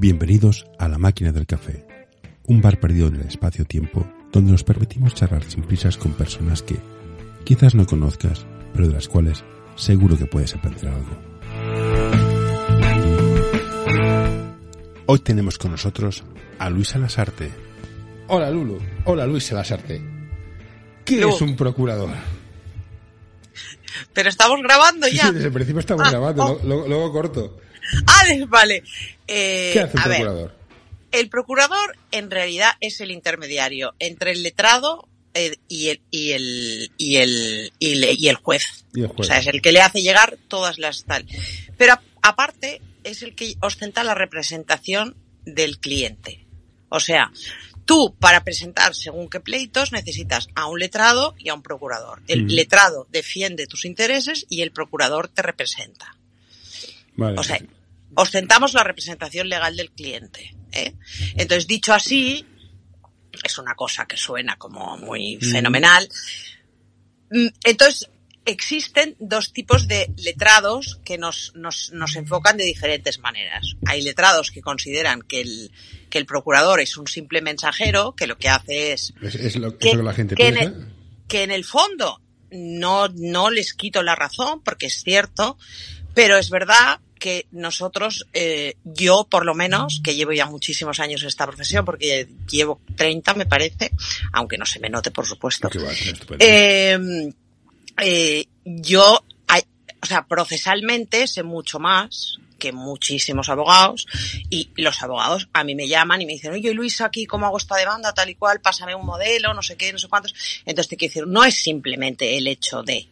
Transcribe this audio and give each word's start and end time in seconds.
Bienvenidos 0.00 0.64
a 0.78 0.88
La 0.88 0.96
Máquina 0.96 1.30
del 1.30 1.44
Café, 1.46 1.84
un 2.46 2.62
bar 2.62 2.80
perdido 2.80 3.08
en 3.08 3.16
el 3.16 3.26
espacio-tiempo 3.28 4.10
donde 4.32 4.50
nos 4.52 4.64
permitimos 4.64 5.14
charlar 5.14 5.44
sin 5.44 5.62
prisas 5.62 5.98
con 5.98 6.12
personas 6.14 6.62
que 6.62 6.76
quizás 7.44 7.74
no 7.74 7.84
conozcas, 7.84 8.46
pero 8.72 8.88
de 8.88 8.94
las 8.94 9.08
cuales 9.08 9.44
seguro 9.76 10.16
que 10.16 10.24
puedes 10.24 10.54
aprender 10.54 10.88
algo. 10.88 11.18
Hoy 15.04 15.18
tenemos 15.18 15.58
con 15.58 15.72
nosotros 15.72 16.24
a 16.58 16.70
Luis 16.70 16.94
Alasarte. 16.94 17.50
Hola 18.28 18.50
Lulu, 18.50 18.78
hola 19.04 19.26
Luis 19.26 19.44
Salasarte. 19.44 20.00
¿Qué 21.04 21.20
Lu. 21.20 21.28
es 21.28 21.42
un 21.42 21.56
procurador? 21.56 22.08
Pero 24.14 24.30
estamos 24.30 24.62
grabando 24.62 25.06
ya. 25.08 25.26
sí, 25.26 25.34
desde 25.34 25.48
el 25.48 25.52
principio 25.52 25.80
estamos 25.80 26.06
Ah, 26.06 26.10
grabando, 26.10 26.58
oh. 26.58 26.60
luego 26.88 27.12
corto. 27.12 27.58
Ah, 28.06 28.24
vale. 28.48 28.82
Eh, 29.26 29.70
¿Qué 29.72 29.80
hace 29.80 29.98
a 29.98 30.08
ver, 30.08 30.20
procurador? 30.22 30.54
el 31.12 31.28
procurador 31.28 31.96
en 32.12 32.30
realidad 32.30 32.72
es 32.80 33.00
el 33.00 33.10
intermediario 33.10 33.94
entre 33.98 34.32
el 34.32 34.42
letrado 34.42 35.08
eh, 35.34 35.56
y, 35.68 35.88
el, 35.88 36.00
y, 36.10 36.30
el, 36.32 36.90
y, 36.98 37.16
el, 37.16 37.72
y, 37.78 37.94
le- 37.96 38.12
y 38.14 38.28
el 38.28 38.36
juez. 38.36 38.84
Y 38.94 39.00
el 39.02 39.06
juez. 39.08 39.20
O 39.20 39.24
sea, 39.24 39.38
es 39.38 39.46
el 39.46 39.62
que 39.62 39.72
le 39.72 39.80
hace 39.80 40.02
llegar 40.02 40.36
todas 40.48 40.78
las 40.78 41.04
tal. 41.04 41.24
Pero 41.76 41.94
a- 41.94 42.02
aparte 42.22 42.80
es 43.04 43.22
el 43.22 43.34
que 43.34 43.54
ostenta 43.60 44.02
la 44.04 44.14
representación 44.14 45.16
del 45.44 45.78
cliente. 45.78 46.44
O 46.88 46.98
sea, 47.00 47.30
tú 47.84 48.14
para 48.18 48.42
presentar 48.44 48.94
según 48.94 49.28
qué 49.30 49.40
pleitos 49.40 49.92
necesitas 49.92 50.48
a 50.56 50.66
un 50.66 50.78
letrado 50.80 51.34
y 51.38 51.48
a 51.48 51.54
un 51.54 51.62
procurador. 51.62 52.20
El 52.28 52.46
letrado 52.54 53.06
defiende 53.10 53.66
tus 53.66 53.84
intereses 53.84 54.46
y 54.48 54.62
el 54.62 54.72
procurador 54.72 55.28
te 55.28 55.42
representa. 55.42 56.16
Vale. 57.16 57.38
O 57.38 57.42
sea, 57.42 57.60
ostentamos 58.14 58.72
la 58.74 58.82
representación 58.84 59.48
legal 59.48 59.76
del 59.76 59.90
cliente. 59.90 60.54
¿eh? 60.72 60.94
Entonces, 61.36 61.66
dicho 61.66 61.92
así, 61.92 62.44
es 63.44 63.58
una 63.58 63.74
cosa 63.74 64.06
que 64.06 64.16
suena 64.16 64.56
como 64.56 64.96
muy 64.98 65.36
Mm. 65.36 65.50
fenomenal. 65.52 66.08
Mm, 67.30 67.46
Entonces, 67.64 68.08
existen 68.44 69.16
dos 69.20 69.52
tipos 69.52 69.86
de 69.86 70.12
letrados 70.16 70.98
que 71.04 71.18
nos, 71.18 71.52
nos, 71.54 71.92
nos 71.92 72.16
enfocan 72.16 72.56
de 72.56 72.64
diferentes 72.64 73.18
maneras. 73.20 73.74
Hay 73.86 74.02
letrados 74.02 74.50
que 74.50 74.60
consideran 74.62 75.22
que 75.22 75.42
el, 75.42 75.70
que 76.08 76.18
el 76.18 76.26
procurador 76.26 76.80
es 76.80 76.96
un 76.96 77.06
simple 77.06 77.42
mensajero, 77.42 78.14
que 78.16 78.26
lo 78.26 78.38
que 78.38 78.48
hace 78.48 78.92
es 78.92 79.12
es, 79.22 79.34
es 79.36 79.56
lo, 79.56 79.76
que- 79.78 79.94
la 79.94 80.14
gente 80.14 80.34
que 80.34 80.48
en 80.48 80.54
piensa. 80.54 80.76
el- 80.78 80.92
que 81.28 81.42
en 81.44 81.50
el 81.52 81.64
fondo 81.64 82.20
no, 82.50 83.06
no 83.08 83.50
les 83.50 83.74
quito 83.74 84.02
la 84.02 84.16
razón, 84.16 84.62
porque 84.64 84.86
es 84.86 85.04
cierto, 85.04 85.56
pero 86.14 86.36
es 86.36 86.50
verdad 86.50 86.98
que 87.20 87.46
nosotros, 87.52 88.26
eh, 88.32 88.74
yo 88.82 89.28
por 89.30 89.46
lo 89.46 89.54
menos, 89.54 90.00
que 90.02 90.16
llevo 90.16 90.32
ya 90.32 90.46
muchísimos 90.46 90.98
años 90.98 91.22
en 91.22 91.28
esta 91.28 91.46
profesión, 91.46 91.84
porque 91.84 92.26
llevo 92.50 92.80
30 92.96 93.34
me 93.34 93.46
parece, 93.46 93.92
aunque 94.32 94.58
no 94.58 94.66
se 94.66 94.80
me 94.80 94.90
note 94.90 95.12
por 95.12 95.26
supuesto, 95.26 95.68
estupendo. 95.68 96.44
eh, 96.44 96.98
eh, 98.02 98.46
yo, 98.64 99.22
o 100.02 100.06
sea, 100.06 100.26
procesalmente 100.26 101.28
sé 101.28 101.42
mucho 101.42 101.78
más 101.78 102.38
que 102.60 102.70
muchísimos 102.72 103.48
abogados 103.48 104.06
y 104.48 104.70
los 104.76 105.02
abogados 105.02 105.48
a 105.52 105.64
mí 105.64 105.74
me 105.74 105.88
llaman 105.88 106.22
y 106.22 106.26
me 106.26 106.34
dicen, 106.34 106.52
oye 106.52 106.72
Luis, 106.72 107.00
aquí 107.00 107.26
cómo 107.26 107.46
hago 107.46 107.58
esta 107.58 107.76
demanda, 107.76 108.12
tal 108.12 108.30
y 108.30 108.36
cual, 108.36 108.60
pásame 108.60 108.94
un 108.94 109.06
modelo, 109.06 109.52
no 109.52 109.62
sé 109.62 109.76
qué, 109.76 109.92
no 109.92 109.98
sé 109.98 110.06
cuántos. 110.08 110.34
Entonces 110.64 110.88
te 110.88 110.96
quiero 110.96 111.10
decir, 111.10 111.26
no 111.26 111.44
es 111.44 111.56
simplemente 111.56 112.36
el 112.36 112.46
hecho 112.46 112.82
de. 112.84 113.08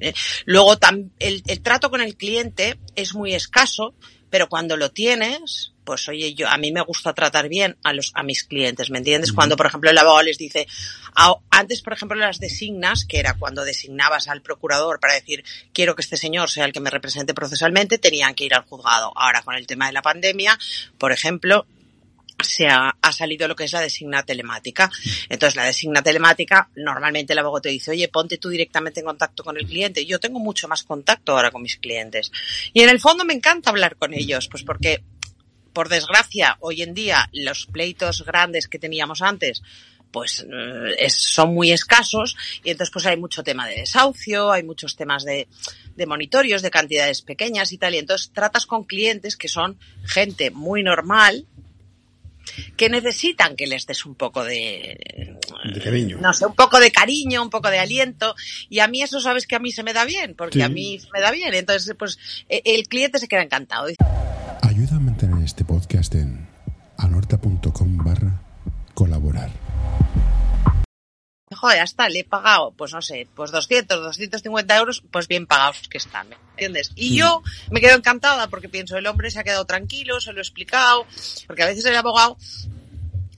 ¿Eh? 0.00 0.14
Luego 0.46 0.76
tam- 0.78 1.10
el, 1.18 1.42
el 1.46 1.60
trato 1.62 1.90
con 1.90 2.00
el 2.00 2.16
cliente 2.16 2.78
es 2.96 3.14
muy 3.14 3.34
escaso, 3.34 3.94
pero 4.30 4.48
cuando 4.48 4.76
lo 4.76 4.90
tienes, 4.90 5.72
pues 5.84 6.08
oye, 6.08 6.34
yo 6.34 6.48
a 6.48 6.56
mí 6.56 6.70
me 6.70 6.82
gusta 6.82 7.12
tratar 7.14 7.48
bien 7.48 7.76
a 7.82 7.92
los 7.92 8.12
a 8.14 8.22
mis 8.22 8.44
clientes, 8.44 8.90
¿me 8.90 8.98
entiendes? 8.98 9.32
Cuando 9.32 9.56
por 9.56 9.66
ejemplo 9.66 9.90
el 9.90 9.98
abogado 9.98 10.22
les 10.22 10.38
dice, 10.38 10.68
"Ah, 11.16 11.34
antes 11.50 11.82
por 11.82 11.94
ejemplo 11.94 12.16
las 12.16 12.38
designas, 12.38 13.04
que 13.04 13.18
era 13.18 13.34
cuando 13.34 13.64
designabas 13.64 14.28
al 14.28 14.40
procurador 14.40 15.00
para 15.00 15.14
decir, 15.14 15.42
quiero 15.72 15.96
que 15.96 16.02
este 16.02 16.16
señor 16.16 16.48
sea 16.48 16.64
el 16.64 16.72
que 16.72 16.78
me 16.80 16.90
represente 16.90 17.34
procesalmente, 17.34 17.98
tenían 17.98 18.34
que 18.36 18.44
ir 18.44 18.54
al 18.54 18.62
juzgado. 18.66 19.12
Ahora 19.16 19.42
con 19.42 19.56
el 19.56 19.66
tema 19.66 19.86
de 19.88 19.92
la 19.94 20.02
pandemia, 20.02 20.56
por 20.96 21.10
ejemplo, 21.10 21.66
se 22.42 22.66
ha, 22.68 22.94
salido 23.12 23.48
lo 23.48 23.56
que 23.56 23.64
es 23.64 23.72
la 23.72 23.80
designa 23.80 24.22
telemática. 24.22 24.90
Entonces, 25.28 25.56
la 25.56 25.64
designa 25.64 26.02
telemática, 26.02 26.68
normalmente 26.76 27.32
el 27.32 27.38
abogado 27.38 27.62
te 27.62 27.68
dice, 27.70 27.90
oye, 27.90 28.08
ponte 28.08 28.38
tú 28.38 28.48
directamente 28.48 29.00
en 29.00 29.06
contacto 29.06 29.42
con 29.44 29.56
el 29.56 29.66
cliente. 29.66 30.06
Yo 30.06 30.20
tengo 30.20 30.38
mucho 30.38 30.68
más 30.68 30.82
contacto 30.84 31.32
ahora 31.32 31.50
con 31.50 31.62
mis 31.62 31.76
clientes. 31.76 32.30
Y 32.72 32.82
en 32.82 32.88
el 32.88 33.00
fondo 33.00 33.24
me 33.24 33.34
encanta 33.34 33.70
hablar 33.70 33.96
con 33.96 34.14
ellos, 34.14 34.48
pues 34.48 34.62
porque, 34.62 35.02
por 35.72 35.88
desgracia, 35.88 36.56
hoy 36.60 36.82
en 36.82 36.94
día 36.94 37.28
los 37.32 37.66
pleitos 37.66 38.24
grandes 38.24 38.68
que 38.68 38.78
teníamos 38.78 39.22
antes, 39.22 39.62
pues 40.10 40.44
es- 40.98 41.14
son 41.14 41.54
muy 41.54 41.70
escasos 41.70 42.36
y 42.64 42.70
entonces 42.70 42.92
pues 42.92 43.06
hay 43.06 43.16
mucho 43.16 43.44
tema 43.44 43.68
de 43.68 43.76
desahucio, 43.76 44.50
hay 44.50 44.64
muchos 44.64 44.96
temas 44.96 45.24
de, 45.24 45.46
de 45.94 46.06
monitorios, 46.06 46.62
de 46.62 46.70
cantidades 46.70 47.22
pequeñas 47.22 47.70
y 47.72 47.78
tal. 47.78 47.94
Y 47.94 47.98
entonces 47.98 48.32
tratas 48.32 48.66
con 48.66 48.84
clientes 48.84 49.36
que 49.36 49.48
son 49.48 49.78
gente 50.04 50.50
muy 50.50 50.82
normal, 50.82 51.46
que 52.76 52.88
necesitan 52.88 53.56
que 53.56 53.66
les 53.66 53.86
des 53.86 54.04
un 54.06 54.14
poco 54.14 54.44
de, 54.44 54.98
De 55.74 55.80
cariño. 55.80 56.18
no 56.20 56.32
sé, 56.32 56.46
un 56.46 56.54
poco 56.54 56.78
de 56.80 56.90
cariño, 56.90 57.42
un 57.42 57.50
poco 57.50 57.70
de 57.70 57.78
aliento. 57.78 58.34
Y 58.68 58.78
a 58.80 58.88
mí 58.88 59.02
eso 59.02 59.20
sabes 59.20 59.46
que 59.46 59.56
a 59.56 59.58
mí 59.58 59.72
se 59.72 59.82
me 59.82 59.92
da 59.92 60.04
bien, 60.04 60.34
porque 60.36 60.58
Sí. 60.58 60.62
a 60.62 60.68
mí 60.68 60.98
se 60.98 61.08
me 61.12 61.20
da 61.20 61.30
bien. 61.30 61.54
Entonces, 61.54 61.94
pues 61.98 62.18
eh, 62.48 62.62
el 62.64 62.88
cliente 62.88 63.18
se 63.18 63.28
queda 63.28 63.42
encantado. 63.42 63.86
Ayuda 64.62 64.96
a 64.96 65.00
mantener 65.00 65.42
este 65.44 65.64
podcast 65.64 66.14
en 66.14 66.46
anorta.com 66.98 67.96
barra 68.04 68.42
colaborar. 68.94 69.50
Joder, 71.52 71.78
ya 71.78 71.82
está, 71.82 72.08
le 72.08 72.20
he 72.20 72.24
pagado, 72.24 72.70
pues 72.70 72.92
no 72.92 73.02
sé, 73.02 73.26
pues 73.34 73.50
200, 73.50 74.00
250 74.00 74.76
euros, 74.76 75.02
pues 75.10 75.26
bien 75.26 75.48
pagados 75.48 75.88
que 75.88 75.98
están, 75.98 76.28
¿me 76.28 76.36
entiendes? 76.52 76.92
Y 76.94 77.16
yo 77.16 77.42
me 77.72 77.80
quedo 77.80 77.96
encantada 77.96 78.46
porque 78.46 78.68
pienso, 78.68 78.96
el 78.96 79.06
hombre 79.08 79.32
se 79.32 79.40
ha 79.40 79.44
quedado 79.44 79.64
tranquilo, 79.64 80.20
se 80.20 80.32
lo 80.32 80.38
he 80.38 80.42
explicado, 80.42 81.06
porque 81.48 81.64
a 81.64 81.66
veces 81.66 81.84
el 81.86 81.96
abogado, 81.96 82.36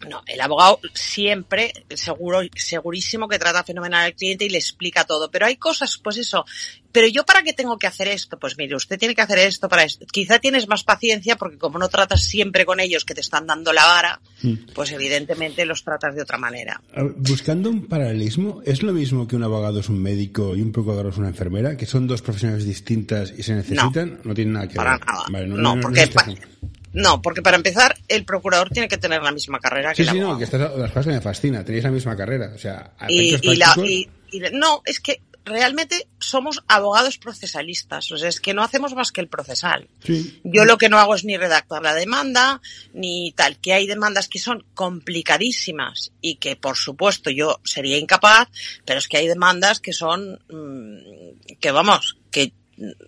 no, 0.08 0.22
el 0.26 0.40
abogado 0.40 0.80
siempre, 0.94 1.72
seguro, 1.94 2.40
segurísimo 2.54 3.28
que 3.28 3.38
trata 3.38 3.64
fenomenal 3.64 4.04
al 4.06 4.14
cliente 4.14 4.44
y 4.44 4.48
le 4.50 4.58
explica 4.58 5.04
todo, 5.04 5.30
pero 5.30 5.46
hay 5.46 5.56
cosas, 5.56 5.98
pues 6.02 6.16
eso, 6.18 6.44
pero 6.92 7.06
yo 7.08 7.24
para 7.24 7.42
qué 7.42 7.52
tengo 7.52 7.78
que 7.78 7.86
hacer 7.86 8.08
esto, 8.08 8.38
pues 8.38 8.56
mire, 8.58 8.76
usted 8.76 8.98
tiene 8.98 9.14
que 9.14 9.22
hacer 9.22 9.38
esto 9.38 9.68
para 9.68 9.84
esto. 9.84 10.04
Quizá 10.10 10.38
tienes 10.38 10.68
más 10.68 10.84
paciencia 10.84 11.36
porque 11.36 11.58
como 11.58 11.78
no 11.78 11.88
tratas 11.88 12.22
siempre 12.24 12.64
con 12.66 12.80
ellos 12.80 13.04
que 13.04 13.14
te 13.14 13.20
están 13.22 13.46
dando 13.46 13.72
la 13.72 13.84
vara, 13.84 14.20
Mm. 14.42 14.72
pues 14.74 14.90
evidentemente 14.92 15.64
los 15.64 15.84
tratas 15.84 16.14
de 16.14 16.22
otra 16.22 16.36
manera. 16.38 16.80
Buscando 17.16 17.70
un 17.70 17.86
paralelismo, 17.86 18.60
¿es 18.64 18.82
lo 18.82 18.92
mismo 18.92 19.26
que 19.28 19.36
un 19.36 19.44
abogado 19.44 19.80
es 19.80 19.88
un 19.88 20.02
médico 20.02 20.56
y 20.56 20.62
un 20.62 20.72
procurador 20.72 21.06
es 21.12 21.16
una 21.18 21.28
enfermera? 21.28 21.76
¿Que 21.76 21.86
son 21.86 22.06
dos 22.06 22.22
profesiones 22.22 22.64
distintas 22.64 23.32
y 23.36 23.42
se 23.42 23.54
necesitan? 23.54 24.20
No, 24.24 24.34
tiene 24.34 24.52
nada 24.52 24.68
que 24.68 24.74
Para 24.74 24.98
ver. 24.98 25.06
nada. 25.06 25.24
Vale, 25.30 25.46
no, 25.46 25.80
porque 25.80 26.06
pa- 26.08 26.22
este- 26.28 26.46
no, 26.94 27.22
porque 27.22 27.42
para 27.42 27.56
empezar 27.56 27.96
el 28.08 28.24
procurador 28.24 28.70
tiene 28.70 28.88
que 28.88 28.98
tener 28.98 29.22
la 29.22 29.32
misma 29.32 29.58
carrera 29.60 29.90
Sí, 29.94 29.96
que 29.96 30.02
el 30.02 30.08
sí, 30.10 30.20
no, 30.20 30.38
que 30.38 30.46
son 30.46 30.60
las 30.60 30.90
cosas 30.90 31.06
que 31.06 31.12
me 31.12 31.20
fascina. 31.20 31.64
Tenéis 31.64 31.84
la 31.84 31.90
misma 31.90 32.16
carrera. 32.16 32.52
O 32.54 32.58
sea, 32.58 32.92
y, 33.08 33.56
la- 33.56 33.74
y- 33.84 34.08
no, 34.52 34.82
es 34.84 35.00
que 35.00 35.20
realmente 35.44 36.06
somos 36.20 36.62
abogados 36.68 37.18
procesalistas, 37.18 38.12
o 38.12 38.16
sea, 38.16 38.28
es 38.28 38.40
que 38.40 38.54
no 38.54 38.62
hacemos 38.62 38.94
más 38.94 39.10
que 39.10 39.20
el 39.20 39.26
procesal. 39.28 39.88
Sí. 40.04 40.40
Yo 40.44 40.64
lo 40.64 40.78
que 40.78 40.88
no 40.88 40.98
hago 41.00 41.16
es 41.16 41.24
ni 41.24 41.36
redactar 41.36 41.82
la 41.82 41.94
demanda, 41.94 42.60
ni 42.94 43.32
tal, 43.32 43.58
que 43.58 43.72
hay 43.72 43.86
demandas 43.88 44.28
que 44.28 44.38
son 44.38 44.64
complicadísimas 44.74 46.12
y 46.20 46.36
que 46.36 46.56
por 46.56 46.76
supuesto 46.76 47.30
yo 47.30 47.60
sería 47.64 47.98
incapaz, 47.98 48.48
pero 48.84 48.98
es 48.98 49.08
que 49.08 49.16
hay 49.16 49.26
demandas 49.26 49.80
que 49.80 49.92
son, 49.92 50.38
mm, 50.48 51.56
que 51.60 51.70
vamos, 51.72 52.16
que 52.30 52.52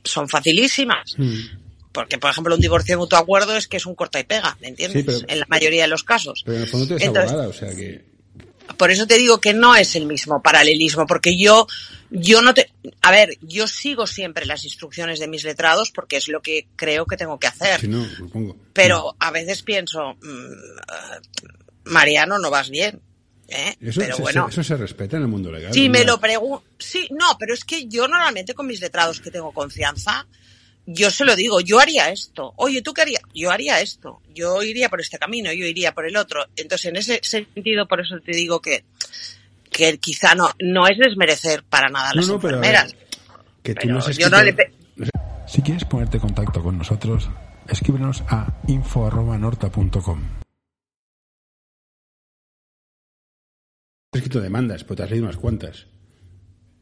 son 0.05 0.29
facilísimas. 0.29 1.15
Mm. 1.17 1.41
Porque, 1.95 2.19
por 2.19 2.29
ejemplo, 2.31 2.57
un 2.57 2.61
divorcio 2.61 2.95
de 2.95 2.97
mutuo 2.99 3.17
acuerdo 3.19 3.57
es 3.57 3.69
que 3.69 3.77
es 3.77 3.87
un 3.87 3.95
corta 3.95 4.19
y 4.19 4.25
pega, 4.25 4.59
¿me 4.61 4.67
entiendes? 4.69 5.01
Sí, 5.03 5.07
pero- 5.07 5.33
en 5.33 5.39
la 5.39 5.47
mayoría 5.49 5.83
de 5.83 5.89
los 5.89 6.03
casos. 6.03 6.43
Pero 6.45 6.57
en 6.57 6.63
el 6.65 6.69
fondo 6.69 6.89
tú 6.89 6.95
eres 6.95 7.07
Entonces- 7.07 7.31
abogada, 7.31 7.49
o 7.49 7.53
sea 7.53 7.71
que... 7.75 8.05
Por 8.77 8.91
eso 8.91 9.07
te 9.07 9.17
digo 9.19 9.41
que 9.41 9.53
no 9.55 9.77
es 9.77 9.95
el 9.95 10.07
mismo 10.07 10.43
paralelismo, 10.43 11.07
porque 11.07 11.39
yo, 11.39 11.67
yo 12.11 12.41
no 12.43 12.53
te, 12.55 12.73
a 13.03 13.11
ver, 13.13 13.37
yo 13.43 13.69
sigo 13.69 14.07
siempre 14.07 14.47
las 14.47 14.65
instrucciones 14.65 15.21
de 15.21 15.29
mis 15.29 15.45
letrados 15.45 15.91
porque 15.93 16.17
es 16.17 16.29
lo 16.29 16.41
que 16.43 16.67
creo 16.75 17.05
que 17.07 17.17
tengo 17.19 17.39
que 17.39 17.47
hacer. 17.47 17.79
Si 17.81 17.87
no, 17.89 18.05
supongo. 18.17 18.57
Pero 18.73 19.15
a 19.21 19.31
veces 19.31 19.63
pienso, 19.63 20.15
mm, 20.15 20.53
eh, 20.83 21.49
Mariano, 21.85 22.39
no 22.39 22.51
vas 22.51 22.71
bien. 22.71 23.01
¿eh? 23.49 23.77
Eso, 23.81 24.01
pero 24.01 24.17
se, 24.17 24.23
bueno, 24.23 24.47
se- 24.47 24.61
eso 24.61 24.65
se 24.65 24.77
respeta 24.79 25.17
en 25.19 25.23
el 25.23 25.29
mundo 25.29 25.53
legal. 25.53 25.73
si 25.73 25.89
me 25.91 26.03
lo 26.05 26.19
pregunto, 26.19 26.65
sí, 26.79 27.07
no, 27.11 27.37
pero 27.39 27.53
es 27.55 27.65
que 27.65 27.87
yo 27.87 28.09
normalmente 28.09 28.55
con 28.55 28.67
mis 28.67 28.81
letrados 28.81 29.21
que 29.21 29.31
tengo 29.31 29.53
confianza, 29.53 30.27
yo 30.87 31.11
se 31.11 31.25
lo 31.25 31.35
digo, 31.35 31.61
yo 31.61 31.81
haría 31.81 32.11
esto. 32.11 32.53
Oye, 32.57 32.83
¿tú 32.83 32.93
qué 32.93 33.03
harías? 33.03 33.23
Yo 33.35 33.51
haría 33.51 33.81
esto. 33.81 34.21
Yo 34.35 34.63
iría 34.63 34.89
por 34.89 35.01
este 35.01 35.19
camino, 35.19 35.53
yo 35.53 35.65
iría 35.65 35.93
por 35.93 36.07
el 36.07 36.17
otro. 36.17 36.45
Entonces, 36.57 36.87
en 36.87 36.97
ese 36.97 37.21
sentido, 37.23 37.87
por 37.87 38.01
eso 38.01 38.17
te 38.21 38.33
digo 38.33 38.61
que, 38.61 38.85
que 39.71 39.99
quizá 39.99 40.35
no, 40.35 40.51
no 40.61 40.87
es 40.87 40.99
desmerecer 40.99 41.63
para 41.65 41.89
nada 41.89 42.11
a 42.11 42.15
las 42.15 42.27
No, 42.27 42.35
no, 42.35 42.41
pero 42.41 42.59
a 42.59 42.61
ver, 42.61 42.75
enfermeras. 42.75 42.97
Que 43.63 43.75
tú 43.75 43.89
Pero 43.89 44.11
yo 44.11 44.29
no 44.29 44.43
le 44.43 44.55
Si 45.47 45.63
quieres 45.63 45.85
ponerte 45.85 46.19
en 46.19 46.23
contacto 46.23 46.63
con 46.63 46.77
nosotros, 46.77 47.31
escríbenos 47.69 48.23
a 48.29 48.61
info.norta.com. 48.67 50.23
He 54.13 54.19
escrito 54.19 54.41
demandas, 54.41 54.85
pero 54.85 54.97
te 54.97 55.03
has 55.03 55.11
leído 55.11 55.25
unas 55.25 55.39
cuantas. 55.39 55.87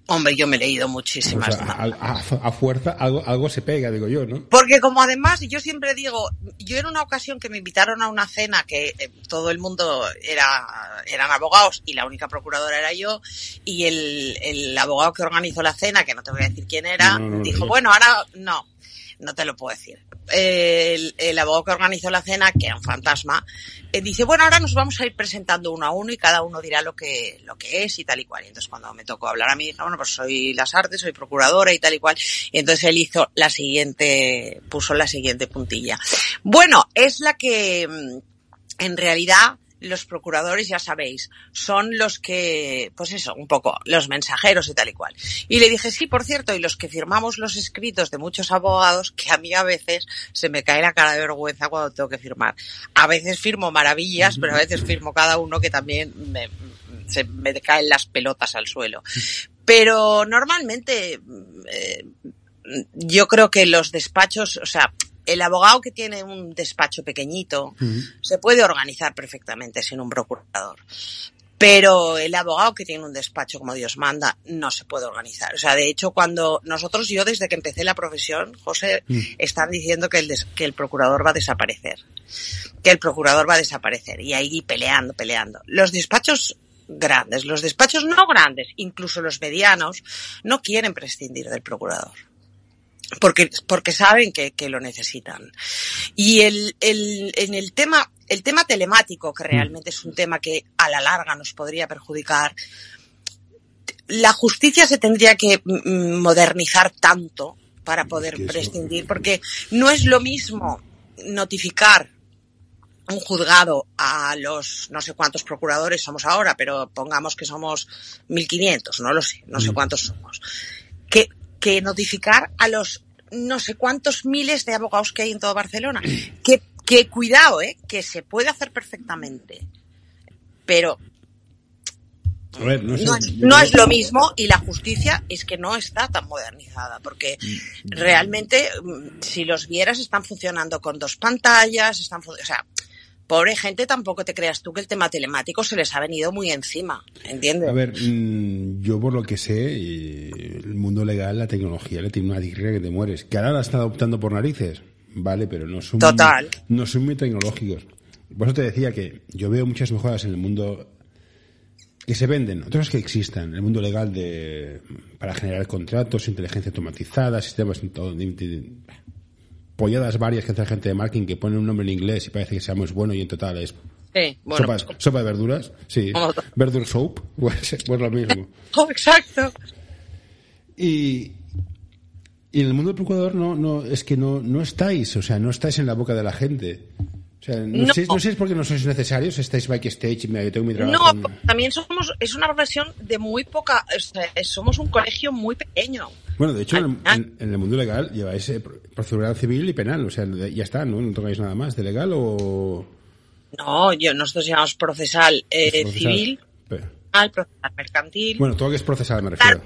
Hombre, 0.09 0.35
yo 0.37 0.47
me 0.49 0.57
he 0.57 0.59
leído 0.59 0.89
muchísimas. 0.89 1.49
O 1.51 1.53
sea, 1.53 1.67
a, 1.73 1.85
a- 1.85 2.49
a 2.49 2.53
fuerza 2.53 2.91
algo, 2.91 3.23
algo 3.25 3.49
se 3.49 3.63
pega, 3.63 3.91
digo 3.91 4.09
yo, 4.09 4.27
¿no? 4.27 4.43
Porque 4.49 4.81
como 4.81 5.01
además, 5.01 5.41
yo 5.43 5.61
siempre 5.61 5.95
digo, 5.95 6.29
yo 6.59 6.77
en 6.77 6.87
una 6.87 7.03
ocasión 7.03 7.39
que 7.39 7.49
me 7.49 7.59
invitaron 7.59 8.03
a 8.03 8.09
una 8.09 8.27
cena 8.27 8.65
que 8.67 8.95
eh, 8.99 9.11
todo 9.29 9.51
el 9.51 9.59
mundo 9.59 10.05
era, 10.23 10.67
eran 11.07 11.31
abogados 11.31 11.83
y 11.87 11.95
la 11.95 12.05
única 12.05 12.27
procuradora 12.29 12.79
era 12.81 12.93
yo, 12.93 13.23
y 13.65 13.85
el, 13.85 14.37
el 14.43 14.77
abogado 14.77 15.13
que 15.13 15.23
organizó 15.23 15.63
la 15.63 15.73
cena, 15.73 16.05
que 16.05 16.15
no 16.15 16.23
te 16.25 16.33
voy 16.33 16.43
a 16.43 16.49
decir 16.49 16.67
quién 16.67 16.85
era, 16.85 17.19
No, 17.19 17.29
no, 17.31 17.37
no, 17.39 17.43
dijo, 17.45 17.61
no. 17.61 17.67
bueno, 17.67 17.93
ahora 17.93 18.27
no, 18.35 18.67
no 19.23 19.35
te 19.35 19.45
lo 19.45 19.57
puedo 19.57 19.75
decir. 19.75 20.05
El, 20.29 21.15
el 21.17 21.39
abogado 21.39 21.65
que 21.65 21.71
organizó 21.73 22.11
la 22.11 22.23
cena, 22.23 22.53
que 22.53 22.67
era 22.67 22.77
un 22.77 22.83
fantasma, 22.83 23.45
eh, 23.93 24.01
dice, 24.01 24.25
bueno, 24.25 24.45
ahora 24.45 24.59
nos 24.59 24.75
vamos 24.75 25.01
a 25.01 25.07
ir 25.07 25.15
presentando 25.15 25.71
uno 25.71 25.87
a 25.87 25.91
uno 25.91 26.13
y 26.13 26.17
cada 26.17 26.43
uno 26.43 26.61
dirá 26.61 26.83
lo 26.83 26.95
que, 26.95 27.41
lo 27.45 27.57
que 27.57 27.85
es 27.85 27.99
y 27.99 28.05
tal 28.05 28.21
y 28.21 28.25
cual. 28.25 28.45
Y 28.45 28.49
entonces 28.49 28.69
cuando 28.69 28.93
me 28.95 29.05
tocó 29.05 29.29
hablar 29.29 29.51
a 29.51 29.57
mí, 29.57 29.67
dije, 29.67 29.81
bueno, 29.81 29.97
pues 29.97 30.13
soy 30.15 30.53
las 30.55 30.75
artes, 30.75 31.01
soy 31.01 31.13
procuradora 31.13 31.73
y 31.73 31.79
tal 31.79 31.95
y 31.95 32.01
cual. 32.01 32.17
Y 32.51 32.59
entonces 32.59 32.85
él 32.85 32.99
hizo 32.99 33.31
la 33.35 33.49
siguiente, 33.49 34.61
puso 34.69 34.95
la 34.95 35.07
siguiente 35.07 35.47
puntilla. 35.47 35.99
Bueno, 36.43 36.89
es 36.95 37.21
la 37.21 37.35
que, 37.35 37.87
mm, 37.89 38.83
en 38.83 38.97
realidad, 38.97 39.57
los 39.83 40.05
procuradores, 40.05 40.69
ya 40.69 40.79
sabéis, 40.79 41.31
son 41.53 41.97
los 41.97 42.19
que, 42.19 42.93
pues 42.97 43.13
eso, 43.13 43.35
un 43.35 43.47
poco, 43.47 43.79
los 43.85 44.09
mensajeros 44.09 44.69
y 44.69 44.75
tal 44.75 44.89
y 44.89 44.93
cual. 44.93 45.15
Y 45.49 45.61
le 45.61 45.69
dije, 45.69 45.91
sí, 45.91 46.07
por 46.07 46.25
cierto, 46.25 46.55
y 46.55 46.59
los 46.59 46.77
que 46.77 46.89
firmamos 46.89 47.39
los 47.39 47.57
escritos 47.57 48.11
de 48.11 48.19
muchos 48.19 48.53
abogados, 48.53 49.13
que 49.13 49.31
a 49.31 49.39
mí 49.39 49.53
a 49.55 49.63
veces 49.63 50.07
se 50.33 50.49
me 50.49 50.63
cae 50.63 50.83
la 50.83 50.93
cara 50.93 51.13
de 51.13 51.21
vergüenza 51.21 51.69
cuando 51.69 51.91
tengo 51.91 52.09
que 52.09 52.19
firmar. 52.19 52.55
A 52.95 53.07
veces 53.07 53.39
firmo 53.39 53.71
maravillas, 53.71 54.39
pero 54.39 54.55
a 54.55 54.59
veces 54.59 54.83
firmo 54.87 55.13
cada 55.13 55.39
uno 55.39 55.61
que 55.61 55.71
también 55.71 56.13
me, 56.33 56.49
se 57.07 57.25
me 57.25 57.53
caen 57.61 57.89
las 57.89 58.07
pelotas 58.07 58.55
al 58.55 58.67
suelo. 58.67 59.03
Pero 59.65 60.25
normalmente, 60.25 61.21
eh, 61.71 62.05
yo 62.95 63.29
creo 63.29 63.51
que 63.51 63.67
los 63.67 63.93
despachos, 63.93 64.59
o 64.63 64.67
sea, 64.67 64.93
el 65.27 65.43
abogado 65.43 65.81
que 65.81 65.91
tiene 65.91 66.23
un 66.23 66.55
despacho 66.55 67.03
pequeñito 67.03 67.75
se 68.21 68.39
puede 68.39 68.63
organizar 68.63 69.15
perfectamente 69.15 69.83
sin 69.83 70.01
un 70.01 70.11
procurador. 70.11 70.77
Pero 71.59 72.19
el 72.19 72.35
abogado 72.35 72.75
que 72.75 72.85
tiene 72.85 73.05
un 73.05 73.13
despacho 73.13 73.61
como 73.61 73.75
Dios 73.75 73.97
manda 73.97 74.37
no 74.47 74.73
se 74.73 74.85
puede 74.85 75.07
organizar. 75.07 75.55
O 75.55 75.59
sea, 75.59 75.77
de 75.77 75.89
hecho, 75.89 76.11
cuando 76.11 76.61
nosotros, 76.65 77.09
yo 77.09 77.25
desde 77.25 77.49
que 77.49 77.55
empecé 77.55 77.85
la 77.85 77.95
profesión, 77.95 78.53
José, 78.65 79.05
están 79.39 79.71
diciendo 79.71 80.09
que 80.09 80.19
el, 80.19 80.27
des- 80.27 80.45
que 80.57 80.65
el 80.65 80.73
procurador 80.73 81.25
va 81.25 81.31
a 81.31 81.35
desaparecer. 81.35 82.01
Que 82.83 82.91
el 82.91 82.99
procurador 82.99 83.49
va 83.49 83.55
a 83.55 83.59
desaparecer. 83.59 84.21
Y 84.21 84.33
ahí 84.35 84.63
peleando, 84.63 85.15
peleando. 85.15 85.61
Los 85.67 85.93
despachos 85.93 86.57
grandes, 86.89 87.45
los 87.45 87.63
despachos 87.63 88.05
no 88.07 88.27
grandes, 88.27 88.67
incluso 88.75 89.23
los 89.23 89.41
medianos, 89.41 90.03
no 90.43 90.61
quieren 90.63 90.95
prescindir 90.95 91.49
del 91.49 91.63
procurador 91.63 92.11
porque, 93.21 93.51
porque 93.67 93.93
saben 93.93 94.33
que, 94.33 94.53
que 94.53 94.69
lo 94.69 94.81
necesitan. 94.81 95.53
Y 96.15 96.41
el, 96.41 96.77
el, 96.81 97.33
en 97.37 97.55
el 97.55 97.73
tema, 97.73 98.11
el 98.29 98.43
tema 98.43 98.65
telemático, 98.65 99.33
que 99.33 99.45
realmente 99.45 99.91
es 99.91 100.05
un 100.05 100.15
tema 100.15 100.39
que 100.39 100.65
a 100.77 100.89
la 100.89 101.01
larga 101.01 101.35
nos 101.35 101.53
podría 101.53 101.87
perjudicar, 101.87 102.55
la 104.09 104.33
justicia 104.33 104.87
se 104.87 104.99
tendría 104.99 105.37
que 105.37 105.61
mm, 105.65 106.15
modernizar 106.21 106.91
tanto 106.91 107.57
para 107.85 108.05
poder 108.05 108.47
prescindir, 108.47 109.07
porque 109.07 109.41
no 109.71 109.91
es 109.91 110.05
lo 110.05 110.21
mismo 110.21 110.81
notificar 111.25 112.11
un 113.09 113.21
juzgado 113.21 113.87
a 113.97 114.37
los 114.37 114.89
no 114.91 115.01
sé 115.01 115.15
cuántos 115.15 115.43
procuradores 115.43 116.03
somos 116.03 116.25
ahora, 116.25 116.57
pero 116.57 116.89
pongamos 116.91 117.35
que 117.37 117.45
somos 117.45 117.89
1500, 118.29 119.01
no 119.01 119.13
lo 119.13 119.23
sé, 119.23 119.43
no 119.47 119.61
sé 119.61 119.73
cuántos 119.73 120.03
somos, 120.03 120.41
que, 121.63 121.81
notificar 121.81 122.51
a 122.59 122.69
los 122.69 123.05
no 123.31 123.59
sé 123.59 123.75
cuántos 123.77 124.27
miles 124.27 124.67
de 124.67 124.75
abogados 124.75 125.13
que 125.13 125.23
hay 125.23 125.33
en 125.33 125.39
toda 125.39 125.55
Barcelona. 125.55 126.03
Que, 126.45 126.61
que 126.85 127.09
cuidado, 127.09 127.63
¿eh? 127.63 127.79
que 127.89 128.03
se 128.03 128.23
puede 128.23 128.49
hacer 128.49 128.73
perfectamente, 128.73 129.65
pero 130.67 130.99
A 132.61 132.65
ver, 132.65 132.83
no 132.83 132.99
sé. 132.99 133.05
no, 133.05 133.19
yo 133.21 133.47
no 133.47 133.59
es 133.61 133.73
lo 133.75 133.87
mismo 133.87 134.33
y 134.37 134.49
la 134.49 134.59
justicia 134.59 135.23
es 135.29 135.45
que 135.45 135.57
no 135.57 135.77
está 135.77 136.09
tan 136.09 136.27
modernizada 136.27 136.99
porque 136.99 137.39
realmente 137.85 138.69
mm, 138.83 139.21
si 139.21 139.45
los 139.45 139.69
vieras 139.69 140.01
están 140.01 140.25
funcionando 140.25 140.81
con 140.81 140.99
dos 140.99 141.17
pantallas, 141.17 142.01
están, 142.01 142.21
o 142.27 142.45
sea, 142.45 142.67
pobre 143.27 143.57
gente 143.57 143.87
tampoco 143.87 144.25
te 144.25 144.35
creas 144.35 144.63
tú 144.63 144.73
que 144.73 144.81
el 144.81 144.87
tema 144.89 145.09
telemático 145.09 145.65
se 145.65 145.77
les 145.77 145.95
ha 145.95 146.01
venido 146.01 146.33
muy 146.33 146.51
encima, 146.51 147.03
¿entiendes? 147.25 147.69
A 147.69 147.73
ver, 147.73 147.93
mm, 147.99 148.81
yo 148.83 149.01
por 149.01 149.13
lo 149.15 149.23
que 149.23 149.37
sé, 149.37 149.75
eh, 149.75 150.31
el 150.65 150.75
mundo 150.75 151.05
legal, 151.05 151.39
la 151.39 151.47
tecnología 151.47 152.03
le 152.03 152.11
tiene 152.11 152.31
una 152.31 152.41
dirria 152.41 152.73
que 152.73 152.81
te 152.81 152.91
mueres. 152.91 153.25
Que 153.25 153.39
ahora 153.39 153.53
la 153.53 153.61
están 153.63 153.81
adoptando 153.81 154.21
por 154.21 154.33
narices, 154.33 154.83
vale, 155.15 155.47
pero 155.47 155.67
no 155.67 155.81
son, 155.81 156.01
Total. 156.01 156.49
no 156.69 156.85
son 156.87 157.05
muy 157.05 157.15
tecnológicos. 157.17 157.87
Por 158.37 158.49
eso 158.49 158.55
te 158.55 158.63
decía 158.63 158.93
que 158.93 159.23
yo 159.29 159.49
veo 159.51 159.67
muchas 159.67 159.93
mejoras 159.93 160.25
en 160.25 160.31
el 160.31 160.37
mundo 160.39 160.89
que 162.07 162.15
se 162.15 162.27
venden, 162.27 162.63
otras 162.65 162.91
que 162.91 162.99
existan, 162.99 163.51
en 163.51 163.55
el 163.57 163.63
mundo 163.63 163.81
legal 163.81 164.13
de 164.13 164.81
para 165.19 165.35
generar 165.35 165.67
contratos, 165.69 166.27
inteligencia 166.29 166.71
automatizada, 166.71 167.41
sistemas 167.41 167.81
todo, 167.93 168.13
de- 168.13 168.27
de- 168.33 168.71
polladas 169.83 170.17
varias 170.17 170.45
que 170.45 170.53
hace 170.53 170.61
la 170.61 170.69
gente 170.69 170.91
de 170.91 170.95
marketing 170.95 171.27
que 171.27 171.37
pone 171.37 171.59
un 171.59 171.67
nombre 171.67 171.83
en 171.83 171.99
inglés 171.99 172.29
y 172.29 172.31
parece 172.31 172.55
que 172.55 172.61
sea 172.61 172.77
muy 172.77 172.87
bueno 172.87 173.15
y 173.15 173.21
en 173.21 173.27
total 173.27 173.59
es 173.59 173.75
Sí, 174.15 174.39
bueno, 174.45 174.77
sopa, 174.79 174.95
sopa 174.97 175.19
de 175.19 175.25
verduras, 175.25 175.73
sí, 175.89 176.13
verdur 176.55 176.87
soap, 176.87 177.19
pues, 177.41 177.77
pues 177.85 178.01
lo 178.01 178.09
mismo. 178.09 178.47
Oh, 178.77 178.89
exacto. 178.89 179.53
Y, 180.77 181.33
y 182.53 182.61
en 182.61 182.67
el 182.69 182.75
mundo 182.75 182.91
del 182.91 182.95
procurador 182.95 183.35
no, 183.35 183.57
no, 183.57 183.85
es 183.85 184.05
que 184.05 184.17
no, 184.17 184.41
no 184.41 184.63
estáis, 184.63 185.17
o 185.17 185.23
sea, 185.23 185.41
no 185.41 185.51
estáis 185.51 185.81
en 185.81 185.87
la 185.87 185.95
boca 185.95 186.15
de 186.15 186.23
la 186.23 186.33
gente. 186.33 186.87
O 187.41 187.45
sea, 187.45 187.57
no, 187.57 187.87
No. 187.87 187.93
Sé, 187.93 188.07
no 188.07 188.15
sé 188.15 188.21
si 188.21 188.29
es 188.29 188.37
porque 188.37 188.55
no 188.55 188.63
sois 188.63 188.87
necesarios, 188.87 189.37
estáis 189.41 189.67
backstage 189.67 190.27
y 190.27 190.29
mira, 190.29 190.45
yo 190.45 190.53
tengo 190.53 190.67
mi 190.69 190.75
trabajo. 190.75 191.15
No, 191.15 191.29
también 191.45 191.73
somos, 191.73 192.13
es 192.21 192.37
una 192.37 192.47
profesión 192.47 192.87
de 193.01 193.19
muy 193.19 193.43
poca, 193.43 193.85
o 193.97 193.99
sea, 193.99 194.31
somos 194.45 194.79
un 194.79 194.87
colegio 194.87 195.33
muy 195.33 195.57
pequeño. 195.57 196.09
Bueno, 196.43 196.55
de 196.55 196.63
hecho, 196.65 196.79
en, 196.79 197.01
Ah. 197.05 197.15
en- 197.15 197.37
en 197.39 197.53
el 197.53 197.59
mundo 197.59 197.77
legal 197.77 198.11
lleváis 198.11 198.49
eh, 198.49 198.59
procedura 198.61 199.33
civil 199.33 199.69
y 199.69 199.73
penal, 199.73 200.05
o 200.05 200.11
sea, 200.11 200.25
ya 200.27 200.65
está, 200.65 200.85
¿no? 200.85 201.01
No 201.01 201.13
tocáis 201.15 201.39
nada 201.39 201.55
más 201.55 201.77
de 201.77 201.85
legal 201.85 202.11
o... 202.13 202.85
No, 203.57 203.93
yo, 203.93 204.13
nosotros 204.13 204.47
llamamos 204.47 204.75
procesal 204.75 205.45
eh, 205.51 205.71
procesal. 205.83 205.93
civil, 206.01 206.41
Pero- 206.69 206.91
al 207.13 207.31
procesal 207.31 207.73
mercantil. 207.77 208.39
Bueno, 208.39 208.57
todo 208.57 208.69
lo 208.69 208.71
que 208.73 208.77
es 208.77 208.83
procesal 208.83 209.23
me 209.23 209.31
refiero. 209.31 209.63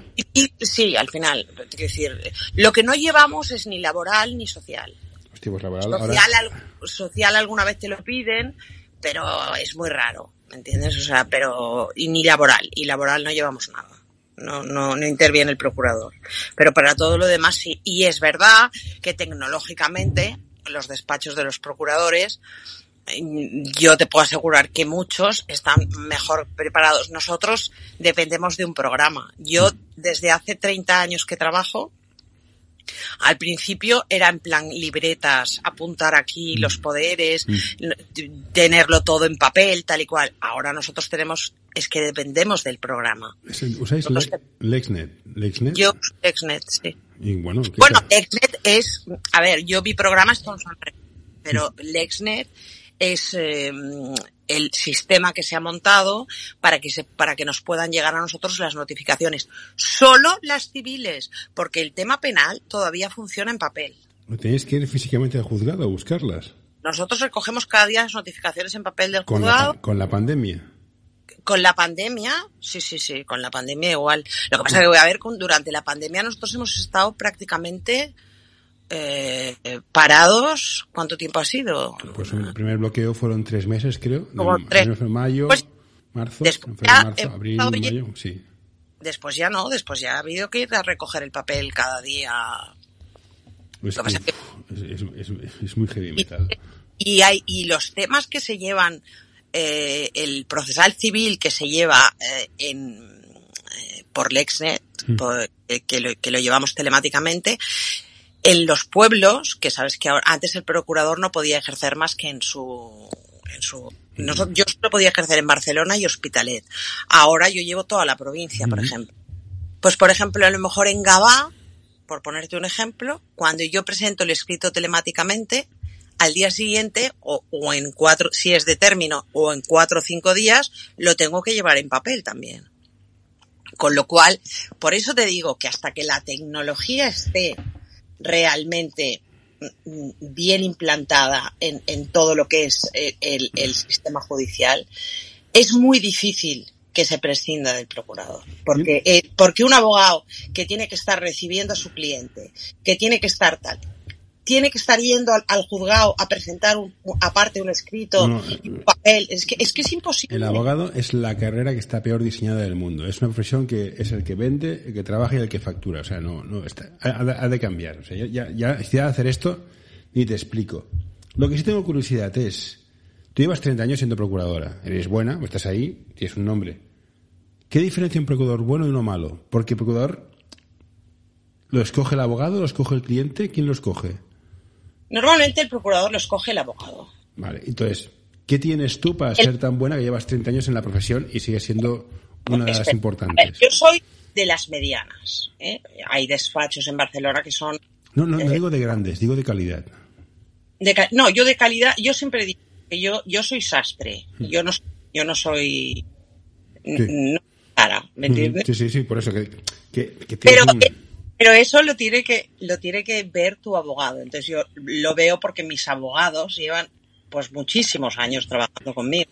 Sí, 0.61 0.95
al 0.95 1.09
final. 1.09 1.47
Quiero 1.55 1.67
decir, 1.77 2.11
lo 2.53 2.71
que 2.71 2.83
no 2.83 2.93
llevamos 2.93 3.49
es 3.49 3.65
ni 3.65 3.79
laboral 3.79 4.37
ni 4.37 4.45
social. 4.45 4.93
Hostia, 5.33 5.51
pues 5.51 5.63
laboral, 5.63 5.91
ahora- 5.93 6.05
Social, 6.13 6.31
al- 6.35 6.87
social 6.87 7.35
alguna 7.37 7.63
vez 7.65 7.79
te 7.79 7.87
lo 7.87 8.03
piden, 8.03 8.55
pero 9.01 9.23
es 9.55 9.75
muy 9.75 9.89
raro, 9.89 10.31
¿me 10.51 10.57
entiendes? 10.57 10.95
O 10.95 11.01
sea, 11.01 11.25
pero 11.27 11.89
y 11.95 12.07
ni 12.09 12.23
laboral, 12.23 12.69
y 12.75 12.85
laboral 12.85 13.23
no 13.23 13.31
llevamos 13.31 13.67
nada. 13.69 13.89
No, 14.37 14.63
no, 14.63 14.95
no 14.95 15.05
interviene 15.07 15.51
el 15.51 15.57
procurador. 15.57 16.13
Pero 16.55 16.73
para 16.73 16.95
todo 16.95 17.17
lo 17.17 17.25
demás 17.25 17.55
sí. 17.55 17.81
Y 17.83 18.05
es 18.05 18.19
verdad 18.19 18.71
que 19.01 19.13
tecnológicamente 19.13 20.37
los 20.65 20.87
despachos 20.87 21.35
de 21.35 21.43
los 21.43 21.59
procuradores 21.59 22.39
yo 23.77 23.97
te 23.97 24.05
puedo 24.05 24.25
asegurar 24.25 24.69
que 24.69 24.85
muchos 24.85 25.45
están 25.47 25.87
mejor 25.97 26.47
preparados. 26.55 27.09
Nosotros 27.09 27.71
dependemos 27.99 28.57
de 28.57 28.65
un 28.65 28.73
programa. 28.73 29.33
Yo 29.37 29.71
desde 29.95 30.31
hace 30.31 30.55
30 30.55 31.01
años 31.01 31.25
que 31.25 31.37
trabajo, 31.37 31.91
al 33.19 33.37
principio 33.37 34.05
era 34.09 34.29
en 34.29 34.39
plan 34.39 34.69
libretas, 34.69 35.59
apuntar 35.63 36.15
aquí 36.15 36.55
los 36.57 36.77
poderes, 36.77 37.45
n- 37.79 37.95
tenerlo 38.53 39.03
todo 39.03 39.25
en 39.25 39.37
papel, 39.37 39.85
tal 39.85 40.01
y 40.01 40.05
cual. 40.05 40.33
Ahora 40.39 40.73
nosotros 40.73 41.09
tenemos, 41.09 41.53
es 41.73 41.87
que 41.87 42.01
dependemos 42.01 42.63
del 42.63 42.77
programa. 42.77 43.35
¿Usáis 43.79 44.09
Le- 44.09 44.39
Lexnet? 44.59 45.11
¿Lexnet? 45.35 45.75
Yo, 45.75 45.93
Exnet, 46.21 46.63
sí. 46.67 46.95
Y 47.19 47.35
bueno, 47.35 47.61
¿qué 47.63 47.71
Bueno, 47.77 47.99
tal? 48.01 48.19
Exnet 48.19 48.59
es, 48.63 49.05
a 49.31 49.41
ver, 49.41 49.63
yo 49.65 49.81
mi 49.81 49.93
programa 49.93 50.33
es 50.33 50.43
Thomson 50.43 50.75
Reuters, 50.79 51.03
pero 51.43 51.73
Lexnet 51.77 52.47
es 52.99 53.33
eh, 53.33 53.71
el 54.47 54.71
sistema 54.73 55.33
que 55.33 55.43
se 55.43 55.55
ha 55.55 55.59
montado 55.59 56.27
para 56.61 56.79
que 56.79 56.89
se, 56.89 57.03
para 57.03 57.35
que 57.35 57.45
nos 57.45 57.61
puedan 57.61 57.91
llegar 57.91 58.15
a 58.15 58.21
nosotros 58.21 58.57
las 58.59 58.75
notificaciones. 58.75 59.49
Solo 59.75 60.37
las 60.41 60.71
civiles, 60.71 61.29
porque 61.53 61.81
el 61.81 61.93
tema 61.93 62.19
penal 62.21 62.61
todavía 62.67 63.09
funciona 63.09 63.51
en 63.51 63.57
papel. 63.57 63.95
Tenéis 64.39 64.65
que 64.65 64.75
ir 64.77 64.87
físicamente 64.87 65.37
al 65.37 65.43
juzgado 65.43 65.83
a 65.83 65.87
buscarlas. 65.87 66.53
Nosotros 66.83 67.19
recogemos 67.19 67.65
cada 67.65 67.85
día 67.87 68.03
las 68.03 68.13
notificaciones 68.13 68.73
en 68.75 68.83
papel 68.83 69.11
del 69.11 69.25
Con 69.25 69.41
la, 69.41 69.51
juzgado. 69.51 69.73
pa- 69.75 69.81
con 69.81 69.99
la 69.99 70.09
pandemia. 70.09 70.71
Con 71.43 71.61
la 71.61 71.73
pandemia, 71.73 72.33
sí, 72.59 72.81
sí, 72.81 72.99
sí, 72.99 73.23
con 73.23 73.41
la 73.41 73.49
pandemia 73.51 73.91
igual. 73.91 74.23
Lo 74.51 74.57
que 74.57 74.63
pasa 74.65 74.77
es 74.77 74.81
que 74.81 74.87
voy 74.87 74.97
a 74.97 75.05
ver, 75.05 75.17
con- 75.19 75.37
durante 75.39 75.71
la 75.71 75.83
pandemia 75.83 76.23
nosotros 76.23 76.53
hemos 76.55 76.77
estado 76.77 77.13
prácticamente 77.15 78.13
eh, 78.89 79.55
parados, 79.91 80.87
¿cuánto 80.93 81.17
tiempo 81.17 81.39
ha 81.39 81.45
sido? 81.45 81.97
Pues 82.15 82.31
el 82.33 82.53
primer 82.53 82.77
bloqueo 82.77 83.13
fueron 83.13 83.43
tres 83.43 83.67
meses, 83.67 83.99
creo. 83.99 84.27
Como 84.35 84.57
De- 84.57 84.65
tres. 84.65 85.01
mayo, 85.01 85.47
Pues, 85.47 85.65
marzo, 86.13 86.43
después 86.43 86.77
febrero, 86.77 87.03
marzo, 87.03 87.29
abril, 87.29 87.57
mayo, 87.57 88.05
sí. 88.15 88.43
Después 88.99 89.35
ya 89.35 89.49
no, 89.49 89.69
después 89.69 89.99
ya 89.99 90.15
ha 90.15 90.19
habido 90.19 90.49
que 90.49 90.59
ir 90.61 90.73
a 90.73 90.81
recoger 90.83 91.21
el 91.23 91.31
papel 91.31 91.73
cada 91.73 92.01
día. 92.01 92.33
Es, 93.83 93.95
que 93.99 94.09
es, 94.73 94.81
es- 94.81 95.29
es- 95.29 95.61
es 95.63 95.77
muy 95.77 95.87
heavy 95.87 96.11
metal. 96.13 96.47
Y 96.97 97.21
hay 97.21 97.43
y 97.45 97.65
los 97.65 97.93
temas 97.93 98.25
que 98.27 98.39
se 98.39 98.57
llevan, 98.57 99.03
eh, 99.53 100.09
el 100.15 100.45
procesal 100.45 100.93
civil 100.93 101.37
que 101.37 101.51
se 101.51 101.67
lleva 101.67 102.11
eh, 102.19 102.49
en 102.57 103.07
por 104.11 104.33
Lexnet, 104.33 104.81
por- 105.15 105.47
que, 105.85 105.99
lo, 105.99 106.09
que 106.19 106.31
lo 106.31 106.39
llevamos 106.39 106.73
telemáticamente, 106.73 107.59
en 108.47 108.65
los 108.65 108.85
pueblos, 108.85 109.57
que 109.57 109.69
sabes 109.69 109.97
que 109.97 110.07
ahora, 110.07 110.23
antes 110.25 110.55
el 110.55 110.63
procurador 110.63 111.19
no 111.19 111.33
podía 111.33 111.57
ejercer 111.57 111.97
más 111.97 112.15
que 112.15 112.29
en 112.29 112.41
su 112.41 113.09
en 113.53 113.61
su 113.61 113.93
yo 114.15 114.63
solo 114.65 114.89
podía 114.89 115.09
ejercer 115.09 115.39
en 115.39 115.47
Barcelona 115.47 115.97
y 115.97 116.05
Hospitalet. 116.05 116.63
Ahora 117.09 117.49
yo 117.49 117.61
llevo 117.61 117.83
toda 117.83 118.05
la 118.05 118.15
provincia, 118.15 118.65
por 118.67 118.79
ejemplo. 118.79 119.13
Pues 119.81 119.97
por 119.97 120.11
ejemplo, 120.11 120.45
a 120.45 120.49
lo 120.49 120.59
mejor 120.59 120.87
en 120.87 121.03
Gabá, 121.03 121.51
por 122.07 122.21
ponerte 122.21 122.55
un 122.55 122.63
ejemplo, 122.63 123.21
cuando 123.35 123.65
yo 123.65 123.83
presento 123.83 124.23
el 124.23 124.29
escrito 124.29 124.71
telemáticamente, 124.71 125.67
al 126.17 126.33
día 126.33 126.49
siguiente, 126.49 127.11
o, 127.19 127.43
o 127.51 127.73
en 127.73 127.91
cuatro, 127.91 128.29
si 128.31 128.53
es 128.53 128.63
de 128.63 128.77
término, 128.77 129.27
o 129.33 129.51
en 129.51 129.61
cuatro 129.61 129.99
o 129.99 130.01
cinco 130.01 130.33
días, 130.33 130.71
lo 130.95 131.17
tengo 131.17 131.43
que 131.43 131.53
llevar 131.53 131.77
en 131.77 131.89
papel 131.89 132.23
también. 132.23 132.69
Con 133.75 133.93
lo 133.93 134.07
cual, 134.07 134.39
por 134.79 134.93
eso 134.93 135.13
te 135.13 135.25
digo 135.25 135.57
que 135.59 135.67
hasta 135.67 135.93
que 135.93 136.05
la 136.05 136.21
tecnología 136.21 137.09
esté 137.09 137.57
realmente 138.19 139.21
mm, 139.85 140.09
bien 140.19 140.63
implantada 140.63 141.55
en, 141.59 141.81
en 141.87 142.07
todo 142.07 142.35
lo 142.35 142.47
que 142.47 142.65
es 142.65 142.89
el, 142.93 143.15
el- 143.21 143.51
el 143.55 143.73
sistema 143.75 144.21
judicial, 144.21 144.85
es 145.53 145.73
muy 145.73 145.99
difícil 145.99 146.67
que 146.93 147.05
se 147.05 147.19
prescinda 147.19 147.73
del 147.73 147.85
procurador. 147.87 148.43
Porque, 148.65 149.01
eh, 149.05 149.21
porque 149.35 149.63
un 149.63 149.73
abogado 149.73 150.25
que 150.53 150.65
tiene 150.65 150.87
que 150.87 150.95
estar 150.95 151.19
recibiendo 151.19 151.73
a 151.73 151.75
su 151.75 151.91
cliente, 151.91 152.51
que 152.83 152.95
tiene 152.95 153.19
que 153.19 153.27
estar 153.27 153.59
tal, 153.59 153.79
tiene 154.47 154.71
que 154.71 154.77
estar 154.77 154.97
yendo 154.99 155.33
al, 155.33 155.43
al 155.47 155.63
juzgado 155.67 156.15
a 156.17 156.27
presentar 156.29 156.77
un, 156.77 156.93
aparte 157.19 157.61
un 157.61 157.69
escrito, 157.69 158.27
No, 158.27 158.41
un 158.63 158.79
papel, 158.85 159.27
es 159.29 159.45
que 159.45 159.55
es, 159.59 159.73
que 159.73 159.81
es 159.81 159.91
imposible. 159.91 160.37
El 160.37 160.43
abogado 160.43 160.91
es 160.93 161.13
la 161.13 161.35
carrera 161.37 161.73
que 161.73 161.79
está 161.79 162.01
peor 162.01 162.23
diseñada 162.23 162.61
del 162.61 162.75
mundo. 162.75 163.05
Es 163.05 163.21
una 163.21 163.27
profesión 163.27 163.67
que 163.67 163.95
es 163.97 164.11
el 164.13 164.23
que 164.23 164.35
vende, 164.35 164.83
el 164.87 164.93
que 164.93 165.03
trabaja 165.03 165.35
y 165.35 165.39
el 165.39 165.49
que 165.49 165.59
factura. 165.59 165.99
O 166.01 166.03
sea, 166.05 166.21
no, 166.21 166.43
no 166.45 166.63
está, 166.63 166.97
ha, 167.01 167.09
ha- 167.43 167.49
de 167.49 167.59
cambiar. 167.59 167.97
O 167.99 168.03
sea, 168.05 168.15
ya, 168.25 168.49
ya, 168.49 168.75
de 168.75 169.01
hacer 169.01 169.27
esto, 169.27 169.65
ni 170.13 170.25
te 170.25 170.33
explico. 170.33 170.87
Lo 171.35 171.49
que 171.49 171.57
sí 171.57 171.63
tengo 171.63 171.83
curiosidad 171.83 172.35
es, 172.37 172.85
tú 173.33 173.41
llevas 173.43 173.59
30 173.61 173.83
años 173.83 173.99
siendo 173.99 174.15
procuradora, 174.15 174.81
eres 174.85 175.07
buena, 175.09 175.39
estás 175.43 175.65
ahí, 175.65 176.05
tienes 176.15 176.37
un 176.37 176.45
nombre. 176.45 176.79
¿Qué 177.69 177.79
diferencia 177.79 178.19
un 178.21 178.25
procurador 178.25 178.61
bueno 178.61 178.85
y 178.87 178.89
uno 178.89 179.03
malo? 179.03 179.43
Porque 179.49 179.73
el 179.73 179.77
procurador 179.77 180.31
lo 181.69 181.81
escoge 181.81 182.15
el 182.15 182.21
abogado, 182.21 182.59
lo 182.59 182.65
escoge 182.65 182.95
el 182.95 183.01
cliente, 183.01 183.49
¿quién 183.51 183.65
lo 183.65 183.73
escoge? 183.73 184.17
Normalmente 185.09 185.61
el 185.61 185.69
procurador 185.69 186.11
lo 186.11 186.17
escoge 186.17 186.51
el 186.51 186.57
abogado. 186.57 187.09
Vale, 187.35 187.61
entonces, 187.65 188.09
¿qué 188.45 188.59
tienes 188.59 188.99
tú 188.99 189.15
para 189.15 189.33
ser 189.35 189.57
tan 189.57 189.77
buena 189.79 189.95
que 189.97 190.03
llevas 190.03 190.25
30 190.27 190.49
años 190.49 190.67
en 190.67 190.73
la 190.73 190.81
profesión 190.81 191.27
y 191.31 191.39
sigues 191.39 191.63
siendo 191.63 192.09
una 192.49 192.65
de 192.65 192.71
las 192.71 192.85
ver, 192.85 192.95
importantes? 192.95 193.59
yo 193.59 193.69
soy 193.69 194.01
de 194.35 194.45
las 194.45 194.69
medianas. 194.69 195.51
¿eh? 195.59 195.81
Hay 196.09 196.27
despachos 196.27 196.87
en 196.87 196.97
Barcelona 196.97 197.41
que 197.41 197.51
son 197.51 197.77
No, 198.13 198.25
no, 198.25 198.37
no 198.37 198.49
digo 198.51 198.69
de 198.69 198.79
grandes, 198.79 199.19
digo 199.19 199.35
de 199.35 199.43
calidad. 199.43 199.85
de 200.79 201.07
no, 201.11 201.29
yo 201.29 201.43
de 201.45 201.55
calidad, 201.55 201.93
yo 201.97 202.13
siempre 202.13 202.45
digo 202.45 202.59
que 202.89 202.99
yo 203.01 203.21
yo 203.25 203.43
soy 203.43 203.61
sastre, 203.61 204.25
Mm. 204.39 204.45
yo 204.45 204.63
no 204.63 204.71
yo 205.13 205.23
no 205.25 205.33
soy 205.35 206.05
Sí. 206.83 206.95
no 207.09 207.39
cara, 207.75 208.03
¿me 208.15 208.27
entiendes? 208.27 208.63
Sí, 208.65 208.73
sí, 208.73 208.89
sí, 208.89 209.01
por 209.03 209.17
eso 209.19 209.31
que, 209.33 209.49
que, 209.91 210.13
que 210.27 210.37
Pero 210.37 210.63
un- 210.71 210.81
eh, 210.81 210.91
pero 211.37 211.51
eso 211.51 211.81
lo 211.83 211.95
tiene 211.95 212.23
que 212.23 212.49
lo 212.59 212.79
tiene 212.79 213.03
que 213.03 213.23
ver 213.23 213.57
tu 213.57 213.75
abogado. 213.75 214.19
Entonces 214.19 214.47
yo 214.47 214.63
lo 214.75 215.15
veo 215.15 215.39
porque 215.39 215.63
mis 215.63 215.87
abogados 215.87 216.55
llevan 216.55 216.87
pues 217.29 217.51
muchísimos 217.51 218.17
años 218.17 218.47
trabajando 218.47 218.93
conmigo. 218.93 219.29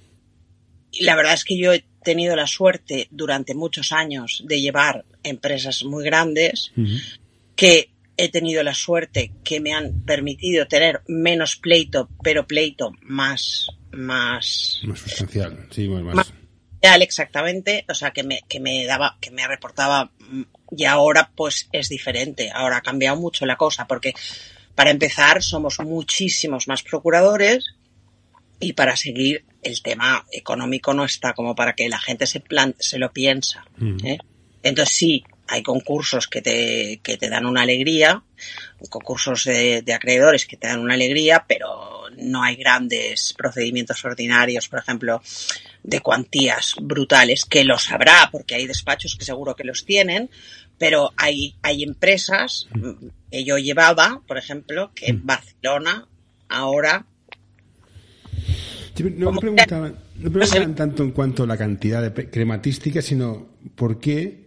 Y 0.92 1.04
la 1.04 1.16
verdad 1.16 1.34
es 1.34 1.44
que 1.44 1.58
yo 1.58 1.74
he 1.74 1.84
tenido 2.04 2.36
la 2.36 2.48
suerte 2.48 3.08
durante 3.12 3.56
muchos 3.56 3.92
años 3.92 4.44
de 4.46 4.62
llevar 4.62 5.06
empresas 5.24 5.84
muy 5.84 6.06
grandes 6.06 6.72
que 7.56 7.90
he 8.18 8.30
tenido 8.30 8.64
la 8.64 8.74
suerte 8.74 9.34
que 9.44 9.60
me 9.60 9.74
han 9.74 10.04
permitido 10.06 10.68
tener 10.68 11.02
menos 11.08 11.58
pleito, 11.58 12.10
pero 12.24 12.48
pleito 12.48 12.92
más, 13.02 13.68
más 13.92 14.80
Más 14.84 15.00
sustancial, 15.00 15.68
sí, 15.72 15.88
más. 15.88 16.16
más. 16.16 16.34
Exactamente, 16.94 17.86
o 17.90 17.94
sea, 17.94 18.12
que 18.12 18.24
me, 18.24 18.42
que 18.48 18.60
me 18.60 18.86
daba, 18.86 19.18
que 19.20 19.32
me 19.32 19.48
reportaba, 19.48 20.12
mm, 20.20 20.44
y 20.78 20.86
ahora 20.86 21.32
pues 21.36 21.68
es 21.72 21.90
diferente, 21.90 22.52
ahora 22.54 22.78
ha 22.78 22.82
cambiado 22.82 23.18
mucho 23.18 23.46
la 23.46 23.56
cosa, 23.56 23.86
porque 23.88 24.14
para 24.76 24.92
empezar 24.92 25.42
somos 25.42 25.80
muchísimos 25.80 26.68
más 26.68 26.84
procuradores 26.84 27.76
y 28.60 28.74
para 28.74 28.96
seguir 28.96 29.46
el 29.64 29.82
tema 29.82 30.26
económico 30.32 30.94
no 30.94 31.06
está 31.06 31.34
como 31.34 31.56
para 31.56 31.74
que 31.74 31.90
la 31.90 32.00
gente 32.00 32.28
se 32.28 32.40
plan, 32.40 32.76
se 32.80 33.00
lo 33.00 33.12
piensa. 33.12 33.66
Ujú. 33.78 33.98
¿eh? 34.06 34.18
Entonces 34.64 34.96
sí, 34.96 35.24
hay 35.48 35.64
concursos 35.64 36.28
que 36.28 36.42
te, 36.42 37.00
que 37.04 37.18
te 37.18 37.30
dan 37.30 37.46
una 37.46 37.62
alegría, 37.62 38.24
concursos 38.90 39.46
de, 39.46 39.82
de 39.82 39.94
acreedores 39.94 40.46
que 40.46 40.58
te 40.58 40.68
dan 40.68 40.80
una 40.80 40.96
alegría, 40.96 41.46
pero 41.48 42.04
no 42.18 42.44
hay 42.44 42.56
grandes 42.56 43.34
procedimientos 43.38 44.04
ordinarios, 44.04 44.68
por 44.68 44.80
ejemplo, 44.80 45.22
de 45.88 46.02
cuantías 46.02 46.76
brutales, 46.82 47.46
que 47.46 47.64
los 47.64 47.92
habrá, 47.92 48.30
porque 48.32 48.56
hay 48.56 48.66
despachos 48.68 49.16
que 49.16 49.24
seguro 49.26 49.56
que 49.56 49.64
los 49.64 49.86
tienen, 49.86 50.30
pero 50.78 51.14
hay, 51.16 51.56
hay 51.62 51.84
empresas 51.84 52.68
mm, 52.74 53.08
que 53.32 53.44
yo 53.44 53.58
llevaba, 53.58 54.22
por 54.28 54.38
ejemplo, 54.38 54.92
que 54.96 55.08
en 55.08 55.26
Barcelona 55.26 56.08
ahora 56.50 57.06
No 59.26 59.32
me 59.32 59.40
preguntaban, 59.42 59.96
no 60.16 60.32
preguntaban 60.32 60.76
tanto 60.76 61.04
en 61.04 61.12
cuanto 61.12 61.44
a 61.44 61.48
la 61.48 61.58
cantidad 61.58 62.02
de 62.02 62.30
crematística, 62.30 63.02
sino 63.02 63.48
por 63.76 64.00
qué, 64.00 64.46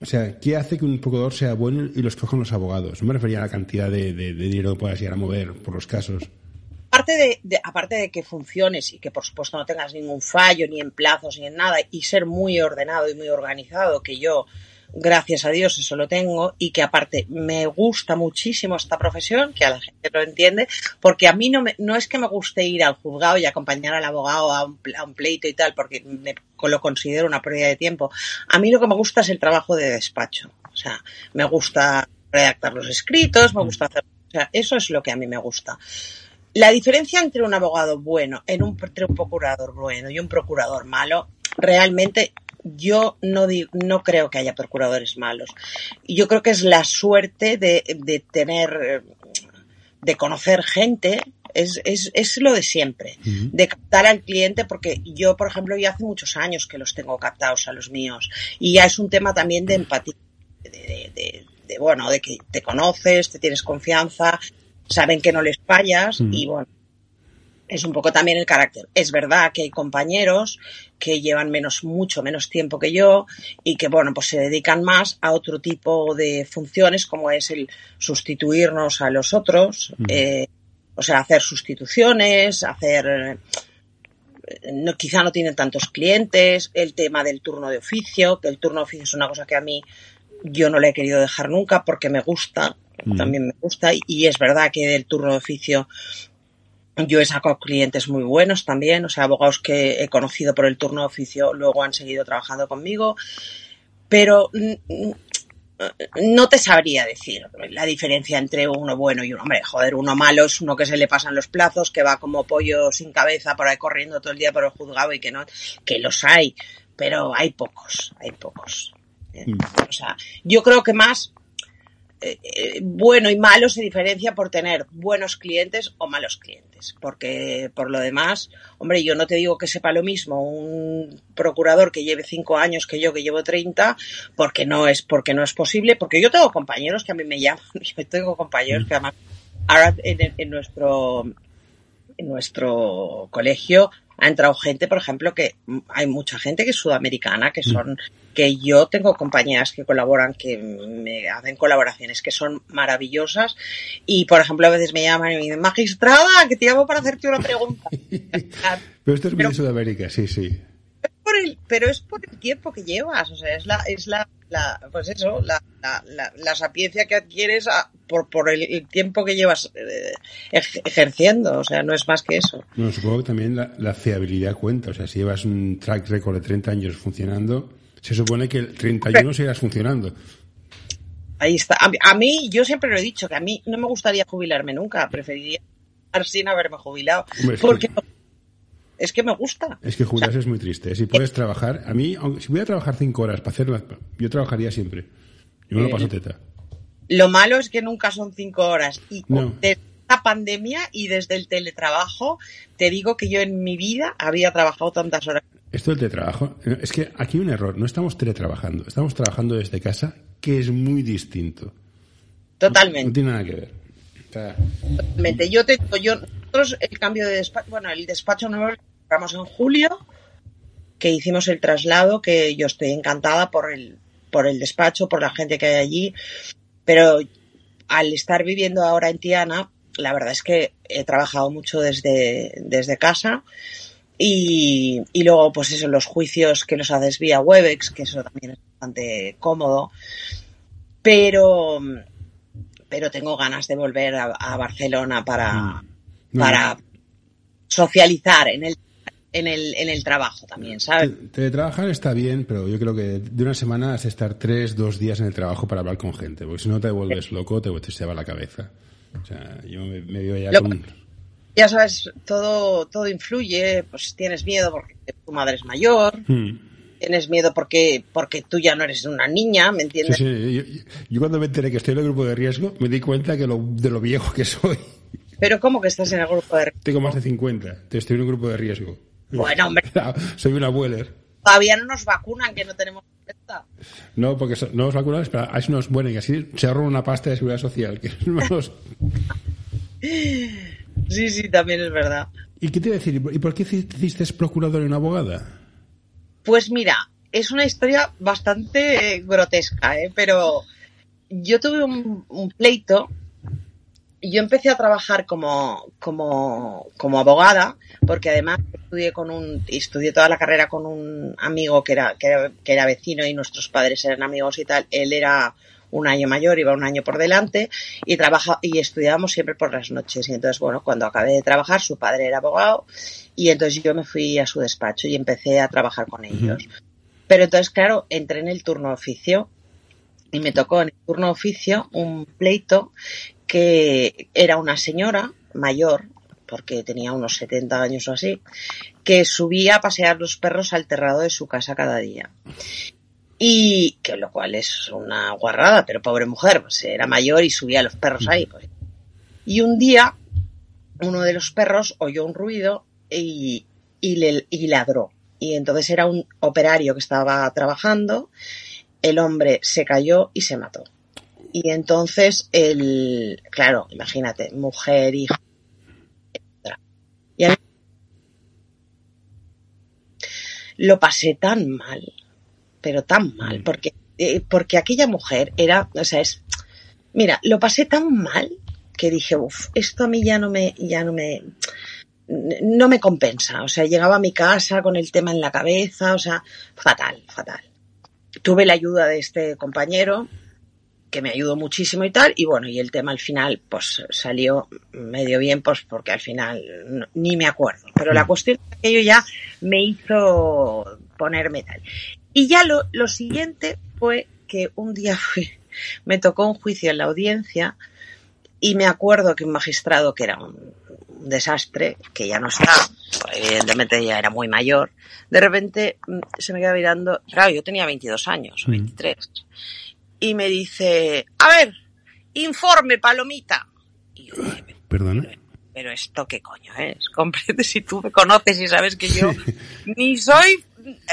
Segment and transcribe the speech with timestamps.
[0.00, 3.00] o sea, qué hace que un procurador sea bueno y lo escojan los abogados.
[3.02, 5.54] No me refería a la cantidad de, de- de dinero que puedas llegar a mover
[5.54, 6.24] por los casos.
[6.90, 10.66] Aparte de, de- aparte de que funciones y que por supuesto no tengas ningún fallo
[10.68, 14.46] ni en plazos ni en nada y ser muy ordenado y muy organizado que yo
[14.90, 19.66] gracias a Dios eso lo tengo y que aparte me gusta muchísimo esta profesión que
[19.66, 20.66] a la gente lo entiende
[21.00, 23.92] porque a mí no me, no es que me guste ir al juzgado y acompañar
[23.94, 27.68] al abogado a un, a un pleito y tal porque me, lo considero una pérdida
[27.68, 28.10] de tiempo.
[28.48, 30.50] A mí lo que me gusta es el trabajo de despacho.
[30.72, 30.98] O sea
[31.34, 35.16] me gusta redactar los escritos me gusta hacer o sea eso es lo que a
[35.16, 35.78] mí me gusta
[36.58, 40.84] la diferencia entre un abogado bueno, en un, entre un procurador bueno y un procurador
[40.84, 42.32] malo, realmente
[42.64, 45.50] yo no, di- no creo que haya procuradores malos.
[46.06, 49.04] Yo creo que es la suerte de, de tener,
[50.02, 51.20] de conocer gente,
[51.54, 55.90] es, es, es lo de siempre, de captar al cliente, porque yo, por ejemplo, ya
[55.90, 58.28] hace muchos años que los tengo captados a los míos.
[58.58, 60.14] Y ya es un tema también de empatía,
[60.64, 61.12] de-
[61.68, 64.38] de, bueno, de que te conoces, te tienes confianza,
[64.88, 66.68] saben que no les fallas y bueno,
[67.68, 68.88] es un poco también el carácter.
[68.94, 70.58] Es verdad que hay compañeros
[70.98, 73.26] que llevan menos, mucho menos tiempo que yo
[73.62, 77.68] y que, bueno, pues se dedican más a otro tipo de funciones como es el
[77.98, 80.46] sustituirnos a los otros, eh,
[80.94, 87.40] o sea, hacer sustituciones, hacer, eh, no, quizá no tienen tantos clientes, el tema del
[87.40, 89.82] turno de oficio, que el turno de oficio es una cosa que a mí
[90.42, 92.76] yo no le he querido dejar nunca porque me gusta,
[93.16, 95.88] también me gusta y es verdad que del turno de oficio
[97.06, 100.78] yo he sacado clientes muy buenos también, o sea, abogados que he conocido por el
[100.78, 103.16] turno de oficio luego han seguido trabajando conmigo,
[104.08, 104.50] pero
[106.20, 110.44] no te sabría decir la diferencia entre uno bueno y uno, hombre, joder, uno malo
[110.44, 113.68] es uno que se le pasan los plazos, que va como pollo sin cabeza por
[113.68, 115.44] ahí corriendo todo el día por el juzgado y que no,
[115.84, 116.56] que los hay,
[116.96, 118.92] pero hay pocos, hay pocos.
[119.34, 119.58] Mm.
[119.88, 121.32] O sea, yo creo que más
[122.20, 126.96] eh, eh, bueno y malo se diferencia por tener buenos clientes o malos clientes.
[127.00, 131.92] Porque por lo demás, hombre, yo no te digo que sepa lo mismo un procurador
[131.92, 133.96] que lleve cinco años que yo que llevo 30,
[134.36, 137.40] porque no es, porque no es posible, porque yo tengo compañeros que a mí me
[137.40, 137.62] llaman,
[138.08, 139.14] tengo compañeros que además
[139.66, 141.24] ahora en nuestro
[142.16, 145.54] en nuestro colegio ha entrado gente, por ejemplo, que
[145.88, 147.96] hay mucha gente que es sudamericana, que son,
[148.34, 153.56] que yo tengo compañeras que colaboran, que me hacen colaboraciones que son maravillosas
[154.06, 157.00] y, por ejemplo, a veces me llaman y me dicen, magistrada, que te llamo para
[157.00, 157.88] hacerte una pregunta.
[159.04, 160.60] pero esto es muy de Sudamérica, sí, sí.
[161.66, 165.08] Pero es por el tiempo que llevas, o sea, es la, es la, la pues
[165.08, 167.68] eso, la, la, la, sapiencia que adquieres
[168.06, 170.12] por, por el, tiempo que llevas eh,
[170.84, 172.64] ejerciendo, o sea, no es más que eso.
[172.76, 176.40] No, supongo que también la, fiabilidad cuenta, o sea, si llevas un track record de
[176.40, 180.12] 30 años funcionando, se supone que el 31 sigas funcionando.
[181.40, 181.76] Ahí está.
[181.80, 185.08] A, mí, yo siempre lo he dicho, que a mí no me gustaría jubilarme nunca,
[185.08, 185.60] preferiría
[186.06, 187.26] estar sin haberme jubilado.
[187.60, 187.88] porque
[188.98, 189.78] es que me gusta.
[189.82, 190.94] Es que jubilarse es muy triste.
[190.94, 193.80] Si puedes trabajar, a mí, si voy a trabajar cinco horas para hacerlo,
[194.18, 195.06] yo trabajaría siempre.
[195.70, 196.38] Yo me lo paso teta.
[197.08, 199.00] Lo malo es que nunca son cinco horas.
[199.08, 199.78] Y desde
[200.08, 202.38] la pandemia y desde el teletrabajo,
[202.76, 205.42] te digo que yo en mi vida había trabajado tantas horas.
[205.70, 207.76] Esto del teletrabajo, es que aquí hay un error.
[207.76, 211.72] No estamos teletrabajando, estamos trabajando desde casa, que es muy distinto.
[212.56, 213.04] Totalmente.
[213.04, 213.70] No, tiene nada que ver.
[214.30, 215.48] Totalmente.
[215.48, 218.74] Yo te yo, nosotros el cambio de despacho, bueno, el despacho nuevo
[219.08, 219.98] compramos en julio,
[220.98, 223.98] que hicimos el traslado, que yo estoy encantada por el,
[224.30, 226.14] por el despacho, por la gente que hay allí,
[226.84, 227.18] pero
[227.88, 232.98] al estar viviendo ahora en Tiana, la verdad es que he trabajado mucho desde, desde
[232.98, 233.44] casa
[234.18, 238.52] y, y luego pues eso, los juicios que los haces vía Webex, que eso también
[238.52, 239.90] es bastante cómodo,
[241.00, 241.80] pero,
[242.90, 245.82] pero tengo ganas de volver a, Barcelona para,
[246.32, 246.38] mm.
[246.38, 246.76] para
[247.68, 248.76] socializar en el
[249.32, 251.10] en el, en el trabajo también, ¿sabes?
[251.32, 254.98] Teletrabajar está bien, pero yo creo que de una semana has de estar tres, dos
[254.98, 257.70] días en el trabajo para hablar con gente, porque si no te vuelves loco, te,
[257.80, 258.70] te se va la cabeza.
[259.20, 260.82] O sea, yo me, veo ya con...
[261.56, 266.98] Ya sabes, todo, todo influye, pues tienes miedo porque tu madre es mayor, hmm.
[267.00, 270.18] tienes miedo porque, porque tú ya no eres una niña, ¿me entiendes?
[270.18, 270.84] Sí, sí.
[271.10, 273.46] Yo, cuando me enteré que estoy en el grupo de riesgo, me di cuenta que
[273.46, 274.78] lo, de lo viejo que soy.
[275.40, 276.80] ¿Pero cómo que estás en el grupo de riesgo?
[276.84, 279.07] Tengo más de 50, estoy en un grupo de riesgo.
[279.30, 279.90] Bueno, hombre.
[280.36, 281.14] Soy una abueler.
[281.44, 283.04] Todavía no nos vacunan, que no tenemos
[284.16, 287.04] No, porque no nos vacunan, pero a eso nos mueren y así se ahorran una
[287.04, 288.00] pasta de seguridad social.
[288.00, 288.10] Que
[291.08, 292.28] sí, sí, también es verdad.
[292.60, 293.22] ¿Y qué te iba a decir?
[293.32, 295.46] ¿Y por qué hiciste procurador y una abogada?
[296.42, 296.96] Pues mira,
[297.30, 300.10] es una historia bastante grotesca, ¿eh?
[300.14, 300.62] pero
[301.30, 303.08] yo tuve un, un pleito
[304.20, 307.76] yo empecé a trabajar como, como, como abogada,
[308.06, 312.26] porque además estudié con un, estudié toda la carrera con un amigo que era, que
[312.26, 314.86] era, que era vecino y nuestros padres eran amigos y tal.
[314.90, 315.54] Él era
[315.90, 317.70] un año mayor, iba un año por delante
[318.04, 320.28] y trabaja, y estudiábamos siempre por las noches.
[320.28, 322.86] Y entonces, bueno, cuando acabé de trabajar, su padre era abogado
[323.36, 326.68] y entonces yo me fui a su despacho y empecé a trabajar con ellos.
[327.26, 329.48] Pero entonces, claro, entré en el turno oficio
[330.30, 332.92] y me tocó en el turno oficio un pleito
[333.48, 336.04] que era una señora mayor,
[336.46, 338.40] porque tenía unos 70 años o así,
[339.02, 342.30] que subía a pasear los perros al terrado de su casa cada día.
[343.38, 347.82] Y que lo cual es una guarrada, pero pobre mujer, pues era mayor y subía
[347.82, 348.46] los perros ahí.
[348.46, 348.66] Pues.
[349.46, 350.14] Y un día,
[351.00, 353.64] uno de los perros oyó un ruido y,
[354.00, 355.10] y, y ladró.
[355.38, 358.28] Y entonces era un operario que estaba trabajando,
[359.00, 360.84] el hombre se cayó y se mató.
[361.52, 365.40] Y entonces, el, claro, imagínate, mujer, hija,
[367.36, 367.56] y a mí
[370.76, 372.12] lo pasé tan mal,
[372.80, 373.64] pero tan mal, mm.
[373.64, 376.42] porque, eh, porque aquella mujer era, o sea, es,
[377.12, 378.50] mira, lo pasé tan mal
[378.96, 381.42] que dije, uff, esto a mí ya no me, ya no me,
[382.26, 383.62] no me compensa.
[383.62, 386.42] O sea, llegaba a mi casa con el tema en la cabeza, o sea,
[386.74, 387.60] fatal, fatal.
[388.42, 390.28] Tuve la ayuda de este compañero
[391.10, 394.68] que me ayudó muchísimo y tal, y bueno, y el tema al final, pues salió
[394.92, 397.86] medio bien, pues porque al final no- ni me acuerdo.
[397.94, 399.24] Pero la cuestión es que yo ya
[399.62, 401.80] me hizo ponerme tal.
[402.34, 405.50] Y ya lo, lo siguiente fue que un día fui,
[406.04, 407.76] me tocó un juicio en la audiencia
[408.60, 410.56] y me acuerdo que un magistrado que era un,
[411.08, 412.70] un desastre, que ya no está,
[413.22, 414.90] pues, evidentemente ya era muy mayor,
[415.30, 419.16] de repente mm, se me queda mirando, claro, yo tenía 22 años, o 23,
[420.20, 421.74] y me dice, a ver,
[422.34, 423.68] informe, palomita.
[424.14, 425.28] Y yo dije, Perdona.
[425.74, 429.30] pero esto qué coño es, comprende si tú me conoces y sabes que yo
[429.96, 430.64] ni soy,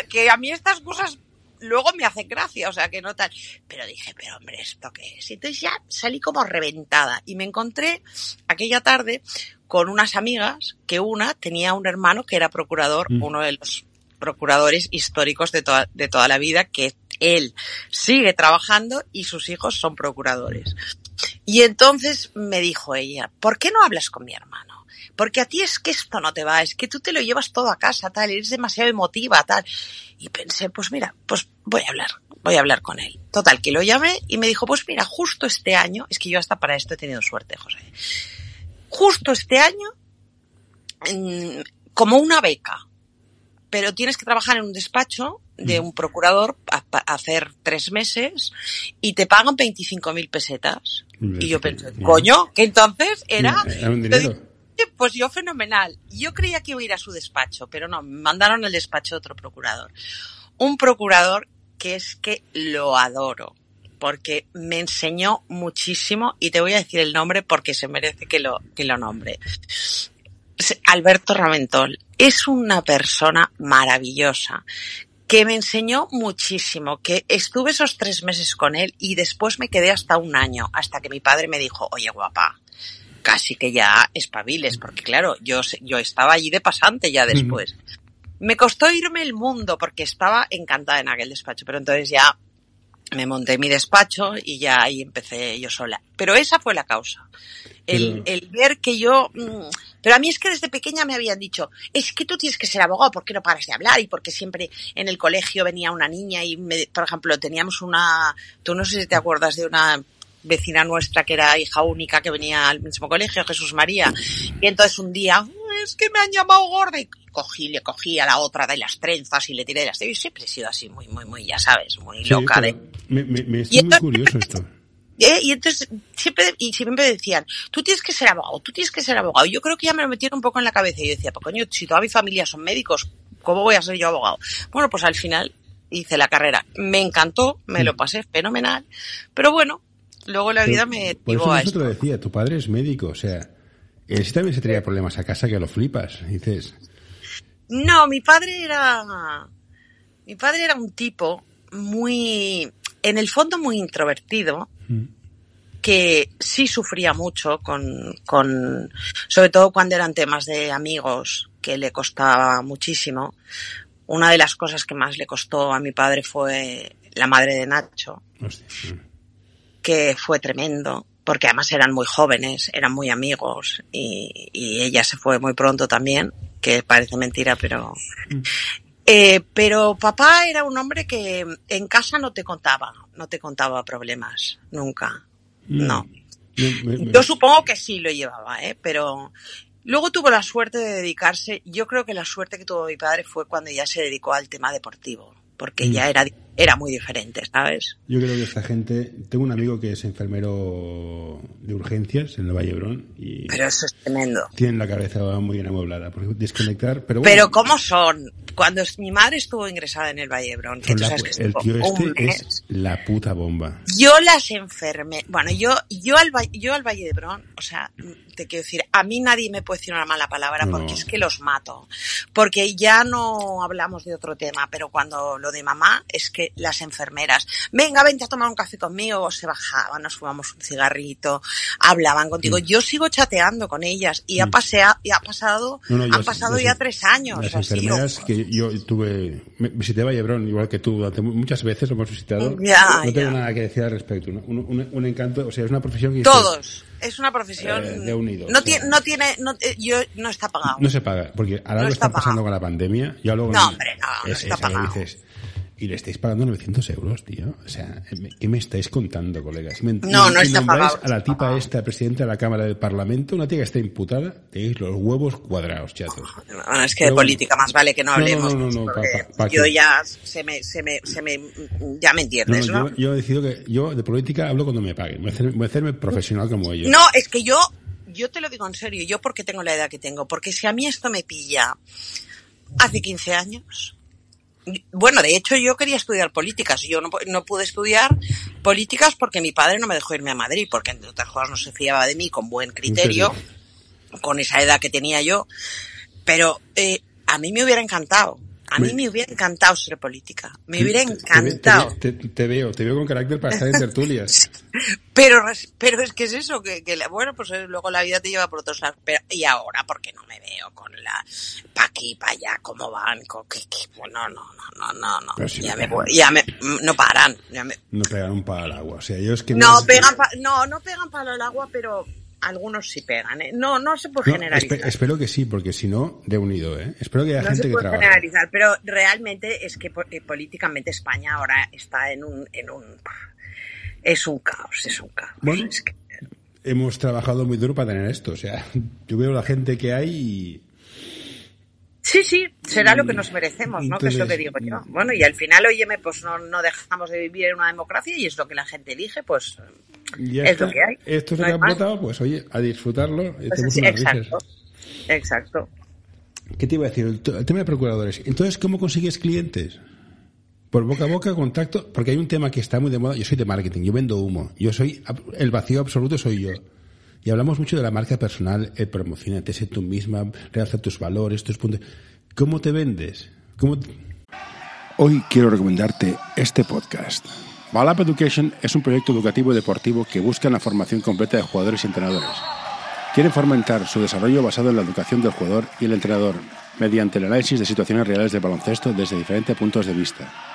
[0.10, 1.18] que a mí estas cosas
[1.62, 3.32] luego me hacen gracia, o sea que no tal.
[3.68, 5.32] Pero dije, pero hombre, ¿esto qué es?
[5.32, 8.02] Y entonces ya salí como reventada y me encontré
[8.48, 9.22] aquella tarde
[9.68, 13.24] con unas amigas que una tenía un hermano que era procurador, Mm.
[13.24, 13.86] uno de los
[14.20, 17.54] procuradores históricos de toda, de toda la vida, que él
[17.90, 20.76] sigue trabajando y sus hijos son procuradores.
[21.46, 24.86] Y entonces me dijo ella, ¿por qué no hablas con mi hermano?
[25.16, 27.54] Porque a ti es que esto no te va, es que tú te lo llevas
[27.54, 29.64] todo a casa, tal, eres demasiado emotiva, tal.
[30.18, 32.10] Y pensé, pues mira, pues voy a hablar,
[32.44, 33.20] voy a hablar con él.
[33.32, 36.40] Total, que lo llamé y me dijo, pues mira, justo este año, es que yo
[36.40, 37.80] hasta para esto he tenido suerte, José.
[38.90, 39.90] Justo este año,
[41.14, 41.62] mm,
[41.94, 42.88] como una beca,
[43.76, 48.54] pero tienes que trabajar en un despacho de un procurador a, a hacer tres meses
[49.02, 51.04] y te pagan 25.000 pesetas.
[51.20, 53.66] Y yo pensé, coño, que entonces era...
[53.68, 54.38] Era un dinero.
[54.96, 55.98] Pues yo fenomenal.
[56.10, 59.16] Yo creía que iba a ir a su despacho, pero no, me mandaron al despacho
[59.16, 59.92] de otro procurador.
[60.58, 63.56] Un procurador que es que lo adoro,
[64.00, 68.40] porque me enseñó muchísimo y te voy a decir el nombre porque se merece que
[68.40, 69.38] lo, que lo nombre.
[70.86, 74.64] Alberto Ramentol es una persona maravillosa
[75.28, 79.92] que me enseñó muchísimo, que estuve esos tres meses con él y después me quedé
[79.92, 82.60] hasta un año, hasta que mi padre me dijo, oye guapa,
[83.22, 87.76] casi que ya espabiles, porque claro, yo, yo estaba allí de pasante ya después.
[88.40, 92.38] Me costó irme el mundo porque estaba encantada en aquel despacho, pero entonces ya
[93.16, 96.02] me monté mi despacho y ya ahí empecé yo sola.
[96.16, 97.28] Pero esa fue la causa.
[97.88, 99.32] El, el ver que yo...
[100.06, 102.68] Pero a mí es que desde pequeña me habían dicho, es que tú tienes que
[102.68, 104.00] ser abogado, ¿por qué no paras de hablar?
[104.00, 108.36] Y porque siempre en el colegio venía una niña y, me, por ejemplo, teníamos una...
[108.62, 110.00] Tú no sé si te acuerdas de una
[110.44, 114.14] vecina nuestra que era hija única que venía al mismo colegio, Jesús María.
[114.62, 115.44] Y entonces un día,
[115.84, 119.00] es que me han llamado gorda y cogí, le cogí a la otra de las
[119.00, 120.00] trenzas y le tiré de las...
[120.04, 122.62] Y siempre he sido así, muy, muy, muy, ya sabes, muy sí, loca.
[122.62, 122.76] De...
[123.08, 124.64] Me, me, me está muy curioso esto.
[125.18, 125.40] ¿Eh?
[125.42, 129.18] Y entonces siempre, y siempre decían, tú tienes que ser abogado, tú tienes que ser
[129.18, 129.46] abogado.
[129.46, 131.32] Yo creo que ya me lo metieron un poco en la cabeza y yo decía,
[131.32, 133.10] pues coño, si toda mi familia son médicos,
[133.42, 134.38] ¿cómo voy a ser yo abogado?
[134.72, 135.54] Bueno, pues al final
[135.90, 136.66] hice la carrera.
[136.76, 138.86] Me encantó, me lo pasé fenomenal,
[139.34, 139.82] pero bueno,
[140.26, 141.80] luego la vida me Por eso a esto.
[141.80, 143.50] decía, tu padre es médico, o sea,
[144.08, 146.76] él también se traía problemas a casa que lo flipas, dices.
[147.70, 149.48] No, mi padre era,
[150.26, 154.70] mi padre era un tipo muy, en el fondo muy introvertido.
[155.86, 158.92] Que sí sufría mucho con, con,
[159.28, 163.36] sobre todo cuando eran temas de amigos, que le costaba muchísimo.
[164.08, 167.68] Una de las cosas que más le costó a mi padre fue la madre de
[167.68, 168.98] Nacho, Hostia.
[169.84, 175.18] que fue tremendo, porque además eran muy jóvenes, eran muy amigos, y, y ella se
[175.18, 177.94] fue muy pronto también, que parece mentira, pero...
[178.32, 178.42] Mm.
[179.08, 183.86] Eh, pero papá era un hombre que en casa no te contaba, no te contaba
[183.86, 185.28] problemas, nunca.
[185.68, 186.08] No.
[186.56, 188.78] Yo supongo que sí lo llevaba, ¿eh?
[188.82, 189.32] Pero
[189.84, 193.24] luego tuvo la suerte de dedicarse, yo creo que la suerte que tuvo mi padre
[193.24, 195.92] fue cuando ya se dedicó al tema deportivo, porque mm.
[195.92, 196.26] ya era,
[196.58, 197.98] era muy diferente, ¿sabes?
[198.08, 202.54] Yo creo que esta gente, tengo un amigo que es enfermero de urgencias en el
[202.54, 204.42] Valle Brón y pero eso es tremendo.
[204.56, 208.32] Tienen la cabeza muy bien amueblada, porque desconectar, pero bueno, Pero ¿cómo son?
[208.56, 212.04] Cuando mi madre estuvo ingresada en el Vallebrón, que tú sabes que el tío este
[212.04, 213.82] un mes, es la puta bomba.
[213.98, 215.24] yo las enfermé.
[215.28, 217.92] Bueno, yo, yo al, yo al Valle de Brón, o sea,
[218.36, 221.06] te quiero decir, a mí nadie me puede decir una mala palabra No, porque es
[221.06, 221.88] que los mato.
[222.34, 226.82] Porque ya no hablamos de otro tema, pero cuando lo de mamá es que las
[226.82, 231.42] enfermeras, venga, vente a tomar un café conmigo, se bajaban, nos fumamos un cigarrito,
[231.80, 232.58] hablaban contigo.
[232.58, 235.94] Yo sigo chateando con ellas y ha, pasea, y ha pasado, Mm.
[235.94, 237.40] No, no, yo- han pasado yo ya tres años.
[237.42, 241.64] Las así, enfermeras o- que yo tuve, visité Vallebrón, igual que tú, durante mu- muchas
[241.64, 242.56] veces lo hemos visitado.
[242.60, 243.32] Ya, no tengo ya.
[243.32, 244.30] nada que decir al respecto.
[244.32, 246.22] Un, un- un encanto, o sea, es una profesión que...
[246.24, 246.84] Todos.
[247.02, 247.84] Es una profesión.
[247.84, 250.78] Eh, de unido, no, tiene, no tiene, no, eh, yo, no está pagado.
[250.80, 252.44] No se paga, porque ahora No lo está están pasando pagado.
[252.44, 253.18] con la pandemia.
[253.24, 254.86] Ya luego No, hombre, no, no es- está es pagado.
[254.94, 255.20] dices,
[255.78, 257.54] Y le estáis pagando 900 euros, tío.
[257.66, 258.02] O sea,
[258.40, 259.84] ¿qué me estáis contando, colegas?
[259.84, 261.00] no, no está pagado.
[261.04, 264.34] A la tipa esta, presidenta de la Cámara del Parlamento, una tía que está imputada,
[264.50, 266.30] tenéis los huevos cuadrados, chatos.
[266.86, 268.56] Es que de política más vale que no hablemos.
[268.56, 271.40] No, no, no, yo ya se me, se me, se me,
[272.00, 272.96] ya me entiendes, ¿no?
[272.96, 275.22] Yo, he decidido que yo de política hablo cuando me paguen.
[275.22, 276.90] Voy a, hacerme profesional como ellos.
[276.90, 277.60] No, es que yo,
[278.08, 280.68] yo te lo digo en serio, yo porque tengo la edad que tengo, porque si
[280.68, 281.76] a mí esto me pilla
[282.80, 283.98] hace 15 años,
[284.92, 286.82] bueno, de hecho yo quería estudiar políticas.
[286.82, 288.18] Yo no, no, pude estudiar
[288.64, 291.58] políticas porque mi padre no me dejó irme a Madrid, porque entre otras cosas no
[291.58, 293.34] se fiaba de mí con buen criterio,
[294.22, 295.48] con esa edad que tenía yo.
[296.24, 300.52] Pero eh, a mí me hubiera encantado a mí me hubiera encantado ser política.
[300.68, 301.96] Me hubiera encantado.
[302.00, 304.50] Te, veo, te veo con carácter para estar en tertulias.
[305.14, 305.44] pero,
[305.78, 308.60] pero es que es eso, que, bueno, pues eh, luego la vida te lleva por
[308.60, 308.98] otros lados.
[309.30, 311.24] y ahora, porque no me veo con la
[311.74, 313.60] pa' aquí, pa' allá, cómo van, con, que,
[314.12, 314.42] no, no,
[314.78, 316.44] no, no, no, ya, me, ya me,
[316.82, 317.38] no paran.
[317.92, 318.98] No pegan un palo al agua.
[318.98, 322.06] O sea, ellos que no, pegan, no, no pegan palo al agua, pero
[322.46, 323.52] algunos sí pegan, ¿eh?
[323.54, 324.88] No, no se puede generalizar.
[324.88, 326.94] espero que sí, porque si no, de unido, ¿eh?
[327.00, 328.04] Espero que haya gente que trabaje.
[328.04, 332.84] generalizar, pero realmente es que eh, políticamente España ahora está en un, en un...
[334.04, 335.32] Es un caos, es un caos.
[335.42, 335.68] Bueno,
[336.64, 338.66] hemos trabajado muy duro para tener esto, o sea,
[339.08, 340.62] yo veo la gente que hay y
[342.06, 343.98] Sí, sí, será lo que nos merecemos, ¿no?
[343.98, 344.80] que es lo que digo yo.
[344.90, 348.28] Bueno, y al final, óyeme, pues no, no dejamos de vivir en una democracia y
[348.28, 349.58] es lo que la gente elige, pues
[350.16, 350.98] es lo que hay.
[351.04, 353.36] Esto se ha votado, pues oye, a disfrutarlo.
[353.36, 354.38] Pues exacto,
[355.08, 355.70] exacto.
[356.60, 357.08] ¿Qué te iba a decir?
[357.08, 358.22] El, tema de procuradores.
[358.24, 359.80] Entonces, ¿cómo consigues clientes?
[360.70, 363.16] Por boca a boca, contacto, porque hay un tema que está muy de moda.
[363.16, 364.52] Yo soy de marketing, yo vendo humo.
[364.60, 365.04] Yo soy,
[365.40, 366.52] el vacío absoluto soy yo.
[367.26, 371.44] Y hablamos mucho de la marca personal, el promocionate, sé tú misma, realza tus valores,
[371.44, 371.82] tus puntos.
[372.36, 373.32] ¿Cómo te vendes?
[373.58, 373.80] ¿Cómo
[374.98, 377.26] Hoy quiero recomendarte este podcast.
[377.72, 381.84] Balap Education es un proyecto educativo y deportivo que busca la formación completa de jugadores
[381.84, 382.30] y entrenadores.
[383.16, 386.36] Quieren fomentar su desarrollo basado en la educación del jugador y el entrenador,
[386.78, 390.55] mediante el análisis de situaciones reales de baloncesto desde diferentes puntos de vista.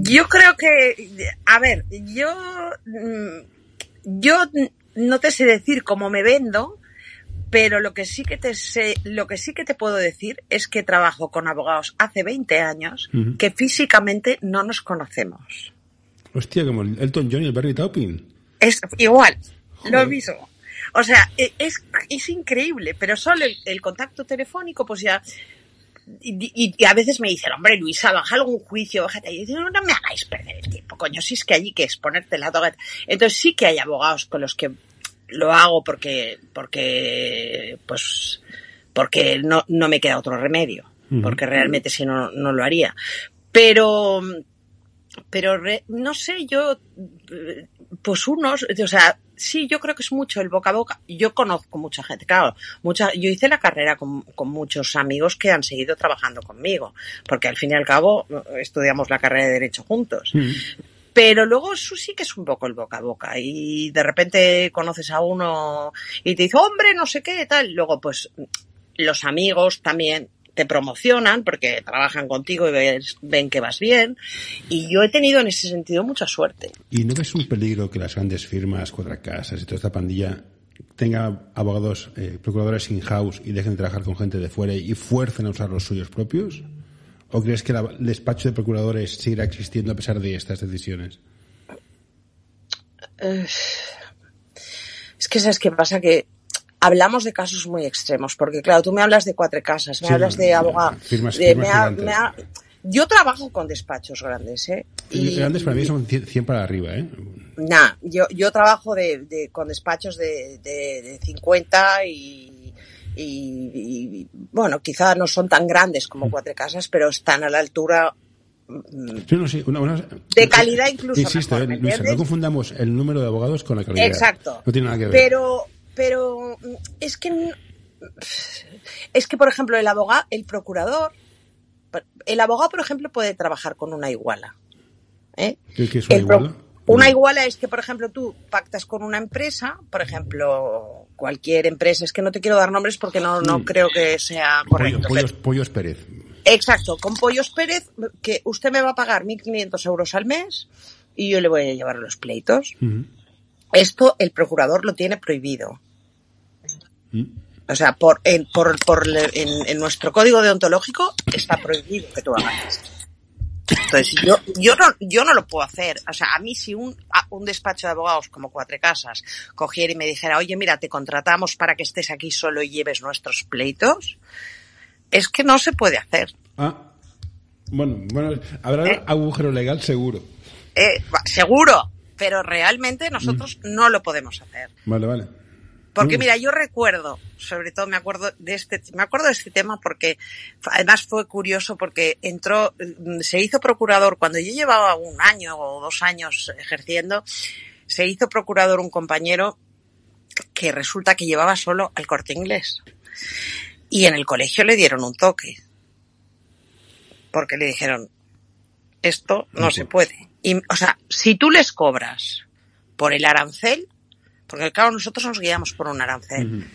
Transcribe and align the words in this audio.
Yo 0.00 0.28
creo 0.28 0.56
que, 0.56 1.28
a 1.44 1.58
ver, 1.58 1.84
yo, 1.90 2.34
mm, 2.86 3.38
yo 4.04 4.44
no 4.94 5.20
te 5.20 5.30
sé 5.30 5.44
decir 5.44 5.84
cómo 5.84 6.10
me 6.10 6.22
vendo, 6.22 6.78
pero 7.50 7.80
lo 7.80 7.92
que 7.92 8.06
sí 8.06 8.22
que 8.22 8.38
te 8.38 8.54
sé, 8.54 8.94
lo 9.04 9.26
que 9.26 9.36
sí 9.36 9.52
que 9.52 9.64
te 9.64 9.74
puedo 9.74 9.96
decir 9.96 10.42
es 10.48 10.68
que 10.68 10.82
trabajo 10.82 11.30
con 11.30 11.48
abogados 11.48 11.94
hace 11.98 12.22
20 12.22 12.60
años 12.60 13.10
que 13.38 13.50
físicamente 13.50 14.38
no 14.40 14.62
nos 14.62 14.80
conocemos. 14.80 15.74
Hostia, 16.34 16.64
como 16.64 16.82
el 16.82 16.98
Elton 16.98 17.28
John 17.30 17.42
y 17.42 17.46
el 17.46 17.52
Barry 17.52 17.74
Taupin. 17.74 18.26
Es 18.58 18.80
igual, 18.96 19.36
lo 19.90 20.06
mismo. 20.06 20.48
O 20.94 21.02
sea, 21.02 21.30
e, 21.36 21.52
es, 21.58 21.84
es 22.08 22.28
increíble, 22.28 22.94
pero 22.98 23.16
solo 23.16 23.44
el 23.64 23.80
contacto 23.80 24.24
telefónico, 24.24 24.86
pues 24.86 25.00
ya 25.02 25.22
y, 26.20 26.84
a 26.84 26.94
veces 26.94 27.20
me 27.20 27.28
dicen, 27.28 27.52
hombre, 27.52 27.76
Luisa, 27.76 28.12
baja 28.12 28.36
algún 28.36 28.58
juicio, 28.58 29.04
bájate. 29.04 29.32
Y 29.32 29.46
yo 29.46 29.60
no, 29.60 29.70
no 29.70 29.82
me 29.82 29.92
hagáis 29.92 30.24
perder 30.24 30.56
el 30.56 30.70
tiempo, 30.70 30.96
coño, 30.96 31.20
si 31.20 31.34
es 31.34 31.44
que 31.44 31.54
allí 31.54 31.72
que 31.72 31.84
es 31.84 31.96
ponerte 31.96 32.38
la 32.38 32.50
toga. 32.50 32.74
Entonces 33.06 33.38
sí 33.38 33.54
que 33.54 33.66
hay 33.66 33.78
abogados 33.78 34.26
con 34.26 34.40
los 34.40 34.54
que 34.54 34.70
lo 35.28 35.52
hago 35.52 35.82
porque, 35.82 36.38
porque, 36.52 37.78
pues, 37.86 38.42
porque 38.92 39.38
no, 39.38 39.64
no 39.68 39.88
me 39.88 40.00
queda 40.00 40.18
otro 40.18 40.36
remedio. 40.36 40.88
Porque 41.22 41.44
realmente 41.44 41.90
si 41.90 42.06
no, 42.06 42.30
no 42.30 42.52
lo 42.52 42.64
haría. 42.64 42.96
Pero, 43.50 44.22
pero 45.28 45.60
no 45.88 46.14
sé, 46.14 46.46
yo, 46.46 46.78
pues 48.00 48.26
unos, 48.28 48.64
o 48.82 48.86
sea, 48.86 49.18
sí, 49.42 49.66
yo 49.68 49.80
creo 49.80 49.94
que 49.94 50.02
es 50.02 50.12
mucho 50.12 50.40
el 50.40 50.48
boca 50.48 50.70
a 50.70 50.74
boca. 50.74 51.00
Yo 51.06 51.34
conozco 51.34 51.78
mucha 51.78 52.02
gente, 52.02 52.26
claro, 52.26 52.54
mucha, 52.82 53.12
yo 53.12 53.30
hice 53.30 53.48
la 53.48 53.58
carrera 53.58 53.96
con, 53.96 54.22
con 54.22 54.48
muchos 54.48 54.96
amigos 54.96 55.36
que 55.36 55.50
han 55.50 55.62
seguido 55.62 55.96
trabajando 55.96 56.40
conmigo, 56.42 56.94
porque 57.26 57.48
al 57.48 57.56
fin 57.56 57.70
y 57.70 57.74
al 57.74 57.86
cabo 57.86 58.26
estudiamos 58.58 59.10
la 59.10 59.18
carrera 59.18 59.46
de 59.46 59.52
Derecho 59.52 59.82
juntos. 59.82 60.30
Mm. 60.34 60.50
Pero 61.12 61.44
luego 61.44 61.74
eso 61.74 61.94
sí 61.94 62.14
que 62.14 62.22
es 62.22 62.36
un 62.36 62.44
poco 62.44 62.66
el 62.66 62.72
boca 62.72 62.98
a 62.98 63.02
boca 63.02 63.38
y 63.38 63.90
de 63.90 64.02
repente 64.02 64.70
conoces 64.72 65.10
a 65.10 65.20
uno 65.20 65.92
y 66.24 66.34
te 66.34 66.44
dice, 66.44 66.56
hombre, 66.56 66.94
no 66.94 67.04
sé 67.04 67.22
qué, 67.22 67.44
tal. 67.46 67.72
Luego 67.72 68.00
pues 68.00 68.30
los 68.96 69.24
amigos 69.24 69.82
también 69.82 70.28
te 70.54 70.66
promocionan 70.66 71.44
porque 71.44 71.82
trabajan 71.84 72.28
contigo 72.28 72.68
y 72.68 72.72
ven 73.22 73.50
que 73.50 73.60
vas 73.60 73.78
bien. 73.78 74.16
Y 74.68 74.92
yo 74.92 75.02
he 75.02 75.08
tenido 75.08 75.40
en 75.40 75.48
ese 75.48 75.68
sentido 75.68 76.04
mucha 76.04 76.26
suerte. 76.26 76.72
¿Y 76.90 77.04
no 77.04 77.14
ves 77.14 77.34
un 77.34 77.48
peligro 77.48 77.90
que 77.90 77.98
las 77.98 78.14
grandes 78.14 78.46
firmas, 78.46 78.92
casas 79.22 79.62
y 79.62 79.64
toda 79.64 79.76
esta 79.76 79.92
pandilla 79.92 80.44
tenga 80.96 81.50
abogados, 81.54 82.10
eh, 82.16 82.38
procuradores 82.42 82.90
in-house 82.90 83.40
y 83.44 83.52
dejen 83.52 83.72
de 83.72 83.76
trabajar 83.78 84.02
con 84.02 84.16
gente 84.16 84.38
de 84.38 84.48
fuera 84.48 84.74
y 84.74 84.94
fuercen 84.94 85.46
a 85.46 85.50
usar 85.50 85.70
los 85.70 85.84
suyos 85.84 86.08
propios? 86.08 86.62
¿O 87.30 87.42
crees 87.42 87.62
que 87.62 87.72
el 87.72 87.96
despacho 88.00 88.50
de 88.50 88.54
procuradores 88.54 89.14
seguirá 89.14 89.44
existiendo 89.44 89.92
a 89.92 89.96
pesar 89.96 90.20
de 90.20 90.34
estas 90.34 90.60
decisiones? 90.60 91.18
Eh, 93.18 93.46
es 95.18 95.28
que 95.28 95.40
sabes 95.40 95.58
qué 95.58 95.70
pasa 95.70 96.00
que 96.00 96.26
hablamos 96.82 97.22
de 97.22 97.32
casos 97.32 97.66
muy 97.68 97.86
extremos, 97.86 98.34
porque 98.34 98.60
claro, 98.60 98.82
tú 98.82 98.92
me 98.92 99.00
hablas 99.00 99.24
de 99.24 99.34
cuatro 99.34 99.62
casas, 99.62 100.02
me 100.02 100.08
hablas 100.08 100.36
de 100.36 100.52
abogados, 100.52 100.98
yo 102.82 103.06
trabajo 103.06 103.50
con 103.50 103.68
despachos 103.68 104.20
grandes, 104.22 104.68
¿eh? 104.68 104.84
Y, 105.10 105.36
grandes 105.36 105.62
para 105.62 105.76
mí 105.76 105.84
son 105.84 106.04
100 106.04 106.44
para 106.44 106.64
arriba, 106.64 106.94
¿eh? 106.94 107.08
Nah, 107.56 107.92
yo, 108.02 108.26
yo 108.34 108.50
trabajo 108.50 108.96
de, 108.96 109.48
con 109.52 109.68
despachos 109.68 110.16
de, 110.16 110.58
de, 110.58 111.20
50 111.22 112.06
y, 112.06 112.74
y, 113.14 114.26
bueno, 114.50 114.80
quizá 114.80 115.14
no 115.14 115.28
son 115.28 115.48
tan 115.48 115.68
grandes 115.68 116.08
como 116.08 116.26
mm. 116.26 116.30
cuatro 116.30 116.52
casas, 116.56 116.88
pero 116.88 117.08
están 117.10 117.44
a 117.44 117.50
la 117.50 117.60
altura 117.60 118.12
mm, 118.66 119.18
no, 119.68 120.02
de 120.34 120.48
calidad 120.48 120.88
incluso. 120.90 121.20
Insisto, 121.20 121.58
eh, 121.58 121.66
no 121.68 122.16
confundamos 122.16 122.72
el 122.76 122.96
número 122.96 123.20
de 123.20 123.26
abogados 123.28 123.62
con 123.62 123.76
la 123.76 123.84
calidad. 123.84 124.06
Exacto. 124.06 124.60
No 124.66 124.72
tiene 124.72 124.86
nada 124.86 124.98
que 124.98 125.04
ver. 125.04 125.12
Pero, 125.12 125.66
pero 125.94 126.56
es 127.00 127.16
que 127.16 127.52
es 129.12 129.26
que 129.28 129.36
por 129.36 129.48
ejemplo 129.48 129.76
el 129.76 129.86
abogado 129.86 130.24
el 130.30 130.44
procurador 130.44 131.12
el 132.26 132.40
abogado, 132.40 132.70
por 132.70 132.80
ejemplo, 132.80 133.10
puede 133.10 133.34
trabajar 133.34 133.76
con 133.76 133.92
una 133.92 134.10
iguala. 134.10 134.56
¿eh? 135.36 135.58
¿Qué, 135.76 135.88
qué 135.90 135.98
es 135.98 136.06
una 136.06 136.14
El 136.16 136.22
iguala? 136.22 136.56
Una 136.86 137.10
iguala 137.10 137.44
es 137.44 137.56
que, 137.56 137.68
por 137.68 137.78
ejemplo, 137.78 138.10
tú 138.10 138.34
pactas 138.48 138.86
con 138.86 139.02
una 139.02 139.18
empresa, 139.18 139.78
por 139.90 140.00
ejemplo, 140.00 141.06
cualquier 141.16 141.66
empresa, 141.66 142.04
es 142.06 142.12
que 142.14 142.22
no 142.22 142.32
te 142.32 142.40
quiero 142.40 142.56
dar 142.56 142.72
nombres 142.72 142.96
porque 142.96 143.20
no, 143.20 143.42
no 143.42 143.58
Mm. 143.58 143.64
creo 143.64 143.88
que 143.92 144.18
sea 144.18 144.62
correcto. 144.68 145.06
pollos, 145.06 145.32
pollos 145.34 145.68
Pérez. 145.68 145.98
Exacto, 146.44 146.96
con 146.96 147.14
Pollos 147.14 147.50
Pérez, 147.50 147.90
que 148.22 148.40
usted 148.44 148.72
me 148.72 148.80
va 148.80 148.90
a 148.90 148.94
pagar 148.94 149.24
1.500 149.24 149.84
euros 149.86 150.14
al 150.14 150.24
mes 150.24 150.68
y 151.14 151.30
yo 151.30 151.40
le 151.42 151.48
voy 151.48 151.68
a 151.68 151.74
llevar 151.74 151.96
los 151.96 152.16
pleitos. 152.16 152.74
Esto 153.72 154.16
el 154.18 154.30
procurador 154.30 154.84
lo 154.84 154.94
tiene 154.94 155.16
prohibido. 155.16 155.80
Mm. 157.10 157.24
O 157.68 157.74
sea, 157.74 157.92
por, 157.94 158.20
en, 158.24 158.46
por, 158.52 158.76
por 158.84 159.06
en, 159.08 159.66
en 159.68 159.78
nuestro 159.78 160.12
código 160.12 160.42
deontológico 160.42 161.14
está 161.32 161.56
prohibido 161.56 162.06
que 162.14 162.22
tú 162.22 162.32
hagas. 162.36 162.80
Entonces, 163.70 164.14
yo, 164.26 164.36
yo, 164.58 164.74
no, 164.76 164.86
yo 165.00 165.24
no 165.24 165.32
lo 165.32 165.46
puedo 165.46 165.64
hacer. 165.64 165.98
O 166.10 166.12
sea, 166.12 166.34
a 166.34 166.38
mí 166.40 166.54
si 166.54 166.74
un, 166.74 166.94
a- 167.10 167.26
un 167.30 167.44
despacho 167.44 167.86
de 167.86 167.92
abogados 167.92 168.28
como 168.28 168.50
Cuatro 168.50 168.76
Casas 168.80 169.22
cogiera 169.54 169.92
y 169.92 169.96
me 169.96 170.04
dijera, 170.06 170.36
oye, 170.38 170.56
mira, 170.56 170.76
te 170.78 170.88
contratamos 170.88 171.56
para 171.56 171.74
que 171.76 171.84
estés 171.84 172.10
aquí 172.10 172.30
solo 172.30 172.62
y 172.62 172.68
lleves 172.68 173.00
nuestros 173.00 173.44
pleitos, 173.44 174.18
es 175.10 175.28
que 175.28 175.44
no 175.44 175.58
se 175.58 175.72
puede 175.72 175.96
hacer. 175.96 176.32
Ah, 176.58 176.76
bueno, 177.70 177.96
bueno, 178.12 178.38
habrá 178.62 178.86
¿Eh? 178.88 179.02
agujero 179.06 179.52
legal 179.52 179.80
seguro. 179.80 180.22
Eh, 180.74 181.02
seguro, 181.24 181.90
pero 182.22 182.44
realmente 182.44 183.10
nosotros 183.10 183.58
no 183.64 183.88
lo 183.88 184.00
podemos 184.00 184.40
hacer. 184.40 184.70
Vale, 184.84 185.08
vale. 185.08 185.26
Porque 185.92 186.16
Mm. 186.16 186.20
mira, 186.20 186.36
yo 186.36 186.52
recuerdo, 186.52 187.18
sobre 187.36 187.72
todo 187.72 187.88
me 187.88 187.96
acuerdo 187.96 188.32
de 188.38 188.54
este, 188.54 188.80
me 188.94 189.02
acuerdo 189.02 189.26
de 189.26 189.32
este 189.32 189.50
tema 189.50 189.80
porque 189.80 190.18
además 190.70 191.02
fue 191.02 191.26
curioso 191.26 191.76
porque 191.76 192.18
entró, 192.22 192.74
mm, 192.78 193.22
se 193.22 193.40
hizo 193.40 193.58
procurador 193.58 194.18
cuando 194.18 194.38
yo 194.38 194.52
llevaba 194.52 194.94
un 194.94 195.20
año 195.20 195.58
o 195.58 195.80
dos 195.80 196.00
años 196.04 196.52
ejerciendo, 196.60 197.24
se 197.88 198.06
hizo 198.06 198.28
procurador 198.28 198.78
un 198.78 198.88
compañero 198.88 199.58
que 200.54 200.70
resulta 200.70 201.16
que 201.16 201.26
llevaba 201.26 201.56
solo 201.56 201.90
al 201.96 202.06
corte 202.06 202.34
inglés. 202.34 202.84
Y 203.90 204.04
en 204.04 204.14
el 204.14 204.26
colegio 204.26 204.62
le 204.62 204.76
dieron 204.76 205.02
un 205.02 205.16
toque. 205.16 205.56
Porque 207.32 207.56
le 207.56 207.66
dijeron, 207.66 208.08
esto 209.02 209.48
no 209.50 209.72
se 209.72 209.86
puede. 209.86 210.31
Y, 210.42 210.56
o 210.68 210.76
sea, 210.76 210.98
si 211.08 211.34
tú 211.36 211.50
les 211.50 211.72
cobras 211.72 212.42
por 212.96 213.12
el 213.14 213.24
arancel, 213.24 213.88
porque 214.46 214.72
claro, 214.72 214.90
nosotros 214.90 215.24
nos 215.26 215.40
guiamos 215.40 215.72
por 215.72 215.88
un 215.88 216.00
arancel. 216.02 216.66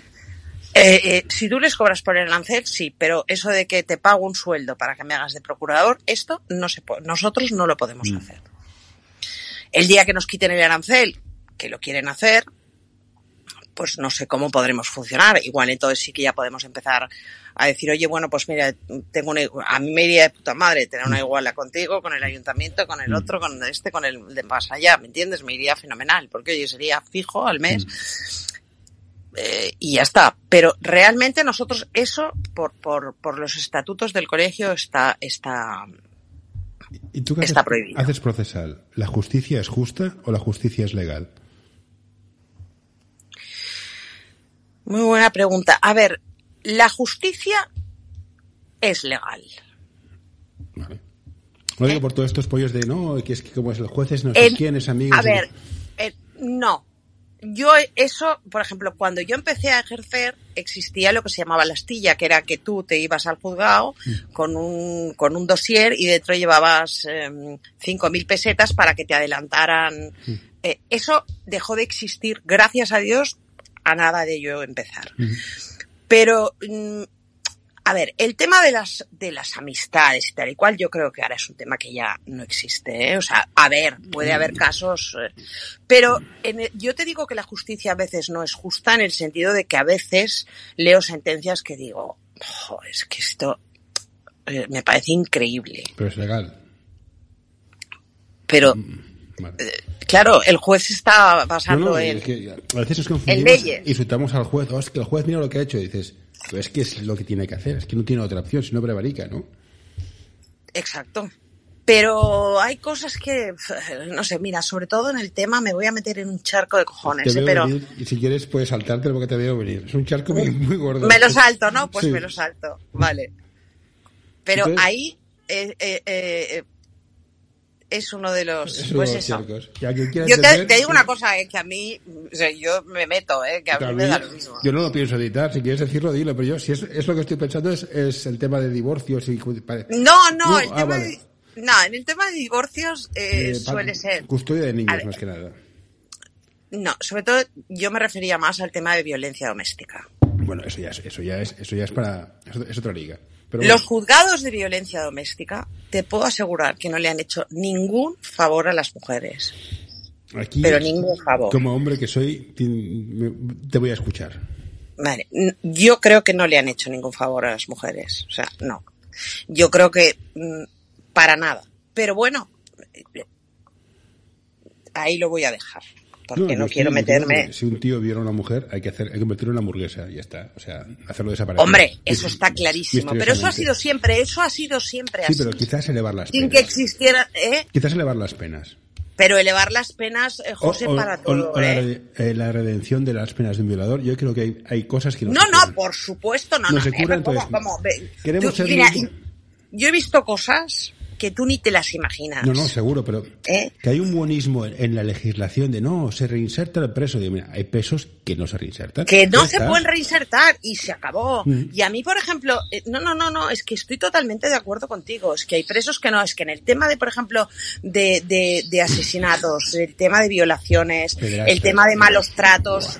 Eh, 0.74 1.02
eh, 1.04 1.26
si 1.30 1.50
tú 1.50 1.60
les 1.60 1.76
cobras 1.76 2.02
por 2.02 2.18
el 2.18 2.28
arancel, 2.28 2.66
sí, 2.66 2.94
pero 2.98 3.26
eso 3.28 3.50
de 3.50 3.66
que 3.68 3.84
te 3.84 3.98
pago 3.98 4.26
un 4.26 4.36
sueldo 4.36 4.78
para 4.78 4.96
que 4.96 5.04
me 5.04 5.16
hagas 5.16 5.34
de 5.34 5.42
procurador, 5.42 6.00
esto 6.06 6.42
no 6.50 6.70
se 6.70 6.82
puede, 6.82 7.02
nosotros 7.02 7.52
no 7.52 7.66
lo 7.68 7.78
podemos 7.78 8.10
Mm. 8.10 8.18
hacer. 8.18 8.42
El 9.72 9.88
día 9.88 10.06
que 10.06 10.14
nos 10.14 10.28
quiten 10.28 10.52
el 10.52 10.62
arancel, 10.62 11.20
que 11.58 11.70
lo 11.70 11.80
quieren 11.80 12.08
hacer, 12.08 12.46
pues 13.78 13.98
no 13.98 14.10
sé 14.10 14.28
cómo 14.28 14.50
podremos 14.50 14.90
funcionar. 14.90 15.40
Igual 15.44 15.70
entonces 15.70 16.00
sí 16.00 16.12
que 16.12 16.24
ya 16.24 16.34
podemos 16.34 16.64
empezar 16.66 17.08
a 17.56 17.68
decir, 17.68 17.90
oye, 17.92 18.08
bueno, 18.08 18.30
pues 18.30 18.50
mira, 18.50 18.74
tengo 19.12 19.32
una, 19.32 19.42
a 19.66 19.80
mí 19.80 19.92
me 19.92 20.04
iría 20.04 20.24
de 20.24 20.30
puta 20.32 20.54
madre 20.54 20.88
tener 20.88 21.06
una 21.08 21.20
iguala 21.20 21.54
contigo, 21.54 22.02
con 22.02 22.14
el 22.14 22.24
ayuntamiento, 22.24 22.86
con 22.88 23.00
el 23.00 23.14
otro, 23.14 23.40
con 23.40 23.64
este, 23.64 23.92
con 23.92 24.04
el 24.04 24.34
de 24.36 24.44
más 24.44 24.72
allá, 24.72 24.98
¿me 24.98 25.08
entiendes? 25.08 25.44
Me 25.44 25.54
iría 25.54 25.76
fenomenal, 25.76 26.28
porque 26.30 26.52
oye, 26.52 26.68
sería 26.68 27.00
fijo 27.02 27.48
al 27.48 27.60
mes. 27.60 27.86
Eh, 29.36 29.72
y 29.80 29.94
ya 29.96 30.02
está. 30.02 30.36
Pero 30.50 30.74
realmente 30.82 31.44
nosotros 31.44 31.88
eso, 31.94 32.32
por, 32.56 32.74
por, 32.74 33.14
por 33.16 33.38
los 33.38 33.56
estatutos 33.56 34.12
del 34.12 34.28
colegio, 34.28 34.72
está, 34.72 35.16
está, 35.22 35.86
¿Y 37.14 37.22
tú 37.22 37.36
qué 37.36 37.42
Está 37.42 37.60
haces, 37.60 37.66
prohibido. 37.66 38.00
haces 38.00 38.20
procesal? 38.20 38.82
¿La 38.96 39.08
justicia 39.08 39.60
es 39.62 39.68
justa 39.68 40.16
o 40.24 40.32
la 40.32 40.40
justicia 40.40 40.86
es 40.86 40.94
legal? 40.94 41.30
Muy 44.88 45.02
buena 45.02 45.30
pregunta. 45.32 45.78
A 45.82 45.94
ver, 45.94 46.22
la 46.64 46.88
justicia 46.88 47.70
es 48.80 49.04
legal. 49.04 49.44
Vale. 50.76 51.00
Lo 51.78 51.88
digo 51.88 52.02
por 52.02 52.14
todos 52.14 52.28
estos 52.28 52.48
pollos 52.48 52.72
de 52.72 52.86
no, 52.88 53.22
que 53.24 53.34
es 53.34 53.42
que 53.44 53.52
como 53.52 53.72
es 53.72 53.80
el 53.80 53.88
juez 53.88 54.12
es 54.14 54.24
no 54.24 54.34
sé 54.34 54.54
quién 54.56 54.78
es 54.78 54.88
amigo. 54.90 55.14
A 55.14 55.18
no 55.18 55.24
ver, 55.24 55.50
eh, 55.98 56.14
no. 56.40 56.86
Yo 57.42 57.72
eso, 57.96 58.40
por 58.50 58.62
ejemplo, 58.62 58.96
cuando 58.96 59.22
yo 59.22 59.36
empecé 59.36 59.70
a 59.70 59.82
ejercer, 59.82 60.36
existía 60.56 61.12
lo 61.12 61.22
que 61.22 61.30
se 61.30 61.42
llamaba 61.44 61.66
la 61.66 61.74
astilla, 61.74 62.16
que 62.16 62.26
era 62.26 62.42
que 62.42 62.58
tú 62.58 62.84
te 62.84 62.98
ibas 62.98 63.28
al 63.28 63.36
juzgado 63.36 63.94
Mm. 64.06 64.32
con 64.34 64.56
un, 64.56 65.14
con 65.16 65.36
un 65.36 65.46
dossier 65.46 65.94
y 66.00 66.08
dentro 66.08 66.34
llevabas 66.34 67.06
eh, 67.08 67.30
cinco 67.78 68.10
mil 68.10 68.26
pesetas 68.26 68.74
para 68.74 68.96
que 68.96 69.06
te 69.06 69.14
adelantaran. 69.14 70.14
Mm. 70.26 70.34
Eh, 70.64 70.80
eso 70.90 71.26
dejó 71.46 71.76
de 71.76 71.84
existir, 71.84 72.42
gracias 72.46 72.92
a 72.92 72.98
Dios, 73.00 73.38
a 73.92 73.96
nada 73.96 74.26
de 74.26 74.42
yo 74.42 74.64
empezar. 74.64 75.12
Pero, 76.08 76.54
mm, 76.68 77.04
a 77.86 77.94
ver, 77.94 78.14
el 78.18 78.36
tema 78.36 78.62
de 78.62 78.72
las, 78.72 79.08
de 79.12 79.32
las 79.32 79.56
amistades 79.58 80.30
y 80.30 80.34
tal 80.34 80.50
y 80.50 80.56
cual, 80.56 80.76
yo 80.76 80.90
creo 80.90 81.10
que 81.12 81.22
ahora 81.22 81.36
es 81.36 81.50
un 81.50 81.56
tema 81.56 81.78
que 81.78 81.94
ya 81.94 82.20
no 82.26 82.44
existe, 82.44 83.12
¿eh? 83.14 83.18
O 83.18 83.22
sea, 83.22 83.48
a 83.56 83.70
ver, 83.70 83.98
puede 84.12 84.34
haber 84.34 84.54
casos, 84.54 85.16
eh, 85.22 85.34
pero 85.88 86.20
en 86.44 86.60
el- 86.60 86.72
yo 86.74 86.94
te 86.96 87.06
digo 87.06 87.26
que 87.28 87.36
la 87.36 87.44
justicia 87.44 87.94
a 87.94 87.96
veces 87.96 88.30
no 88.30 88.44
es 88.44 88.54
justa 88.54 88.94
en 88.94 89.02
el 89.02 89.12
sentido 89.12 89.54
de 89.54 89.66
que 89.66 89.78
a 89.78 89.84
veces 89.84 90.48
leo 90.76 91.02
sentencias 91.02 91.64
que 91.64 91.78
digo, 91.78 92.18
"Jo, 92.42 92.80
es 92.92 93.06
que 93.06 93.20
esto 93.20 93.60
eh, 94.48 94.66
me 94.70 94.82
parece 94.84 95.12
increíble. 95.14 95.84
Pero 95.98 96.10
es 96.10 96.16
legal. 96.18 96.58
Pero, 98.48 98.76
Vale. 99.40 99.56
claro, 100.08 100.42
el 100.44 100.58
juez 100.58 100.90
está 100.90 101.46
basando 101.46 101.92
no, 101.92 102.00
en... 102.00 102.18
es 102.18 102.24
que 102.24 102.52
a 102.76 102.80
veces 102.80 102.98
nos 103.00 103.08
confundimos 103.08 103.44
leyes. 103.44 103.82
insultamos 103.88 104.34
al 104.34 104.44
juez. 104.46 104.68
"Oh, 104.72 104.80
es 104.80 104.90
que 104.90 105.00
el 105.00 105.06
juez 105.06 105.26
mira 105.28 105.40
lo 105.40 105.48
que 105.50 105.60
ha 105.60 105.62
hecho. 105.62 105.78
Y 105.78 105.84
dices, 105.84 106.16
pero 106.50 106.60
es 106.60 106.70
que 106.70 106.82
es 106.82 107.02
lo 107.04 107.16
que 107.16 107.24
tiene 107.24 107.46
que 107.48 107.56
hacer. 107.56 107.78
Es 107.78 107.86
que 107.86 107.96
no 107.96 108.04
tiene 108.04 108.22
otra 108.24 108.40
opción, 108.40 108.64
si 108.64 108.74
no 108.74 108.82
prevarica, 108.82 109.28
¿no? 109.28 109.46
Exacto. 110.74 111.30
Pero 111.86 112.60
hay 112.60 112.78
cosas 112.78 113.16
que, 113.16 113.54
no 114.10 114.24
sé, 114.26 114.40
mira, 114.40 114.62
sobre 114.62 114.88
todo 114.88 115.10
en 115.10 115.20
el 115.20 115.32
tema 115.32 115.62
me 115.62 115.74
voy 115.74 115.86
a 115.86 115.92
meter 115.94 116.20
en 116.20 116.28
un 116.30 116.42
charco 116.42 116.76
de 116.78 116.84
cojones, 116.84 117.24
Te 117.24 117.30
¿eh? 117.30 117.34
veo 117.36 117.46
pero 117.46 117.66
venir 117.66 117.88
y 117.98 118.04
si 118.06 118.20
quieres 118.20 118.46
puedes 118.46 118.68
saltarte 118.70 119.10
porque 119.10 119.28
te 119.28 119.38
veo 119.38 119.58
venir. 119.58 119.86
Es 119.88 119.94
un 119.94 120.06
charco 120.06 120.34
muy, 120.34 120.52
muy 120.52 120.76
gordo. 120.76 121.08
me 121.08 121.18
lo 121.18 121.30
salto, 121.30 121.72
¿no? 121.72 121.90
Pues 121.90 122.06
Sí. 122.06 122.12
me 122.12 122.20
lo 122.20 122.30
salto, 122.30 122.78
vale. 122.92 123.32
Pero 124.44 124.66
Entonces- 124.68 124.86
ahí 124.86 125.18
eh, 125.48 125.76
eh, 125.80 126.02
eh, 126.06 126.64
es 127.90 128.12
uno 128.14 128.32
de 128.32 128.44
los, 128.46 128.78
Es 128.78 128.92
pues 128.94 129.10
unos 129.12 129.24
eso. 129.24 129.46
Yo 130.28 130.42
te, 130.42 130.76
digo 130.76 130.90
una 130.90 131.06
cosa, 131.06 131.38
eh, 131.40 131.48
que 131.48 131.58
a 131.58 131.64
mí, 131.64 132.00
o 132.32 132.36
sea, 132.36 132.52
yo 132.52 132.84
me 132.84 133.08
meto, 133.08 133.46
eh, 133.46 133.64
que 133.64 133.72
a 133.72 133.80
mí 133.80 133.94
me 133.96 134.08
da 134.08 134.20
yo- 134.20 134.26
lo 134.26 134.32
mismo. 134.34 134.56
Yo 134.64 134.72
no 134.72 134.82
lo 134.82 134.92
pienso 134.92 135.16
editar, 135.16 135.54
si 135.54 135.62
quieres 135.62 135.80
decirlo, 135.80 136.12
dilo, 136.12 136.36
pero 136.36 136.48
yo, 136.48 136.60
si 136.60 136.74
es, 136.74 136.84
es 136.84 137.08
lo 137.08 137.16
que 137.16 137.22
estoy 137.22 137.38
pensando, 137.38 137.72
es, 137.72 137.84
es 137.84 138.26
el 138.26 138.38
tema 138.38 138.60
de 138.60 138.70
divorcios 138.70 139.28
y... 139.30 139.38
No, 139.38 140.32
no, 140.32 140.52
No, 140.52 140.60
el 140.60 140.70
ah, 140.72 140.76
tema 140.76 140.86
vale. 140.98 141.06
de, 141.56 141.62
no, 141.62 141.84
en 141.86 141.96
el 141.96 142.06
tema 142.06 142.26
de 142.28 142.34
divorcios 142.34 143.10
eh, 143.16 143.52
eh, 143.52 143.56
suele 143.56 143.96
ser. 143.96 144.26
Custodia 144.26 144.64
de 144.64 144.74
niños, 144.74 144.96
ver. 144.98 145.06
más 145.06 145.18
que 145.18 145.26
nada. 145.26 145.52
No, 146.72 146.96
sobre 147.00 147.24
todo 147.24 147.42
yo 147.70 147.90
me 147.92 148.00
refería 148.00 148.38
más 148.38 148.60
al 148.60 148.72
tema 148.72 148.96
de 148.96 149.04
violencia 149.04 149.48
doméstica. 149.48 150.08
Bueno, 150.22 150.64
eso 150.66 150.80
ya 150.82 150.90
es, 150.90 151.00
eso 151.00 151.22
ya 151.22 151.42
es, 151.42 151.56
eso 151.58 151.76
ya 151.76 151.86
es 151.86 151.92
para... 151.92 152.40
Es 152.70 152.78
otra 152.78 152.92
liga. 152.92 153.18
Pero 153.50 153.62
bueno, 153.62 153.74
Los 153.74 153.84
juzgados 153.84 154.42
de 154.42 154.52
violencia 154.52 155.02
doméstica, 155.02 155.68
te 155.90 156.04
puedo 156.04 156.26
asegurar 156.26 156.78
que 156.78 156.90
no 156.90 157.00
le 157.00 157.10
han 157.10 157.20
hecho 157.20 157.46
ningún 157.50 158.16
favor 158.22 158.68
a 158.68 158.74
las 158.74 158.94
mujeres. 158.94 159.54
aquí, 160.36 160.62
pero 160.62 160.80
ningún 160.80 161.18
favor. 161.18 161.52
Como 161.52 161.74
hombre 161.74 161.98
que 161.98 162.08
soy, 162.08 162.54
te, 162.56 163.78
voy 163.80 163.90
a 163.90 163.94
escuchar. 163.94 164.40
Vale, 164.98 165.28
yo 165.62 166.00
creo 166.02 166.24
que 166.24 166.34
no 166.34 166.48
le 166.48 166.58
han 166.58 166.68
hecho 166.68 166.90
ningún 166.90 167.14
favor 167.14 167.46
a 167.46 167.52
las 167.52 167.70
mujeres. 167.70 168.26
O 168.28 168.32
sea, 168.32 168.50
no. 168.60 168.84
Yo 169.48 169.72
creo 169.72 169.92
que 169.92 170.18
mm, 170.36 170.64
para 171.14 171.36
nada. 171.36 171.64
Pero 171.94 172.16
bueno, 172.16 172.50
eh, 172.94 173.24
ahí 174.94 175.18
lo 175.18 175.30
voy 175.30 175.46
a 175.46 175.52
dejar. 175.52 175.84
Porque 176.28 176.56
no, 176.58 176.68
quiero 176.68 176.92
meterme. 176.92 177.54
Si 177.54 177.66
un 177.66 177.80
tío 177.80 178.00
viola 178.02 178.20
a 178.20 178.24
una 178.24 178.32
mujer, 178.34 178.68
hay 178.72 178.82
que 178.82 178.90
hacer, 178.90 179.08
hay 179.08 179.14
que 179.14 179.20
convertirlo 179.20 179.52
en 179.52 179.58
una 179.58 179.62
hamburguesa 179.62 180.10
y 180.10 180.16
ya 180.16 180.22
está. 180.22 180.52
O 180.56 180.60
sea, 180.60 180.86
hacerlo 181.08 181.32
desaparecer. 181.32 181.64
Hombre, 181.66 182.00
eso 182.06 182.28
está 182.28 182.52
clarísimo. 182.52 183.14
Pero 183.18 183.32
eso 183.34 183.48
ha 183.48 183.52
sido 183.52 183.74
siempre, 183.74 184.20
eso 184.22 184.42
ha 184.42 184.50
sido 184.50 184.80
siempre 184.80 185.24
Sí, 185.26 185.34
así. 185.34 185.44
pero 185.44 185.52
quizás 185.58 185.88
elevar 185.90 186.14
las 186.16 186.30
Sin 186.30 186.50
penas. 186.50 186.54
que 186.54 186.60
existiera, 186.66 187.30
¿eh? 187.34 187.66
Quizás 187.72 187.94
elevar 187.94 188.16
las 188.18 188.34
penas. 188.34 188.78
Pero 189.16 189.38
elevar 189.38 189.72
las 189.72 189.94
penas, 189.94 190.42
eh, 190.46 190.54
José, 190.54 190.86
O- 190.86 190.92
o- 190.92 190.96
para 190.96 191.18
todo, 191.24 191.52
o 191.54 191.60
la, 191.60 191.80
¿eh? 191.80 192.02
eh, 192.18 192.34
la 192.36 192.52
redención 192.52 193.04
de 193.04 193.14
las 193.14 193.34
penas 193.34 193.58
de 193.58 193.64
un 193.64 193.70
violador. 193.70 194.04
Yo 194.04 194.16
creo 194.16 194.34
que 194.34 194.42
hay, 194.42 194.64
hay 194.70 194.84
cosas 194.84 195.16
que 195.16 195.26
no 195.26 195.32
No, 195.34 195.42
se 195.42 195.48
no, 195.52 195.58
curan. 195.60 195.74
por 195.74 195.96
supuesto, 195.96 196.60
no, 196.60 196.70
No 196.70 196.76
no. 196.78 196.84
se 196.84 196.92
cura, 196.92 197.22
¿cómo- 197.24 197.34
entonces? 197.50 197.82
Ve, 197.82 198.12
queremos 198.24 198.52
tú- 198.52 198.58
ser 198.58 198.66
mira, 198.68 198.92
yo 199.72 199.88
he 199.88 199.92
visto 199.92 200.24
cosas 200.24 200.94
que 201.18 201.32
tú 201.32 201.46
ni 201.46 201.58
te 201.58 201.72
las 201.72 201.94
imaginas. 201.94 202.46
No, 202.46 202.54
no, 202.54 202.68
seguro, 202.68 203.04
pero 203.04 203.26
¿Eh? 203.46 203.72
que 203.82 203.90
hay 203.90 204.00
un 204.00 204.14
buenismo 204.14 204.66
en, 204.66 204.76
en 204.78 204.96
la 204.96 205.04
legislación 205.04 205.72
de 205.72 205.82
no, 205.82 206.12
se 206.12 206.28
reinserta 206.28 206.80
el 206.80 206.92
preso. 206.94 207.20
Digo, 207.20 207.34
mira, 207.34 207.50
hay 207.52 207.64
presos 207.64 208.08
que 208.24 208.36
no 208.36 208.48
se 208.48 208.58
reinsertan. 208.58 209.06
que 209.06 209.28
no 209.28 209.46
se 209.46 209.58
está. 209.58 209.68
pueden 209.68 209.86
reinsertar 209.86 210.58
y 210.62 210.76
se 210.76 210.92
acabó. 210.92 211.44
Mm. 211.46 211.70
Y 211.74 211.82
a 211.82 211.90
mí, 211.90 212.04
por 212.04 212.18
ejemplo, 212.18 212.60
eh, 212.72 212.84
no, 212.86 213.00
no, 213.00 213.16
no, 213.16 213.32
no, 213.32 213.50
es 213.50 213.64
que 213.64 213.76
estoy 213.76 213.98
totalmente 213.98 214.50
de 214.50 214.56
acuerdo 214.56 214.88
contigo. 214.88 215.34
Es 215.34 215.46
que 215.46 215.56
hay 215.56 215.64
presos 215.64 216.00
que 216.00 216.12
no, 216.12 216.22
es 216.22 216.36
que 216.36 216.44
en 216.44 216.50
el 216.50 216.62
tema 216.62 216.88
de, 216.88 216.98
por 216.98 217.08
ejemplo, 217.08 217.50
de, 217.82 218.22
de, 218.26 218.64
de 218.70 218.82
asesinatos, 218.82 219.74
el 219.80 219.96
tema 219.96 220.22
de 220.22 220.30
violaciones, 220.30 221.18
el 221.22 221.62
tema 221.62 221.88
de 221.88 221.96
malos 221.96 222.32
tratos, 222.32 223.00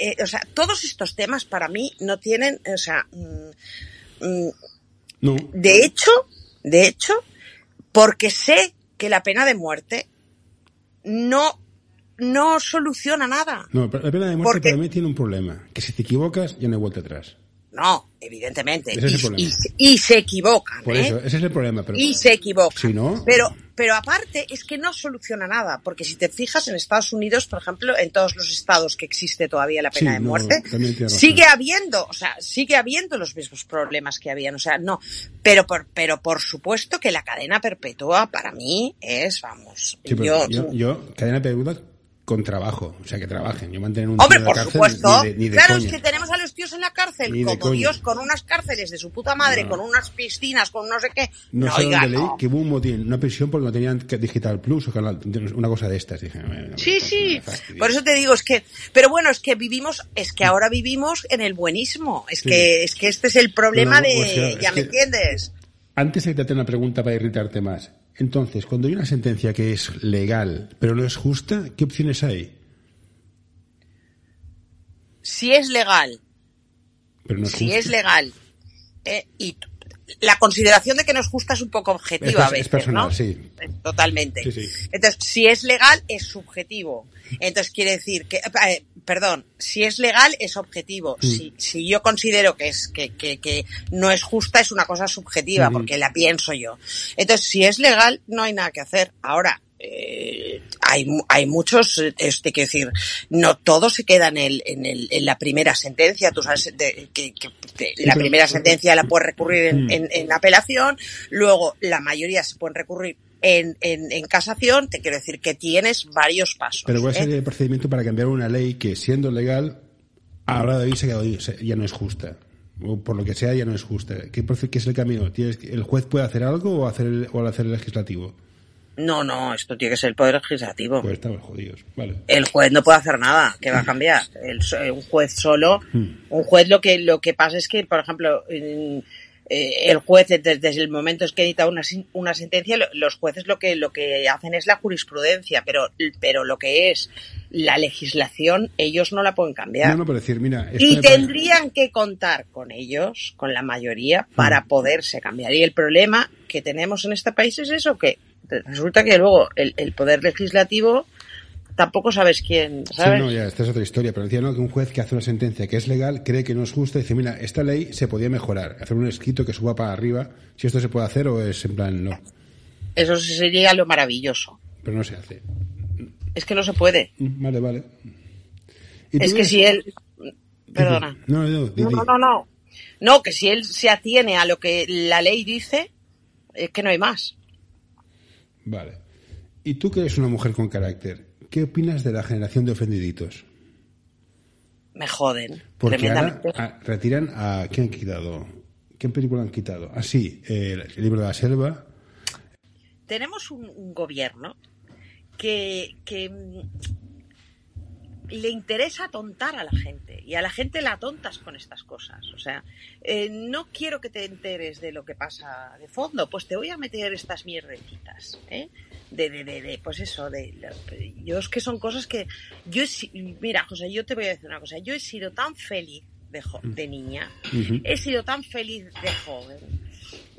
eh, 0.00 0.16
o 0.22 0.26
sea, 0.26 0.40
todos 0.54 0.84
estos 0.84 1.14
temas 1.14 1.44
para 1.44 1.68
mí 1.68 1.92
no 2.00 2.18
tienen, 2.18 2.60
o 2.72 2.78
sea, 2.78 3.06
mm, 3.12 4.26
mm, 4.26 4.50
No, 5.20 5.36
de 5.52 5.84
hecho, 5.84 6.10
de 6.62 6.86
hecho, 6.86 7.14
porque 7.92 8.30
sé 8.30 8.74
que 8.96 9.08
la 9.08 9.22
pena 9.22 9.44
de 9.44 9.54
muerte 9.54 10.06
no, 11.04 11.58
no 12.18 12.60
soluciona 12.60 13.26
nada. 13.26 13.66
no, 13.72 13.90
pero 13.90 14.04
la 14.04 14.10
pena 14.12 14.26
de 14.30 14.36
muerte 14.36 14.52
Porque- 14.52 14.70
para 14.70 14.82
mí 14.82 14.88
tiene 14.88 15.08
un 15.08 15.14
problema. 15.14 15.66
Que 15.72 15.80
si 15.82 15.92
te 15.92 16.02
equivocas, 16.02 16.58
ya 16.58 16.68
no 16.68 16.76
hay 16.76 16.80
vuelta 16.80 17.00
atrás. 17.00 17.36
No, 17.72 18.10
evidentemente. 18.20 18.92
Ese 18.92 19.06
es 19.06 19.24
el 19.24 19.40
Y, 19.40 19.44
y- 19.78 19.92
y 19.94 19.98
se 19.98 20.18
equivocan, 20.18 20.82
Por 20.84 20.96
¿eh? 20.96 21.06
eso, 21.06 21.18
ese 21.18 21.38
es 21.38 21.42
el 21.42 21.50
problema. 21.50 21.82
Pero 21.82 21.96
Y 21.98 22.14
se 22.14 22.32
equivocan. 22.34 22.78
Si 22.78 22.92
no- 22.92 23.22
Pero, 23.24 23.54
pero 23.74 23.94
aparte 23.94 24.44
es 24.50 24.62
que 24.64 24.76
no 24.76 24.92
soluciona 24.92 25.46
nada, 25.46 25.80
porque 25.82 26.04
si 26.04 26.16
te 26.16 26.28
fijas 26.28 26.68
en 26.68 26.74
Estados 26.74 27.14
Unidos, 27.14 27.46
por 27.46 27.60
ejemplo, 27.62 27.96
en 27.96 28.10
todos 28.10 28.36
los 28.36 28.50
estados 28.52 28.96
que 28.96 29.06
existe 29.06 29.48
todavía 29.48 29.80
la 29.80 29.90
pena 29.90 30.10
Sí, 30.10 30.14
de 30.14 30.20
muerte, 30.20 30.62
sigue 31.08 31.44
habiendo, 31.44 32.04
o 32.06 32.12
sea, 32.12 32.36
sigue 32.40 32.76
habiendo 32.76 33.16
los 33.16 33.34
mismos 33.34 33.64
problemas 33.64 34.18
que 34.18 34.30
habían, 34.30 34.54
o 34.54 34.58
sea, 34.58 34.76
no, 34.76 35.00
pero 35.42 35.66
por, 35.66 35.86
pero 35.94 36.20
por 36.20 36.40
supuesto 36.42 37.00
que 37.00 37.10
la 37.10 37.22
cadena 37.22 37.60
perpetua 37.60 38.30
para 38.30 38.52
mí 38.52 38.94
es, 39.00 39.40
vamos, 39.40 39.98
Sí, 40.04 40.14
yo, 40.14 40.46
yo, 40.48 40.70
yo, 40.72 41.14
cadena 41.16 41.40
perpetua 41.40 41.80
con 42.32 42.42
trabajo. 42.44 42.96
O 43.02 43.06
sea, 43.06 43.18
que 43.18 43.26
trabajen. 43.26 43.70
Yo 43.72 43.80
mantener 43.80 44.08
un 44.08 44.20
Hombre, 44.20 44.38
tío 44.38 44.46
por 44.46 44.54
cárcel, 44.56 44.72
supuesto. 44.72 45.22
Ni 45.22 45.28
de, 45.30 45.36
ni 45.36 45.48
de 45.48 45.56
claro, 45.56 45.74
coña. 45.74 45.86
es 45.86 45.92
que 45.92 45.98
tenemos 46.00 46.30
a 46.30 46.36
los 46.38 46.54
tíos 46.54 46.72
en 46.72 46.80
la 46.80 46.90
cárcel, 46.92 47.32
Ni 47.32 47.44
como. 47.44 47.72
Dios, 47.72 47.98
con 47.98 48.18
unas 48.18 48.42
cárceles 48.42 48.90
de 48.90 48.98
su 48.98 49.10
puta 49.10 49.34
madre, 49.34 49.64
No. 49.64 49.70
con 49.70 49.80
unas 49.80 50.10
piscinas, 50.10 50.70
con 50.70 50.88
no 50.88 50.98
sé 51.00 51.08
qué. 51.14 51.30
No, 51.52 51.66
No, 51.66 51.76
sé 51.76 51.86
oiga, 51.86 52.00
dónde 52.02 52.16
leí 52.16 52.26
no. 52.26 52.36
que 52.38 52.46
hubo 52.46 52.58
un 52.58 52.68
motín, 52.70 53.06
una 53.06 53.18
prisión 53.18 53.50
porque 53.50 53.66
no 53.66 53.72
tenían 53.72 53.98
Digital 54.08 54.60
Plus 54.60 54.88
o 54.88 54.92
canal, 54.92 55.20
una 55.54 55.68
cosa 55.68 55.88
de 55.88 55.96
estas. 55.96 56.20
Dije, 56.20 56.40
Sí, 56.76 56.90
pues, 56.98 57.02
sí. 57.04 57.40
fastidia. 57.42 57.78
Por 57.78 57.90
eso 57.90 58.02
te 58.02 58.14
digo, 58.14 58.32
es 58.34 58.42
que, 58.42 58.64
pero 58.92 59.08
bueno, 59.08 59.30
es 59.30 59.40
que 59.40 59.54
vivimos, 59.54 60.02
es 60.14 60.32
que 60.32 60.44
ahora 60.44 60.68
vivimos 60.70 61.26
en 61.30 61.40
el 61.40 61.54
buenismo. 61.54 62.24
Es 62.28 62.40
Sí. 62.40 62.48
que, 62.48 62.84
es 62.84 62.94
que 62.94 63.08
este 63.08 63.28
es 63.28 63.36
el 63.36 63.52
problema 63.52 64.00
de, 64.00 64.20
o 64.20 64.24
sea, 64.26 64.60
ya 64.60 64.70
me 64.70 64.74
que- 64.74 64.80
entiendes. 64.82 65.52
Antes 65.94 66.24
de 66.24 66.34
que 66.34 66.44
te 66.46 66.52
una 66.54 66.64
pregunta 66.64 67.02
para 67.04 67.14
irritarte 67.16 67.60
más. 67.60 67.90
Entonces, 68.22 68.66
cuando 68.66 68.86
hay 68.86 68.94
una 68.94 69.04
sentencia 69.04 69.52
que 69.52 69.72
es 69.72 70.00
legal, 70.04 70.68
pero 70.78 70.94
no 70.94 71.02
es 71.04 71.16
justa, 71.16 71.70
¿qué 71.76 71.82
opciones 71.82 72.22
hay? 72.22 72.56
Si 75.22 75.50
es 75.52 75.68
legal, 75.70 76.20
Pero 77.26 77.40
no 77.40 77.46
es 77.46 77.52
si 77.52 77.64
justa. 77.64 77.78
es 77.80 77.86
legal, 77.88 78.32
eh, 79.04 79.26
y 79.38 79.56
la 80.20 80.36
consideración 80.38 80.96
de 80.96 81.04
que 81.04 81.12
no 81.12 81.20
es 81.20 81.26
justa 81.28 81.54
es 81.54 81.62
un 81.62 81.70
poco 81.70 81.92
objetiva 81.92 82.30
Es- 82.30 82.36
a 82.38 82.44
es 82.46 82.50
veces, 82.52 82.68
personal, 82.68 83.04
¿no? 83.08 83.14
sí. 83.14 83.50
Eh, 83.60 83.68
Totalmente. 83.82 84.42
Sí, 84.44 84.52
sí. 84.52 84.68
Entonces, 84.92 85.18
si 85.24 85.46
es 85.46 85.62
legal, 85.64 86.02
es 86.08 86.24
subjetivo. 86.26 87.06
Entonces, 87.40 87.72
quiere 87.72 87.92
decir 87.92 88.26
que, 88.26 88.36
eh, 88.68 88.84
perdón, 89.04 89.46
si 89.58 89.84
es 89.84 89.98
legal, 89.98 90.36
es 90.38 90.56
objetivo. 90.56 91.16
Mm. 91.22 91.26
Si, 91.26 91.54
si 91.56 91.88
yo 91.88 92.02
considero 92.02 92.56
que 92.56 92.68
es, 92.68 92.88
que, 92.88 93.10
que, 93.16 93.38
que 93.40 93.64
no 93.90 94.10
es 94.10 94.22
justa, 94.22 94.60
es 94.60 94.70
una 94.72 94.84
cosa 94.84 95.06
subjetiva, 95.08 95.66
Ujú. 95.68 95.78
porque 95.78 95.96
la 95.98 96.12
pienso 96.12 96.52
yo. 96.52 96.78
Entonces, 97.16 97.46
si 97.46 97.64
es 97.64 97.78
legal, 97.78 98.20
no 98.26 98.42
hay 98.42 98.52
nada 98.52 98.70
que 98.70 98.80
hacer. 98.80 99.12
Ahora, 99.22 99.60
eh, 99.84 100.62
hay, 100.80 101.06
hay 101.28 101.46
muchos, 101.46 101.98
eh, 101.98 102.14
este, 102.18 102.52
quiero 102.52 102.66
decir, 102.66 102.90
no 103.30 103.56
todo 103.58 103.90
se 103.90 104.04
queda 104.04 104.28
en 104.28 104.36
el, 104.36 104.62
en 104.64 104.86
el, 104.86 105.08
en 105.10 105.24
la 105.24 105.38
primera 105.38 105.74
sentencia, 105.74 106.30
tú 106.30 106.42
sabes, 106.42 106.72
de- 106.76 107.08
que, 107.12 107.32
que- 107.34 107.50
que 107.76 107.94
la 108.04 108.14
primera 108.14 108.46
sentencia 108.46 108.94
la 108.94 109.04
puedes 109.04 109.26
recurrir 109.26 109.64
en, 109.66 109.84
Mm. 109.86 109.90
en- 109.90 110.08
en 110.12 110.32
apelación, 110.32 110.96
luego 111.30 111.74
la 111.80 112.00
mayoría 112.00 112.42
se 112.44 112.56
pueden 112.56 112.74
recurrir 112.76 113.16
en, 113.40 113.76
en, 113.80 114.12
en 114.12 114.24
casación, 114.26 114.88
te 114.88 115.00
quiero 115.00 115.16
decir 115.16 115.40
que 115.40 115.54
tienes 115.54 116.04
varios 116.06 116.54
pasos. 116.54 116.84
Pero 116.86 117.00
¿cuál 117.00 117.14
¿eh? 117.16 117.18
sería 117.18 117.36
el 117.36 117.42
procedimiento 117.42 117.88
para 117.88 118.04
cambiar 118.04 118.28
una 118.28 118.48
ley 118.48 118.74
que, 118.74 118.94
siendo 118.94 119.30
legal, 119.32 119.80
ahora 120.46 120.78
de 120.78 120.90
hoy 120.90 120.96
se 120.96 121.08
quedó- 121.08 121.24
ya 121.24 121.74
no 121.76 121.84
es 121.84 121.92
justa? 121.92 122.36
O 122.84 122.98
por 123.00 123.16
lo 123.16 123.24
que 123.24 123.34
sea, 123.34 123.52
ya 123.54 123.64
no 123.64 123.74
es 123.74 123.82
justa. 123.82 124.16
¿Qué, 124.30 124.44
es 124.72 124.86
el 124.86 124.94
camino? 124.94 125.30
¿Tienes 125.32 125.56
que- 125.56 125.68
¿El 125.72 125.82
juez 125.82 126.04
puede 126.06 126.24
hacer 126.24 126.42
algo 126.44 126.78
o, 126.80 126.86
hacer 126.86 127.06
el, 127.06 127.28
o 127.32 127.44
hacer 127.46 127.66
el 127.66 127.72
legislativo? 127.72 128.34
No, 128.96 129.24
no, 129.24 129.54
esto 129.54 129.76
tiene 129.76 129.92
que 129.92 129.96
ser 129.96 130.08
el 130.10 130.14
Poder 130.14 130.34
Legislativo. 130.34 131.00
Pues 131.00 131.14
estamos 131.14 131.40
jodidos. 131.40 131.84
Vale. 131.96 132.16
El 132.28 132.44
juez 132.46 132.70
no 132.72 132.82
puede 132.82 132.98
hacer 132.98 133.18
nada, 133.18 133.56
que 133.60 133.70
va 133.70 133.80
a 133.80 133.84
cambiar. 133.84 134.22
El, 134.42 134.62
so- 134.62 134.76
un 134.92 135.02
juez 135.02 135.32
solo, 135.34 135.80
Hmm. 135.92 136.08
un 136.30 136.44
juez 136.44 136.68
lo 136.68 136.80
que 136.80 136.98
lo 136.98 137.20
que 137.20 137.32
pasa 137.34 137.56
es 137.56 137.68
que, 137.68 137.84
por 137.86 138.00
ejemplo, 138.00 138.44
eh, 138.50 139.02
el 139.90 139.98
juez 139.98 140.28
desde, 140.28 140.56
desde 140.58 140.80
el 140.80 140.88
momento 140.88 141.24
en 141.24 141.30
que 141.34 141.42
edita 141.42 141.66
una, 141.66 141.82
una 142.12 142.32
sentencia, 142.32 142.76
lo- 142.76 142.86
los 142.94 143.16
jueces 143.16 143.46
lo 143.46 143.58
que 143.58 143.76
lo 143.76 143.92
que 143.92 144.28
hacen 144.28 144.54
es 144.54 144.66
la 144.66 144.76
jurisprudencia, 144.76 145.62
pero 145.66 145.88
pero 146.20 146.44
lo 146.44 146.58
que 146.58 146.90
es 146.90 147.10
la 147.50 147.76
legislación 147.76 148.70
ellos 148.78 149.12
no 149.12 149.22
la 149.22 149.34
pueden 149.34 149.52
cambiar. 149.54 149.90
No, 149.90 149.96
no, 149.98 150.06
pero 150.06 150.20
decir, 150.20 150.40
mira... 150.40 150.70
esto 150.70 150.84
Y 150.84 151.00
tendrían 151.00 151.70
que 151.70 151.90
contar 151.90 152.46
con 152.52 152.70
ellos, 152.70 153.34
con 153.36 153.52
la 153.52 153.62
mayoría, 153.62 154.26
Hmm. 154.30 154.34
para 154.36 154.64
poderse 154.64 155.20
cambiar. 155.20 155.52
Y 155.52 155.62
el 155.62 155.72
problema 155.72 156.30
que 156.48 156.62
tenemos 156.62 157.04
en 157.04 157.12
este 157.12 157.32
país 157.32 157.58
es 157.58 157.70
eso, 157.70 157.98
que 157.98 158.18
resulta 158.66 159.04
que 159.04 159.18
luego 159.18 159.48
el, 159.56 159.74
el 159.76 159.92
poder 159.92 160.22
legislativo 160.22 161.06
tampoco 161.74 162.12
sabes 162.12 162.42
quién, 162.42 162.84
Sí, 162.86 162.94
¿sabes? 162.96 163.18
no, 163.20 163.30
ya, 163.30 163.46
esta 163.46 163.62
es 163.62 163.68
otra 163.70 163.82
historia, 163.82 164.12
pero 164.12 164.24
decía, 164.24 164.40
¿no? 164.42 164.52
Que 164.52 164.60
un 164.60 164.68
juez 164.68 164.90
que 164.92 165.00
hace 165.00 165.14
una 165.14 165.22
sentencia 165.22 165.66
que 165.66 165.76
es 165.78 165.88
legal 165.88 166.22
cree 166.22 166.44
que 166.44 166.54
no 166.54 166.62
es 166.64 166.72
justa 166.72 166.98
y 166.98 167.02
dice, 167.02 167.14
mira, 167.14 167.38
esta 167.40 167.62
ley 167.62 167.92
se 167.92 168.08
podía 168.08 168.28
mejorar, 168.28 168.76
hacer 168.80 168.96
un 168.96 169.06
escrito 169.06 169.44
que 169.46 169.52
suba 169.54 169.74
para 169.74 169.92
arriba, 169.92 170.30
si 170.56 170.66
esto 170.66 170.80
se 170.80 170.88
puede 170.90 171.06
hacer 171.06 171.28
o 171.28 171.40
es 171.42 171.64
en 171.64 171.74
plan, 171.74 172.04
no, 172.04 172.20
Eso 172.94 173.16
sí 173.16 173.34
sería 173.34 173.72
lo 173.74 173.86
maravilloso. 173.86 174.60
pero 174.84 174.96
no 174.98 175.04
se 175.04 175.16
hace. 175.16 175.40
Es 176.34 176.44
que 176.44 176.54
no 176.54 176.62
se 176.62 176.72
puede. 176.74 177.12
Vale, 177.18 177.60
vale. 177.60 177.84
¿Y 179.10 179.18
tú 179.18 179.24
Es 179.24 179.34
que 179.34 179.44
si 179.44 179.62
él... 179.64 179.94
Perdona. 180.72 181.16
No, 181.26 181.42
no, 181.46 181.70
no, 182.04 182.18
no. 182.18 182.48
No, 183.00 183.22
que 183.22 183.32
si 183.32 183.48
él 183.48 183.64
se 183.64 183.90
atiene 183.90 184.36
a 184.38 184.46
lo 184.46 184.58
que 184.58 184.86
la 184.88 185.20
ley 185.20 185.44
dice, 185.44 185.90
es 186.54 186.70
que 186.70 186.82
no 186.82 186.88
hay 186.90 186.96
más. 186.98 187.36
Vale. 188.64 188.98
¿Y 189.64 189.74
tú 189.74 189.90
que 189.90 190.00
eres 190.00 190.18
una 190.18 190.28
mujer 190.28 190.52
con 190.52 190.68
carácter, 190.68 191.26
qué 191.50 191.64
opinas 191.64 192.04
de 192.04 192.12
la 192.12 192.22
generación 192.22 192.64
de 192.64 192.72
ofendiditos? 192.72 193.44
Me 194.94 195.06
joden. 195.06 195.62
Porque 195.78 196.08
ahora 196.08 196.40
ah, 196.56 196.78
retiran 196.82 197.30
a... 197.34 197.66
¿Qué 197.70 197.80
han 197.80 197.88
quitado? 197.88 198.46
¿Qué 198.98 199.08
película 199.08 199.42
han 199.42 199.50
quitado? 199.50 199.90
Ah, 199.94 200.02
sí, 200.02 200.42
eh, 200.48 200.76
el 200.96 201.02
libro 201.02 201.20
de 201.20 201.26
la 201.26 201.34
selva. 201.34 201.86
tenemos 203.06 203.50
un, 203.50 203.68
un 203.68 203.94
gobierno 203.94 204.56
que, 205.36 205.96
que 206.04 206.30
le 208.32 208.48
interesa 208.48 209.04
atontar 209.04 209.56
a 209.56 209.64
la 209.64 209.70
gente 209.72 210.22
y 210.24 210.34
a 210.34 210.42
la 210.42 210.50
gente 210.50 210.80
la 210.82 210.92
atontas 210.92 211.38
con 211.38 211.54
estas 211.56 211.82
cosas. 211.82 212.20
O 212.34 212.38
sea, 212.38 212.64
eh, 213.02 213.28
no 213.30 213.68
quiero 213.72 214.00
que 214.00 214.10
te 214.10 214.24
enteres 214.24 214.80
de 214.80 214.92
lo 214.92 215.04
que 215.04 215.14
pasa 215.14 215.76
de 215.78 215.88
fondo, 215.88 216.28
pues 216.30 216.46
te 216.46 216.56
voy 216.56 216.70
a 216.70 216.76
meter 216.78 217.12
estas 217.12 217.44
mierdecitas, 217.46 218.40
¿eh? 218.48 218.68
De, 219.10 219.28
de, 219.28 219.44
de, 219.44 219.60
de, 219.60 219.78
pues 219.78 220.00
eso, 220.00 220.30
de, 220.30 220.52
de- 220.88 221.14
yo 221.24 221.38
es 221.38 221.48
que 221.50 221.60
son 221.60 221.78
cosas 221.78 222.06
que 222.06 222.26
yo 222.64 222.82
he 222.82 222.86
mira, 223.40 223.64
José, 223.68 223.92
yo 223.92 224.06
te 224.06 224.14
voy 224.14 224.24
a 224.24 224.28
decir 224.28 224.48
una 224.48 224.58
cosa, 224.60 224.78
yo 224.78 224.94
he 224.94 225.00
sido 225.00 225.32
tan 225.32 225.54
feliz 225.54 226.02
de, 226.30 226.40
jo- 226.40 226.60
de 226.62 226.88
niña, 226.88 227.30
Ujú. 227.52 227.80
he 227.84 227.98
sido 227.98 228.24
tan 228.24 228.42
feliz 228.42 228.84
de 229.02 229.12
joven, 229.26 229.58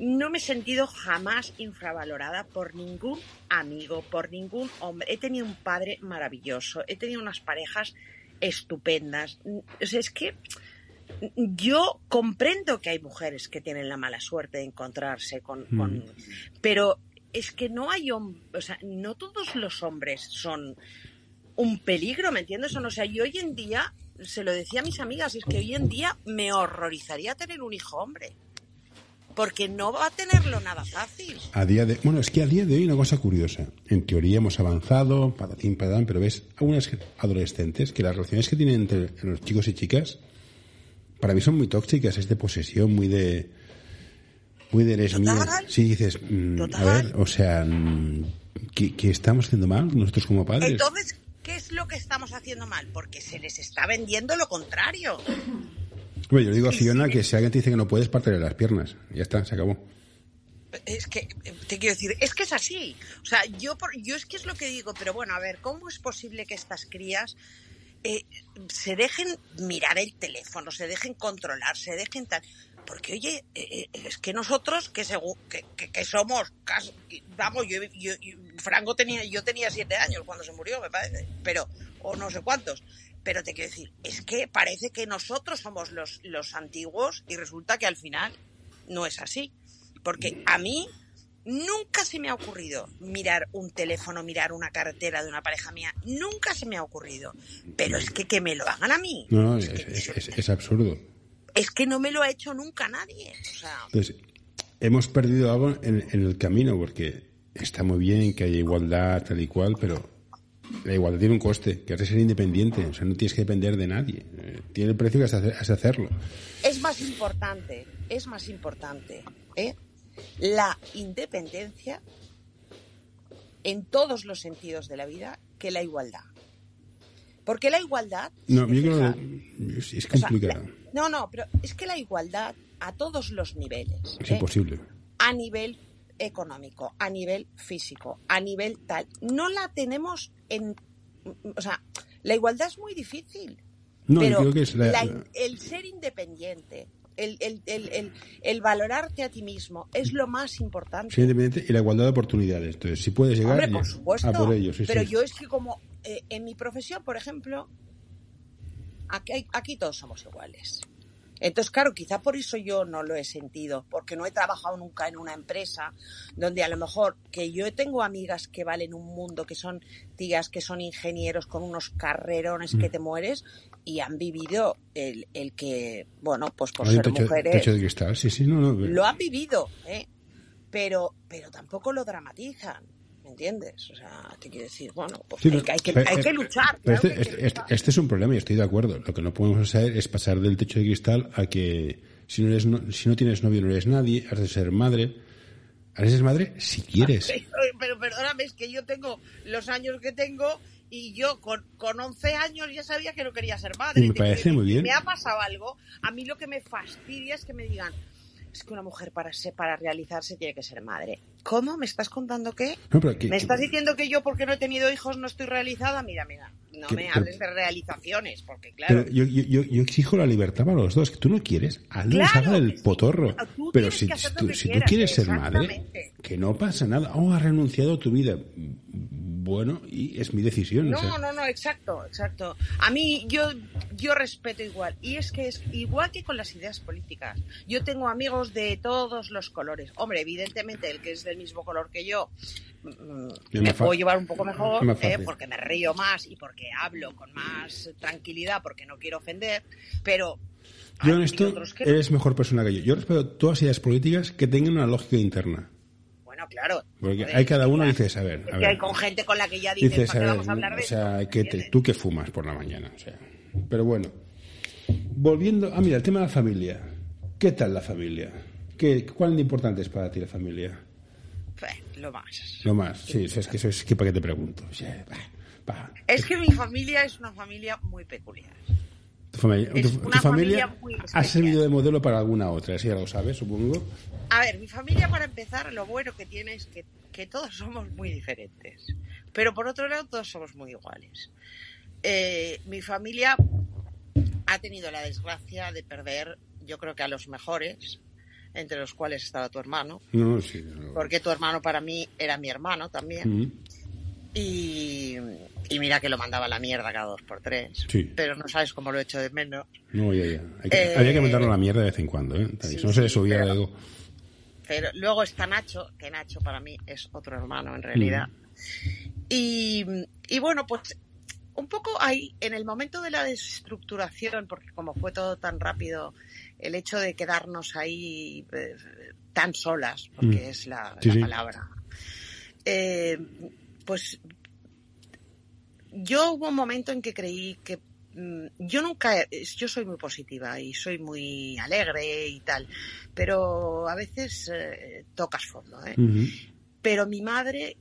no 0.04 0.30
me 0.30 0.38
he 0.39 0.41
sentido 0.41 0.86
jamás 0.86 1.54
infravalorada 1.58 2.43
por 2.43 2.76
ningún 2.76 3.20
amigo, 3.49 4.01
por 4.01 4.30
ningún 4.32 4.70
hombre. 4.82 5.08
He 5.12 5.18
tenido 5.18 5.45
un 5.45 5.56
padre 5.56 5.97
maravilloso, 6.01 6.84
he 6.88 6.97
tenido 6.97 7.22
unas 7.22 7.39
parejas 7.39 7.95
estupendas. 8.41 9.39
O 9.45 9.86
sea, 9.86 10.01
es 10.01 10.10
que 10.10 10.36
yo 11.36 12.01
comprendo 12.10 12.82
que 12.82 12.89
hay 12.89 12.99
mujeres 12.99 13.47
que 13.47 13.62
tienen 13.62 13.88
la 13.88 13.95
mala 13.97 14.20
suerte 14.20 14.58
de 14.58 14.66
encontrarse 14.66 15.39
con... 15.41 15.66
con- 15.66 16.04
pero 16.62 16.97
es 17.32 17.51
que 17.51 17.70
no 17.70 17.89
hay 17.89 18.12
o 18.12 18.34
sea, 18.60 18.78
no 18.84 19.16
todos 19.16 19.56
los 19.56 19.84
hombres 19.84 20.22
son 20.22 20.76
un 21.56 21.80
peligro, 21.80 22.32
¿me 22.32 22.41
entiendes? 22.41 22.76
O 22.76 22.89
sea, 22.91 23.06
yo 23.06 23.24
hoy 23.24 23.38
en 23.38 23.56
día, 23.56 23.93
se 24.22 24.43
lo 24.43 24.51
decía 24.51 24.82
a 24.82 24.84
mis 24.84 24.99
amigas, 24.99 25.36
es 25.36 25.45
que 25.45 25.60
hoy 25.60 25.76
en 25.76 25.88
día 25.88 26.18
me 26.26 26.51
horrorizaría 26.51 27.36
tener 27.36 27.62
un 27.62 27.74
hijo 27.74 27.97
hombre. 27.97 28.36
Porque 29.36 29.67
no 29.67 29.91
va 29.91 30.07
a 30.07 30.11
tenerlo 30.11 30.59
nada 30.59 30.86
fácil. 30.86 31.38
A 31.53 31.65
día 31.65 31.86
de, 31.86 31.99
bueno, 32.03 32.19
es 32.19 32.29
que 32.29 32.43
a 32.43 32.47
día 32.47 32.65
de 32.65 32.75
hoy 32.75 32.86
una 32.86 32.95
cosa 32.95 33.17
curiosa. 33.17 33.67
En 33.88 34.05
teoría 34.05 34.38
hemos 34.38 34.59
avanzado, 34.59 35.36
patatín, 35.36 35.75
patán, 35.75 36.05
pero 36.05 36.19
ves 36.19 36.43
algunas 36.57 36.89
adolescentes 37.17 37.91
que 37.91 38.03
las 38.03 38.15
relaciones 38.15 38.49
que 38.49 38.55
tienen 38.55 38.81
entre 38.81 39.09
los 39.23 39.41
chicos 39.41 39.67
y 39.67 39.73
chicas, 39.73 40.19
para 41.19 41.34
mí 41.34 41.41
son 41.41 41.57
muy 41.57 41.67
tóxicas, 41.67 42.17
es 42.17 42.27
de 42.27 42.36
posesión, 42.36 42.93
muy 42.93 43.07
de... 43.07 43.49
muy 44.71 44.84
de 44.84 44.93
eres 44.93 45.19
mía. 45.19 45.45
Sí, 45.67 45.84
dices, 45.84 46.19
mm, 46.21 46.61
a 46.73 46.84
ver, 46.84 47.13
o 47.15 47.25
sea, 47.25 47.63
mm, 47.65 48.25
¿qué, 48.75 48.95
qué 48.95 49.09
estamos 49.09 49.47
haciendo 49.47 49.67
mal 49.67 49.95
nosotros 49.97 50.25
como 50.25 50.45
padres? 50.45 50.71
Entonces, 50.71 51.15
¿qué 51.41 51.55
es 51.55 51.71
lo 51.71 51.88
que 51.88 51.95
estamos 51.95 52.34
haciendo 52.34 52.67
mal? 52.67 52.88
Porque 52.91 53.21
se 53.21 53.39
les 53.39 53.57
está 53.59 53.88
vendiendo 53.88 54.36
lo 54.36 54.47
contrario. 54.47 55.17
Bueno, 56.30 56.45
yo 56.45 56.49
le 56.51 56.55
digo 56.55 56.69
a 56.69 56.71
Fiona 56.71 57.09
que 57.09 57.24
si 57.24 57.36
alguien 57.36 57.51
te 57.51 57.59
dice 57.59 57.69
que 57.69 57.76
no 57.78 57.88
puedes, 57.88 58.09
pártele 58.09 58.39
las 58.39 58.53
piernas. 58.55 58.95
Ya 59.13 59.21
está, 59.24 59.43
se 59.45 59.53
acabó. 59.55 59.78
Es 60.86 61.05
que, 61.07 61.28
te 61.67 61.78
quiero 61.78 61.93
decir, 61.93 62.15
es 62.19 62.34
que 62.34 62.43
es 62.43 62.53
así. 62.53 62.95
O 63.21 63.26
sea, 63.26 63.45
yo, 63.59 63.78
por- 63.78 63.95
yo 64.01 64.15
es 64.15 64.26
que 64.26 64.38
es 64.38 64.45
lo 64.45 64.55
que 64.55 64.67
digo, 64.67 64.93
pero 64.97 65.13
bueno, 65.13 65.36
a 65.36 65.39
ver, 65.39 65.59
¿cómo 65.61 65.88
es 65.88 65.99
posible 65.99 66.45
que 66.47 66.55
estas 66.55 66.86
crías 66.89 67.36
eh, 68.03 68.24
se 68.69 68.95
dejen 68.95 69.28
mirar 69.59 69.97
el 69.99 70.13
teléfono, 70.15 70.71
se 70.71 70.88
dejen 70.88 71.13
controlar, 71.13 71.78
se 71.78 71.91
dejen 71.95 72.26
tal? 72.26 72.41
Porque, 72.88 73.13
oye, 73.13 73.45
eh, 73.53 73.67
eh, 73.71 73.89
es 73.93 74.17
que 74.17 74.34
nosotros, 74.34 74.89
que, 74.89 75.03
que, 75.47 75.63
que- 75.78 75.91
que 75.91 76.03
somos, 76.05 76.51
cas- 76.65 76.91
que- 77.07 77.21
vamos, 77.38 77.65
yo, 77.69 77.82
yo- 77.93 78.15
yo- 78.19 78.36
Franco 78.57 78.95
tenía, 78.95 79.24
yo 79.26 79.43
tenía 79.43 79.69
siete 79.69 79.95
años 79.95 80.24
cuando 80.26 80.43
se 80.43 80.51
murió, 80.53 80.82
me 80.82 80.89
parece, 80.89 81.28
pero, 81.43 81.69
o 82.01 82.15
no 82.15 82.30
sé 82.32 82.41
cuántos. 82.41 82.82
Pero 83.24 83.43
te 83.43 83.53
quiero 83.53 83.69
decir, 83.69 83.91
es 84.03 84.21
que 84.21 84.47
parece 84.47 84.89
que 84.91 85.05
nosotros 85.07 85.59
somos 85.61 85.91
los, 85.91 86.19
los 86.24 86.53
antiguos 86.55 87.24
y 87.28 87.36
resulta 87.38 87.78
que 87.78 87.86
al 87.86 87.95
final 87.95 88.34
no 88.89 89.05
es 89.05 89.19
así. 89.21 89.53
Porque 90.03 90.43
a 90.45 90.57
mí 90.57 90.88
nunca 91.45 92.03
se 92.05 92.19
me 92.19 92.30
ha 92.30 92.34
ocurrido 92.34 92.88
mirar 92.99 93.47
un 93.53 93.69
teléfono, 93.71 94.24
mirar 94.24 94.51
una 94.51 94.69
carretera 94.71 95.24
de 95.24 95.30
una 95.30 95.41
pareja 95.41 95.71
mía. 95.71 95.93
Nunca 96.05 96.53
se 96.53 96.65
me 96.65 96.78
ha 96.78 96.84
ocurrido. 96.84 97.34
Pero 97.78 97.97
es 97.97 98.09
que 98.11 98.26
que 98.26 98.41
me 98.41 98.55
lo 98.55 98.67
hagan 98.67 98.91
a 98.91 98.97
mí. 98.97 99.28
No, 99.30 99.41
no, 99.43 99.57
es, 99.57 99.67
es, 99.69 99.84
que, 99.86 99.91
es- 100.19 100.28
es- 100.30 100.38
es 100.38 100.49
absurdo. 100.49 100.97
es 101.55 101.71
que 101.71 101.86
no 101.86 101.99
me 101.99 102.11
lo 102.11 102.21
ha 102.21 102.30
hecho 102.30 102.53
nunca 102.53 102.88
nadie. 102.89 103.32
O 103.55 103.57
sea, 103.59 103.78
Entonces, 103.86 104.15
hemos 104.80 105.07
perdido 105.07 105.51
algo 105.51 105.69
en, 105.82 106.05
en 106.11 106.26
el 106.26 106.38
camino, 106.38 106.78
porque 106.78 107.30
está 107.53 107.84
muy 107.84 107.99
bien 107.99 108.36
que 108.36 108.43
haya 108.45 108.57
igualdad, 108.57 109.24
tal 109.24 109.39
y 109.39 109.47
cual, 109.47 109.76
pero 109.80 110.09
la 110.86 110.93
igualdad 110.93 111.19
tiene 111.19 111.36
un 111.36 111.39
coste, 111.39 111.82
que 111.84 111.93
es 111.93 112.07
ser 112.07 112.19
independiente, 112.19 112.86
o 112.86 112.93
sea, 112.93 113.05
no 113.05 113.15
tienes 113.15 113.34
que 113.34 113.41
depender 113.41 113.78
de 113.78 113.88
nadie. 113.88 114.26
Eh, 114.38 114.61
Tiene 114.74 114.91
el 114.91 114.97
precio 114.97 115.19
que 115.19 115.26
has 115.26 115.67
de 115.67 115.74
hacerlo. 115.74 116.09
es 116.63 116.82
más 116.82 116.99
importante, 117.01 117.86
es 118.09 118.28
más 118.28 118.49
importante 118.49 119.24
¿eh? 119.55 119.76
la 120.39 120.78
independencia 120.93 122.01
en 123.63 123.86
todos 123.86 124.26
los 124.26 124.41
sentidos 124.41 124.88
de 124.89 124.97
la 124.97 125.05
vida 125.05 125.39
que 125.59 125.71
la 125.71 125.82
igualdad. 125.84 126.19
Porque 127.45 127.69
la 127.69 127.80
igualdad... 127.80 128.32
No, 128.47 128.67
yo 128.67 128.82
creo 128.82 129.13
que 129.13 129.78
es, 129.78 129.93
es 129.93 130.05
O 130.05 130.17
sea, 130.17 130.28
complicado, 130.30 130.63
la- 130.65 130.71
no, 130.93 131.09
no, 131.09 131.30
pero 131.32 131.45
es 131.61 131.74
que 131.74 131.86
la 131.86 131.97
igualdad 131.97 132.55
a 132.80 132.93
todos 132.93 133.32
los 133.32 133.55
niveles, 133.55 134.17
es 134.19 134.32
¿eh? 134.32 134.34
imposible. 134.36 134.80
a 135.19 135.34
nivel 135.34 135.78
económico, 136.20 136.93
a 136.99 137.09
nivel 137.09 137.47
físico, 137.55 138.20
a 138.28 138.39
nivel 138.39 138.80
tal, 138.86 139.07
no 139.22 139.49
la 139.49 139.72
tenemos 139.74 140.32
en, 140.49 140.76
o 141.55 141.61
sea, 141.61 141.82
la 142.24 142.36
igualdad 142.36 142.68
es 142.68 142.78
muy 142.78 142.93
difícil. 142.93 143.61
No, 144.07 144.20
pero 144.20 144.39
creo 144.39 144.53
que 144.53 144.61
es 144.64 144.76
la- 144.76 144.88
la- 144.91 145.24
el 145.34 145.59
ser 145.59 145.86
independiente, 145.86 146.88
el, 147.16 147.38
el- 147.39 147.61
el- 147.66 148.11
el- 148.41 148.61
valorarte 148.61 149.24
a 149.24 149.30
ti 149.30 149.41
mismo 149.43 149.88
es 149.93 150.11
lo 150.14 150.28
más 150.28 150.59
importante. 150.59 151.14
ser 151.16 151.24
independiente 151.24 151.66
y 151.70 151.74
la 151.74 151.80
igualdad 151.80 152.05
de 152.05 152.09
oportunidades. 152.09 152.74
Entonces, 152.76 153.01
si 153.03 153.11
puedes 153.11 153.38
llegar 153.38 153.53
Hombre, 153.53 153.70
por 153.70 153.86
supuesto. 153.86 154.28
a 154.30 154.32
por 154.34 154.53
ello, 154.53 154.74
sí, 154.74 154.84
pero 154.86 155.01
sí. 155.01 155.07
yo 155.07 155.22
es 155.22 155.34
que 155.34 155.47
como 155.47 155.80
eh, 156.03 156.22
en 156.30 156.43
mi 156.43 156.53
profesión, 156.55 157.01
por 157.03 157.16
ejemplo, 157.16 157.70
aquí, 159.09 159.47
aquí 159.53 159.78
todos 159.78 159.97
somos 159.97 160.24
iguales. 160.24 160.82
Entonces, 161.45 161.71
claro, 161.71 161.93
quizá 161.93 162.21
por 162.21 162.37
eso 162.37 162.55
yo 162.55 162.85
no 162.85 163.03
lo 163.03 163.15
he 163.15 163.25
sentido, 163.25 163.85
porque 163.89 164.15
no 164.15 164.25
he 164.25 164.31
trabajado 164.31 164.77
nunca 164.77 165.09
en 165.09 165.17
una 165.17 165.33
empresa 165.33 165.93
donde 166.37 166.63
a 166.63 166.69
lo 166.69 166.77
mejor 166.77 167.17
que 167.31 167.51
yo 167.51 167.73
tengo 167.75 168.01
amigas 168.01 168.47
que 168.47 168.63
valen 168.63 168.93
un 168.93 169.05
mundo, 169.13 169.45
que 169.45 169.53
son 169.55 169.83
tías, 170.15 170.47
que 170.47 170.61
son 170.61 170.79
ingenieros 170.79 171.45
con 171.45 171.61
unos 171.63 171.89
carrerones 171.89 172.73
Mm. 172.75 172.79
que 172.79 172.89
te 172.89 172.99
mueres 172.99 173.43
y 173.83 173.99
han 173.99 174.17
vivido 174.17 174.77
el, 174.95 175.27
el 175.33 175.51
que, 175.51 176.07
bueno, 176.21 176.47
pues 176.55 176.71
por 176.71 176.87
Hay 176.87 176.95
ser 176.95 177.03
techo, 177.03 177.23
mujeres 177.23 177.51
techo 177.51 177.73
de 177.73 177.79
cristal, 177.79 178.15
sí, 178.15 178.29
sí, 178.29 178.47
no, 178.47 178.61
no. 178.61 178.71
lo 178.73 179.03
han 179.05 179.17
vivido, 179.17 179.67
¿eh? 179.85 180.07
Pero, 180.71 181.13
pero 181.27 181.51
tampoco 181.51 181.91
lo 181.91 182.05
dramatizan, 182.05 182.83
¿me 182.85 182.92
entiendes? 183.34 183.89
O 183.91 183.95
sea, 183.95 184.29
te 184.39 184.49
quiero 184.49 184.63
decir, 184.65 184.91
bueno, 184.93 185.23
pues 185.27 185.41
Sí, 185.43 185.49
hay, 185.49 185.61
que- 185.61 185.71
hay 185.73 185.79
que, 185.79 185.93
pero- 185.93 186.09
hay 186.09 186.23
que 186.23 186.34
luchar. 186.34 186.79
que 186.84 186.93
este, 186.93 187.07
hay 187.09 187.13
que 187.15 187.21
este- 187.21 187.34
este- 187.45 187.59
luchar. 187.61 187.65
este 187.73 187.91
es 187.91 187.97
un 187.97 188.07
problema 188.07 188.34
y 188.34 188.38
estoy 188.38 188.55
de 188.55 188.63
acuerdo. 188.63 188.97
Lo 188.99 189.13
que 189.13 189.21
no 189.21 189.34
podemos 189.34 189.67
hacer 189.69 189.95
es 189.97 190.07
pasar 190.07 190.39
del 190.39 190.55
techo 190.57 190.79
de 190.79 190.86
cristal 190.86 191.29
a 191.36 191.45
que 191.45 191.99
si 192.27 192.41
no, 192.43 192.49
eres 192.49 192.65
no- 192.65 192.91
si 192.91 193.09
no 193.09 193.15
tienes 193.15 193.43
novio 193.43 193.61
no 193.61 193.69
eres 193.71 193.86
nadie, 193.88 194.25
has 194.31 194.39
de 194.39 194.47
ser 194.47 194.71
madre. 194.71 195.15
Has 195.95 196.05
de 196.05 196.09
ser 196.11 196.23
madre 196.23 196.53
si 196.57 196.81
quieres. 196.81 197.27
Pero, 197.51 197.77
pero 197.79 197.99
perdóname, 197.99 198.43
es 198.45 198.53
que 198.53 198.71
yo 198.71 198.84
tengo 198.84 199.19
los 199.45 199.69
años 199.69 199.99
que 200.01 200.11
tengo 200.11 200.59
y 200.89 201.13
yo 201.13 201.39
con, 201.39 201.63
con 201.77 201.99
11 201.99 202.34
años 202.34 202.67
ya 202.73 202.84
sabía 202.84 203.13
que 203.13 203.23
no 203.23 203.31
quería 203.31 203.57
ser 203.59 203.77
madre. 203.77 204.01
Me 204.01 204.13
parece 204.13 204.51
muy 204.51 204.65
bien. 204.65 204.81
Me 204.84 204.91
ha 204.91 205.01
pasado 205.01 205.39
algo. 205.41 205.77
A 206.01 206.09
mí 206.11 206.25
lo 206.25 206.36
que 206.38 206.47
me 206.47 206.61
fastidia 206.61 207.36
es 207.36 207.45
que 207.45 207.53
me 207.53 207.63
digan, 207.63 207.93
es 208.54 208.64
que 208.64 208.74
una 208.74 208.82
mujer 208.84 209.12
para, 209.12 209.34
ser, 209.34 209.54
para 209.54 209.76
realizarse 209.76 210.38
tiene 210.38 210.54
que 210.54 210.64
ser 210.64 210.82
madre. 210.82 211.20
¿Cómo? 211.43 211.76
¿Me 211.78 211.86
estás 211.86 212.08
contando 212.10 212.54
qué? 212.54 212.76
No, 212.91 212.99
pero 212.99 213.18
que- 213.18 213.28
¿Me 213.28 213.38
estás 213.38 213.60
diciendo 213.60 213.95
que 213.95 214.08
yo 214.08 214.22
porque 214.22 214.45
no 214.45 214.54
he 214.54 214.58
tenido 214.58 214.91
hijos 214.91 215.18
no 215.18 215.28
estoy 215.28 215.47
realizada? 215.47 216.04
Mira, 216.04 216.24
mira, 216.26 216.51
no 216.72 216.88
me 216.89 216.95
pero- 216.95 217.10
hables 217.16 217.39
de 217.39 217.47
realizaciones, 217.54 218.41
porque 218.43 218.72
claro... 218.74 219.04
Pero 219.06 219.12
yo, 219.12 219.24
yo, 219.26 219.43
yo, 219.43 219.64
yo 219.64 219.82
exijo 219.82 220.16
la 220.18 220.26
libertad 220.26 220.66
para 220.66 220.78
los 220.78 220.93
dos. 220.95 221.10
Que 221.12 221.18
tú 221.18 221.30
no 221.30 221.41
quieres, 221.41 221.82
hazlo 221.89 222.12
Claro, 222.12 222.32
salga 222.34 222.51
del 222.54 222.72
que 222.72 222.78
sí. 222.78 222.84
potor. 222.84 223.36
Tú 223.56 223.72
Pero 223.74 223.91
si, 223.91 224.08
tú, 224.08 224.47
tú 224.47 224.47
quieres 224.88 225.12
ser 225.12 225.28
madre, 225.28 225.86
que 226.22 226.38
no 226.38 226.56
pasa 226.58 226.86
nada. 226.88 227.12
Oh, 227.16 227.34
has 227.34 227.41
renunciado 227.41 227.93
a 227.95 227.99
tu 227.99 228.12
vida. 228.12 228.38
Bueno, 229.43 229.81
y 229.89 230.21
es 230.21 230.33
mi 230.33 230.41
decisión. 230.41 230.93
o 230.93 230.97
sea. 230.97 231.09
No, 231.09 231.17
no, 231.17 231.33
no, 231.33 231.45
exacto, 231.45 232.05
exacto. 232.05 232.55
A 232.79 232.89
mí 232.89 233.25
yo 233.27 233.49
yo 233.93 234.15
respeto 234.15 234.63
igual 234.63 234.95
y 235.01 235.17
es 235.17 235.33
que 235.33 235.49
es 235.49 235.61
igual 235.73 236.11
que 236.11 236.23
con 236.23 236.37
las 236.37 236.55
ideas 236.55 236.79
políticas. 236.79 237.37
Yo 237.67 237.83
tengo 237.83 238.07
amigos 238.07 238.53
de 238.53 238.77
todos 238.81 239.31
los 239.31 239.49
colores. 239.49 239.91
Hombre, 239.97 240.21
evidentemente 240.21 240.89
el 240.89 241.01
que 241.01 241.11
es 241.11 241.25
del 241.25 241.35
mismo 241.35 241.65
color 241.65 241.89
que 241.91 242.05
yo 242.05 242.29
mm, 242.83 243.59
me 243.61 243.73
puedo 243.73 243.93
llevar 243.93 244.17
un 244.17 244.27
poco 244.27 244.45
mejor 244.45 244.97
eh, 245.01 245.19
porque 245.25 245.45
me 245.45 245.57
río 245.57 245.93
más 245.93 246.25
y 246.25 246.37
porque 246.37 246.69
hablo 246.79 247.13
con 247.13 247.33
más 247.33 247.89
tranquilidad 247.99 248.61
porque 248.63 248.85
no 248.85 248.97
quiero 248.97 249.17
ofender, 249.17 249.63
pero 250.03 250.39
Yo 251.03 251.15
en 251.15 251.23
esto 251.23 251.53
eres 251.79 252.11
mejor 252.11 252.33
persona 252.33 252.63
que 252.63 252.75
yo. 252.75 252.81
Yo 252.81 252.95
respeto 252.95 253.27
todas 253.27 253.61
ideas 253.61 253.81
políticas 253.81 254.31
que 254.31 254.47
tengan 254.47 254.77
una 254.77 254.87
lógica 254.87 255.17
interna. 255.17 255.69
Bueno, 256.45 256.49
claro. 256.49 256.83
Porque 256.99 257.25
hay 257.25 257.45
cada 257.45 257.67
uno, 257.67 257.77
claro. 257.83 257.91
dices, 257.91 258.17
a 258.17 258.23
ver, 258.23 258.45
a 258.51 258.57
ver. 258.57 258.69
hay 258.69 258.77
con 258.77 258.93
gente 258.95 259.25
con 259.25 259.37
la 259.37 259.47
que 259.47 259.59
ya 259.59 259.73
dices, 259.73 259.91
Dices, 259.91 260.07
¿para 260.11 260.19
a 260.19 260.21
qué 260.23 260.27
vamos 260.31 260.47
a 260.47 260.51
hablar 260.51 260.75
de 260.75 260.83
o 260.83 260.85
sea, 260.85 261.21
esto? 261.21 261.29
que 261.31 261.43
te- 261.45 261.69
tú 261.69 261.81
que 261.83 261.93
fumas 261.93 262.29
por 262.31 262.45
la 262.45 262.53
mañana, 262.53 262.91
o 262.95 262.99
sea. 262.99 263.17
Pero 263.69 263.85
bueno, 263.85 264.09
volviendo, 265.15 265.71
ah, 265.73 265.81
mira, 265.81 265.97
el 265.97 266.03
tema 266.03 266.19
de 266.19 266.25
la 266.25 266.31
familia. 266.31 266.79
¿Qué 267.39 267.51
tal 267.51 267.73
la 267.73 267.81
familia? 267.81 268.31
¿Qué, 268.77 269.05
¿Cuál 269.05 269.35
de 269.35 269.41
importante 269.41 269.81
es 269.81 269.89
para 269.89 270.09
ti 270.11 270.19
la 270.19 270.27
familia? 270.27 270.79
Lo 271.97 272.11
más. 272.11 272.61
Lo 272.65 272.73
más, 272.73 272.99
sí, 273.01 273.25
es 273.25 273.47
que 273.47 273.57
eso 273.57 273.69
es 273.69 273.83
que 273.85 273.95
para 273.95 274.09
qué 274.09 274.13
te 274.15 274.21
pregunto. 274.21 274.63
O 274.69 274.73
sea, 274.73 275.05
bah, 275.09 275.17
bah. 275.65 275.91
Es 276.07 276.25
que 276.25 276.35
mi 276.35 276.51
familia 276.51 277.03
es 277.05 277.19
una 277.19 277.31
familia 277.31 277.77
muy 277.83 278.03
peculiar. 278.03 278.51
Tu 279.34 279.39
familia, 279.39 279.71
tu- 279.73 279.89
tu 279.89 280.07
una 280.07 280.21
familia 280.21 280.67
familia 280.67 280.67
muy 280.79 280.95
ha 281.11 281.23
servido 281.23 281.63
de 281.63 281.67
modelo 281.69 281.99
para 282.01 282.19
alguna 282.19 282.51
otra, 282.51 282.75
eso 282.75 282.88
ya 282.88 282.93
lo 282.93 283.07
sabes, 283.07 283.36
supongo. 283.38 283.84
A 284.29 284.41
ver, 284.41 284.59
mi 284.59 284.67
familia 284.67 285.09
para 285.09 285.25
empezar, 285.25 285.73
lo 285.73 285.88
bueno 285.88 286.15
que 286.15 286.27
tiene 286.27 286.53
es 286.53 286.67
que, 286.67 286.86
que 287.11 287.25
todos 287.25 287.55
somos 287.57 287.89
muy 287.93 288.11
diferentes. 288.11 288.86
Pero 289.34 289.55
por 289.55 289.67
otro 289.67 289.88
lado, 289.88 290.05
todos 290.05 290.29
somos 290.29 290.55
muy 290.55 290.71
iguales. 290.71 291.31
Eh, 292.03 292.61
mi 292.67 292.84
familia 292.84 293.36
ha 294.45 294.59
tenido 294.59 294.91
la 294.91 295.01
desgracia 295.01 295.71
de 295.71 295.81
perder, 295.81 296.38
yo 296.67 296.77
creo 296.77 296.93
que 296.95 297.01
a 297.01 297.07
los 297.07 297.27
mejores, 297.27 297.99
entre 298.53 298.77
los 298.77 298.93
cuales 298.93 299.23
estaba 299.23 299.49
tu 299.49 299.57
hermano, 299.57 299.99
No, 300.11 300.39
sí. 300.41 300.63
no. 300.63 300.93
porque 300.93 301.19
tu 301.19 301.31
hermano 301.31 301.59
para 301.59 301.81
mí 301.81 302.07
era 302.19 302.38
mi 302.38 302.49
hermano 302.51 302.89
también. 302.89 303.27
Mm. 303.41 303.51
Y, 304.34 305.17
y 305.69 305.79
mira 305.79 305.99
que 305.99 306.09
lo 306.09 306.17
mandaba 306.17 306.45
a 306.45 306.49
la 306.49 306.59
mierda 306.59 306.91
cada 306.91 307.05
dos 307.05 307.21
por 307.21 307.41
tres. 307.41 307.86
Sí. 307.88 308.11
Pero 308.15 308.36
no 308.36 308.47
sabes 308.47 308.73
cómo 308.73 308.91
lo 308.91 308.99
echo 308.99 309.19
de 309.19 309.29
menos. 309.29 309.65
No, 309.91 310.13
ya, 310.13 310.25
ya. 310.25 310.41
Hay 310.63 310.69
que- 310.69 310.84
Eh, 310.93 310.95
había 310.97 311.13
que 311.13 311.21
mandarlo 311.21 311.47
a 311.47 311.51
la 311.51 311.57
mierda 311.57 311.81
de 311.81 311.86
vez 311.91 311.99
en 311.99 312.07
cuando, 312.07 312.36
¿eh? 312.36 312.47
sí, 312.61 312.77
no 312.84 312.91
se 312.93 313.01
le 313.01 313.09
subía 313.09 313.36
pero- 313.39 313.51
el 313.51 313.57
ego. 313.57 313.75
Pero 314.67 314.89
luego 314.93 315.23
está 315.23 315.45
Nacho, 315.45 315.91
que 315.99 316.09
Nacho 316.09 316.39
para 316.39 316.59
mí 316.61 316.77
es 316.88 317.09
otro 317.11 317.36
hermano 317.36 317.75
en 317.75 317.84
realidad. 317.84 318.27
Y, 319.29 319.86
y 320.29 320.39
bueno, 320.39 320.65
pues 320.65 320.97
un 321.55 321.67
poco 321.67 321.91
ahí, 322.01 322.34
en 322.39 322.53
el 322.53 322.65
momento 322.65 323.01
de 323.01 323.11
la 323.11 323.23
desestructuración, 323.23 324.47
porque 324.47 324.71
como 324.73 324.93
fue 324.95 325.11
todo 325.11 325.38
tan 325.38 325.59
rápido, 325.59 326.13
el 326.59 326.75
hecho 326.75 326.97
de 326.97 327.13
quedarnos 327.15 327.75
ahí 327.75 328.45
eh, 328.53 328.75
tan 329.34 329.53
solas, 329.53 330.09
porque 330.15 330.38
Mm. 330.38 330.49
es 330.49 330.67
la, 330.67 330.95
Sí, 331.01 331.09
la 331.09 331.13
sí. 331.13 331.19
palabra, 331.19 331.69
eh, 332.65 333.17
pues 333.86 334.19
yo 335.91 336.34
hubo 336.34 336.49
un 336.49 336.55
momento 336.55 336.91
en 336.91 337.01
que 337.01 337.13
creí 337.13 337.55
que 337.63 337.79
mm, 338.13 338.47
yo 338.59 338.81
nunca, 338.81 339.25
yo 339.57 339.67
soy 339.67 339.86
muy 339.86 339.97
positiva 339.97 340.59
y 340.59 340.73
soy 340.73 340.97
muy 340.99 341.57
alegre 341.59 342.27
y 342.27 342.39
tal, 342.41 342.67
pero 343.13 343.88
a 343.88 343.95
veces 343.95 344.49
eh, 344.53 345.05
tocas 345.15 345.45
fondo, 345.45 345.86
¿eh? 345.86 345.95
Pero 346.81 347.05
mi 347.07 347.21
madre, 347.21 347.77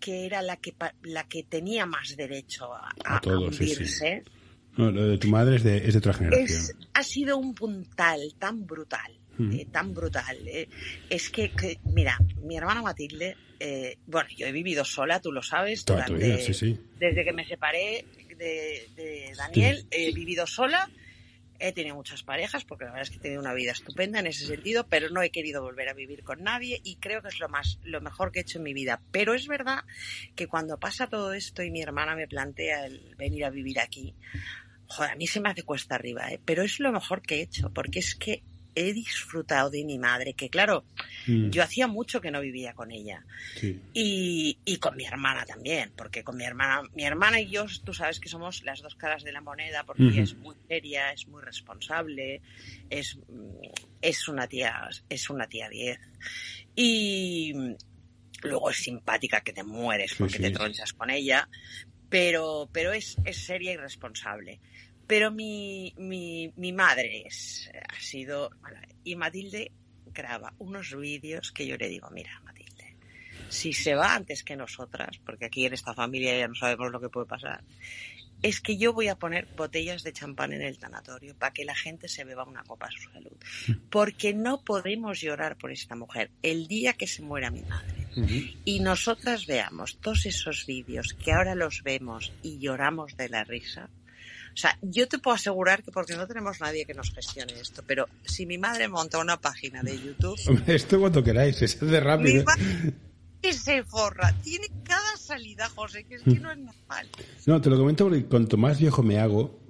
que 0.00 0.26
era 0.26 0.42
la 0.42 0.56
que, 0.56 0.74
la 1.02 1.24
que 1.24 1.44
tenía 1.44 1.86
más 1.86 2.16
derecho 2.16 2.74
a, 2.74 2.88
A 3.04 3.16
a- 3.16 3.20
todo, 3.20 3.50
sí, 3.52 3.66
sí. 3.66 4.04
No, 4.76 4.90
lo 4.90 5.06
de 5.06 5.18
tu 5.18 5.28
madre 5.28 5.56
es 5.56 5.62
de, 5.62 5.76
es 5.78 5.92
de 5.94 5.98
otra 5.98 6.12
generación. 6.14 6.58
es, 6.58 6.76
ha 6.92 7.02
sido 7.04 7.38
un 7.38 7.54
puntal 7.54 8.34
tan 8.38 8.66
brutal, 8.66 9.18
Ujú. 9.38 9.52
eh, 9.52 9.66
tan 9.70 9.92
brutal. 9.94 10.36
eh. 10.46 10.68
Es 11.10 11.30
que, 11.30 11.50
que, 11.50 11.78
mira, 11.84 12.18
mi 12.42 12.56
hermana 12.56 12.82
Matilde, 12.82 13.36
eh, 13.60 13.96
bueno, 14.06 14.28
yo 14.36 14.46
he 14.46 14.52
vivido 14.52 14.84
sola, 14.84 15.20
tú 15.20 15.32
lo 15.32 15.42
sabes, 15.42 15.84
Toda 15.84 16.06
durante, 16.06 16.26
vida, 16.26 16.38
sí, 16.38 16.54
sí. 16.54 16.78
desde 16.98 17.24
que 17.24 17.32
me 17.32 17.46
separé 17.46 18.04
de, 18.36 18.88
de 18.96 19.32
Daniel, 19.36 19.86
he 19.90 20.12
vivido 20.12 20.46
sola. 20.46 20.90
He 21.60 21.72
tenido 21.72 21.94
muchas 21.94 22.24
parejas 22.24 22.64
porque 22.64 22.84
la 22.84 22.90
verdad 22.90 23.04
es 23.04 23.10
que 23.10 23.16
he 23.18 23.20
tenido 23.20 23.40
una 23.40 23.54
vida 23.54 23.70
estupenda 23.70 24.18
en 24.18 24.26
ese 24.26 24.44
sentido, 24.44 24.88
pero 24.88 25.08
no 25.10 25.22
he 25.22 25.30
querido 25.30 25.62
volver 25.62 25.88
a 25.88 25.94
vivir 25.94 26.24
con 26.24 26.42
nadie 26.42 26.80
y 26.82 26.96
creo 26.96 27.22
que 27.22 27.28
es 27.28 27.38
lo 27.38 27.48
más 27.48 27.78
lo 27.84 28.00
mejor 28.00 28.32
que 28.32 28.40
he 28.40 28.42
hecho 28.42 28.58
en 28.58 28.64
mi 28.64 28.74
vida. 28.74 29.00
Pero 29.12 29.34
es 29.34 29.46
verdad 29.46 29.84
que 30.34 30.48
cuando 30.48 30.78
pasa 30.78 31.06
todo 31.06 31.32
esto 31.32 31.62
y 31.62 31.70
mi 31.70 31.80
hermana 31.80 32.16
me 32.16 32.26
plantea 32.26 32.86
el 32.86 33.14
venir 33.16 33.44
a 33.44 33.50
vivir 33.50 33.78
aquí, 33.78 34.14
joder, 34.88 35.12
a 35.12 35.16
mí 35.16 35.28
se 35.28 35.40
me 35.40 35.48
hace 35.48 35.62
cuesta 35.62 35.94
arriba, 35.94 36.28
¿eh? 36.32 36.40
pero 36.44 36.64
es 36.64 36.80
lo 36.80 36.90
mejor 36.90 37.22
que 37.22 37.36
he 37.36 37.42
hecho 37.42 37.72
porque 37.72 38.00
es 38.00 38.16
que 38.16 38.42
he 38.74 38.92
disfrutado 38.92 39.70
de 39.70 39.84
mi 39.84 39.98
madre, 39.98 40.34
que 40.34 40.48
claro, 40.50 40.84
Mm, 41.26 41.48
yo 41.50 41.62
hacía 41.62 41.86
mucho 41.86 42.20
que 42.20 42.30
no 42.30 42.40
vivía 42.42 42.74
con 42.74 42.90
ella 42.90 43.24
sí. 43.58 43.80
y, 43.94 44.58
y 44.64 44.76
con 44.76 44.94
mi 44.94 45.06
hermana 45.06 45.46
también, 45.46 45.90
porque 45.96 46.22
con 46.22 46.36
mi 46.36 46.44
hermana, 46.44 46.82
mi 46.94 47.04
hermana 47.04 47.40
y 47.40 47.48
yo, 47.48 47.64
tú 47.82 47.94
sabes 47.94 48.20
que 48.20 48.28
somos 48.28 48.62
las 48.62 48.82
dos 48.82 48.94
caras 48.94 49.22
de 49.24 49.32
la 49.32 49.40
moneda, 49.40 49.84
porque 49.84 50.20
es 50.20 50.34
muy 50.36 50.54
seria, 50.68 51.12
es 51.12 51.26
muy 51.28 51.42
responsable, 51.42 52.42
es, 52.90 53.16
mm, 53.28 53.68
es 54.02 54.28
una 54.28 54.46
tía, 54.46 54.88
es 55.08 55.30
una 55.30 55.46
tía 55.48 55.68
10. 55.70 55.98
Y 56.76 57.54
luego 58.42 58.70
es 58.70 58.76
simpática 58.76 59.40
que 59.40 59.52
te 59.52 59.62
mueres 59.62 60.10
Sí, 60.10 60.16
porque 60.18 60.36
sí. 60.36 60.42
te 60.42 60.50
tronchas 60.50 60.92
con 60.92 61.08
ella, 61.10 61.48
pero, 62.10 62.68
pero 62.72 62.92
es, 62.92 63.16
es 63.24 63.38
seria 63.46 63.72
y 63.72 63.76
responsable. 63.76 64.60
Pero 65.06 65.30
mi, 65.30 65.92
mi, 65.96 66.52
mi 66.56 66.72
madre 66.72 67.24
es, 67.26 67.70
ha 67.88 68.00
sido, 68.00 68.50
y 69.02 69.16
Matilde 69.16 69.72
graba 70.06 70.54
unos 70.58 70.96
vídeos 70.96 71.52
que 71.52 71.66
yo 71.66 71.76
le 71.76 71.88
digo, 71.88 72.08
mira, 72.10 72.40
Matilde, 72.44 72.96
si 73.48 73.72
se 73.72 73.94
va 73.94 74.14
antes 74.14 74.42
que 74.44 74.56
nosotras, 74.56 75.18
porque 75.24 75.46
aquí 75.46 75.66
en 75.66 75.74
esta 75.74 75.94
familia 75.94 76.38
ya 76.38 76.48
no 76.48 76.54
sabemos 76.54 76.90
lo 76.90 77.00
que 77.00 77.08
puede 77.08 77.26
pasar, 77.26 77.62
es 78.44 78.60
que 78.60 78.76
yo 78.76 78.92
voy 78.92 79.08
a 79.08 79.16
poner 79.16 79.48
botellas 79.56 80.02
de 80.02 80.12
champán 80.12 80.52
en 80.52 80.60
el 80.60 80.78
tanatorio 80.78 81.34
para 81.34 81.54
que 81.54 81.64
la 81.64 81.74
gente 81.74 82.08
se 82.08 82.24
beba 82.24 82.44
una 82.44 82.62
copa 82.62 82.86
a 82.86 82.90
su 82.90 83.10
salud. 83.10 83.32
Porque 83.88 84.34
no 84.34 84.62
podemos 84.62 85.20
llorar 85.22 85.56
por 85.56 85.72
esta 85.72 85.96
mujer. 85.96 86.30
El 86.42 86.66
día 86.68 86.92
que 86.92 87.06
se 87.06 87.22
muera 87.22 87.50
mi 87.50 87.62
madre 87.62 88.06
y 88.66 88.80
nosotras 88.80 89.46
veamos 89.46 89.98
todos 89.98 90.26
esos 90.26 90.66
vídeos 90.66 91.14
que 91.14 91.32
ahora 91.32 91.54
los 91.54 91.82
vemos 91.82 92.34
y 92.42 92.58
lloramos 92.58 93.16
de 93.16 93.30
la 93.30 93.44
risa. 93.44 93.88
O 94.54 94.56
sea, 94.56 94.78
yo 94.82 95.08
te 95.08 95.18
puedo 95.18 95.34
asegurar 95.34 95.82
que 95.82 95.90
porque 95.90 96.14
no 96.16 96.26
tenemos 96.28 96.60
nadie 96.60 96.86
que 96.86 96.94
nos 96.94 97.12
gestione 97.12 97.52
esto, 97.60 97.82
pero 97.86 98.06
si 98.24 98.46
mi 98.46 98.56
madre 98.56 98.86
monta 98.88 99.18
una 99.18 99.36
página 99.40 99.82
de 99.82 100.00
YouTube, 100.00 100.38
Esto 100.66 101.00
cuanto 101.00 101.22
queráis, 101.24 101.60
hace 101.60 101.84
mi 101.84 101.98
rápido. 101.98 102.44
madre 102.44 102.92
que 103.42 103.52
se 103.52 103.82
forra, 103.84 104.32
tiene 104.42 104.68
cada 104.84 105.16
salida, 105.18 105.68
José, 105.74 106.04
que 106.04 106.14
es 106.14 106.22
que 106.22 106.38
no 106.40 106.50
es 106.50 106.56
normal. 106.56 107.06
No, 107.44 107.60
te 107.60 107.68
lo 107.68 107.76
comento 107.76 108.04
porque 108.08 108.24
cuanto 108.24 108.56
más 108.56 108.78
viejo 108.78 109.02
me 109.02 109.18
hago, 109.18 109.60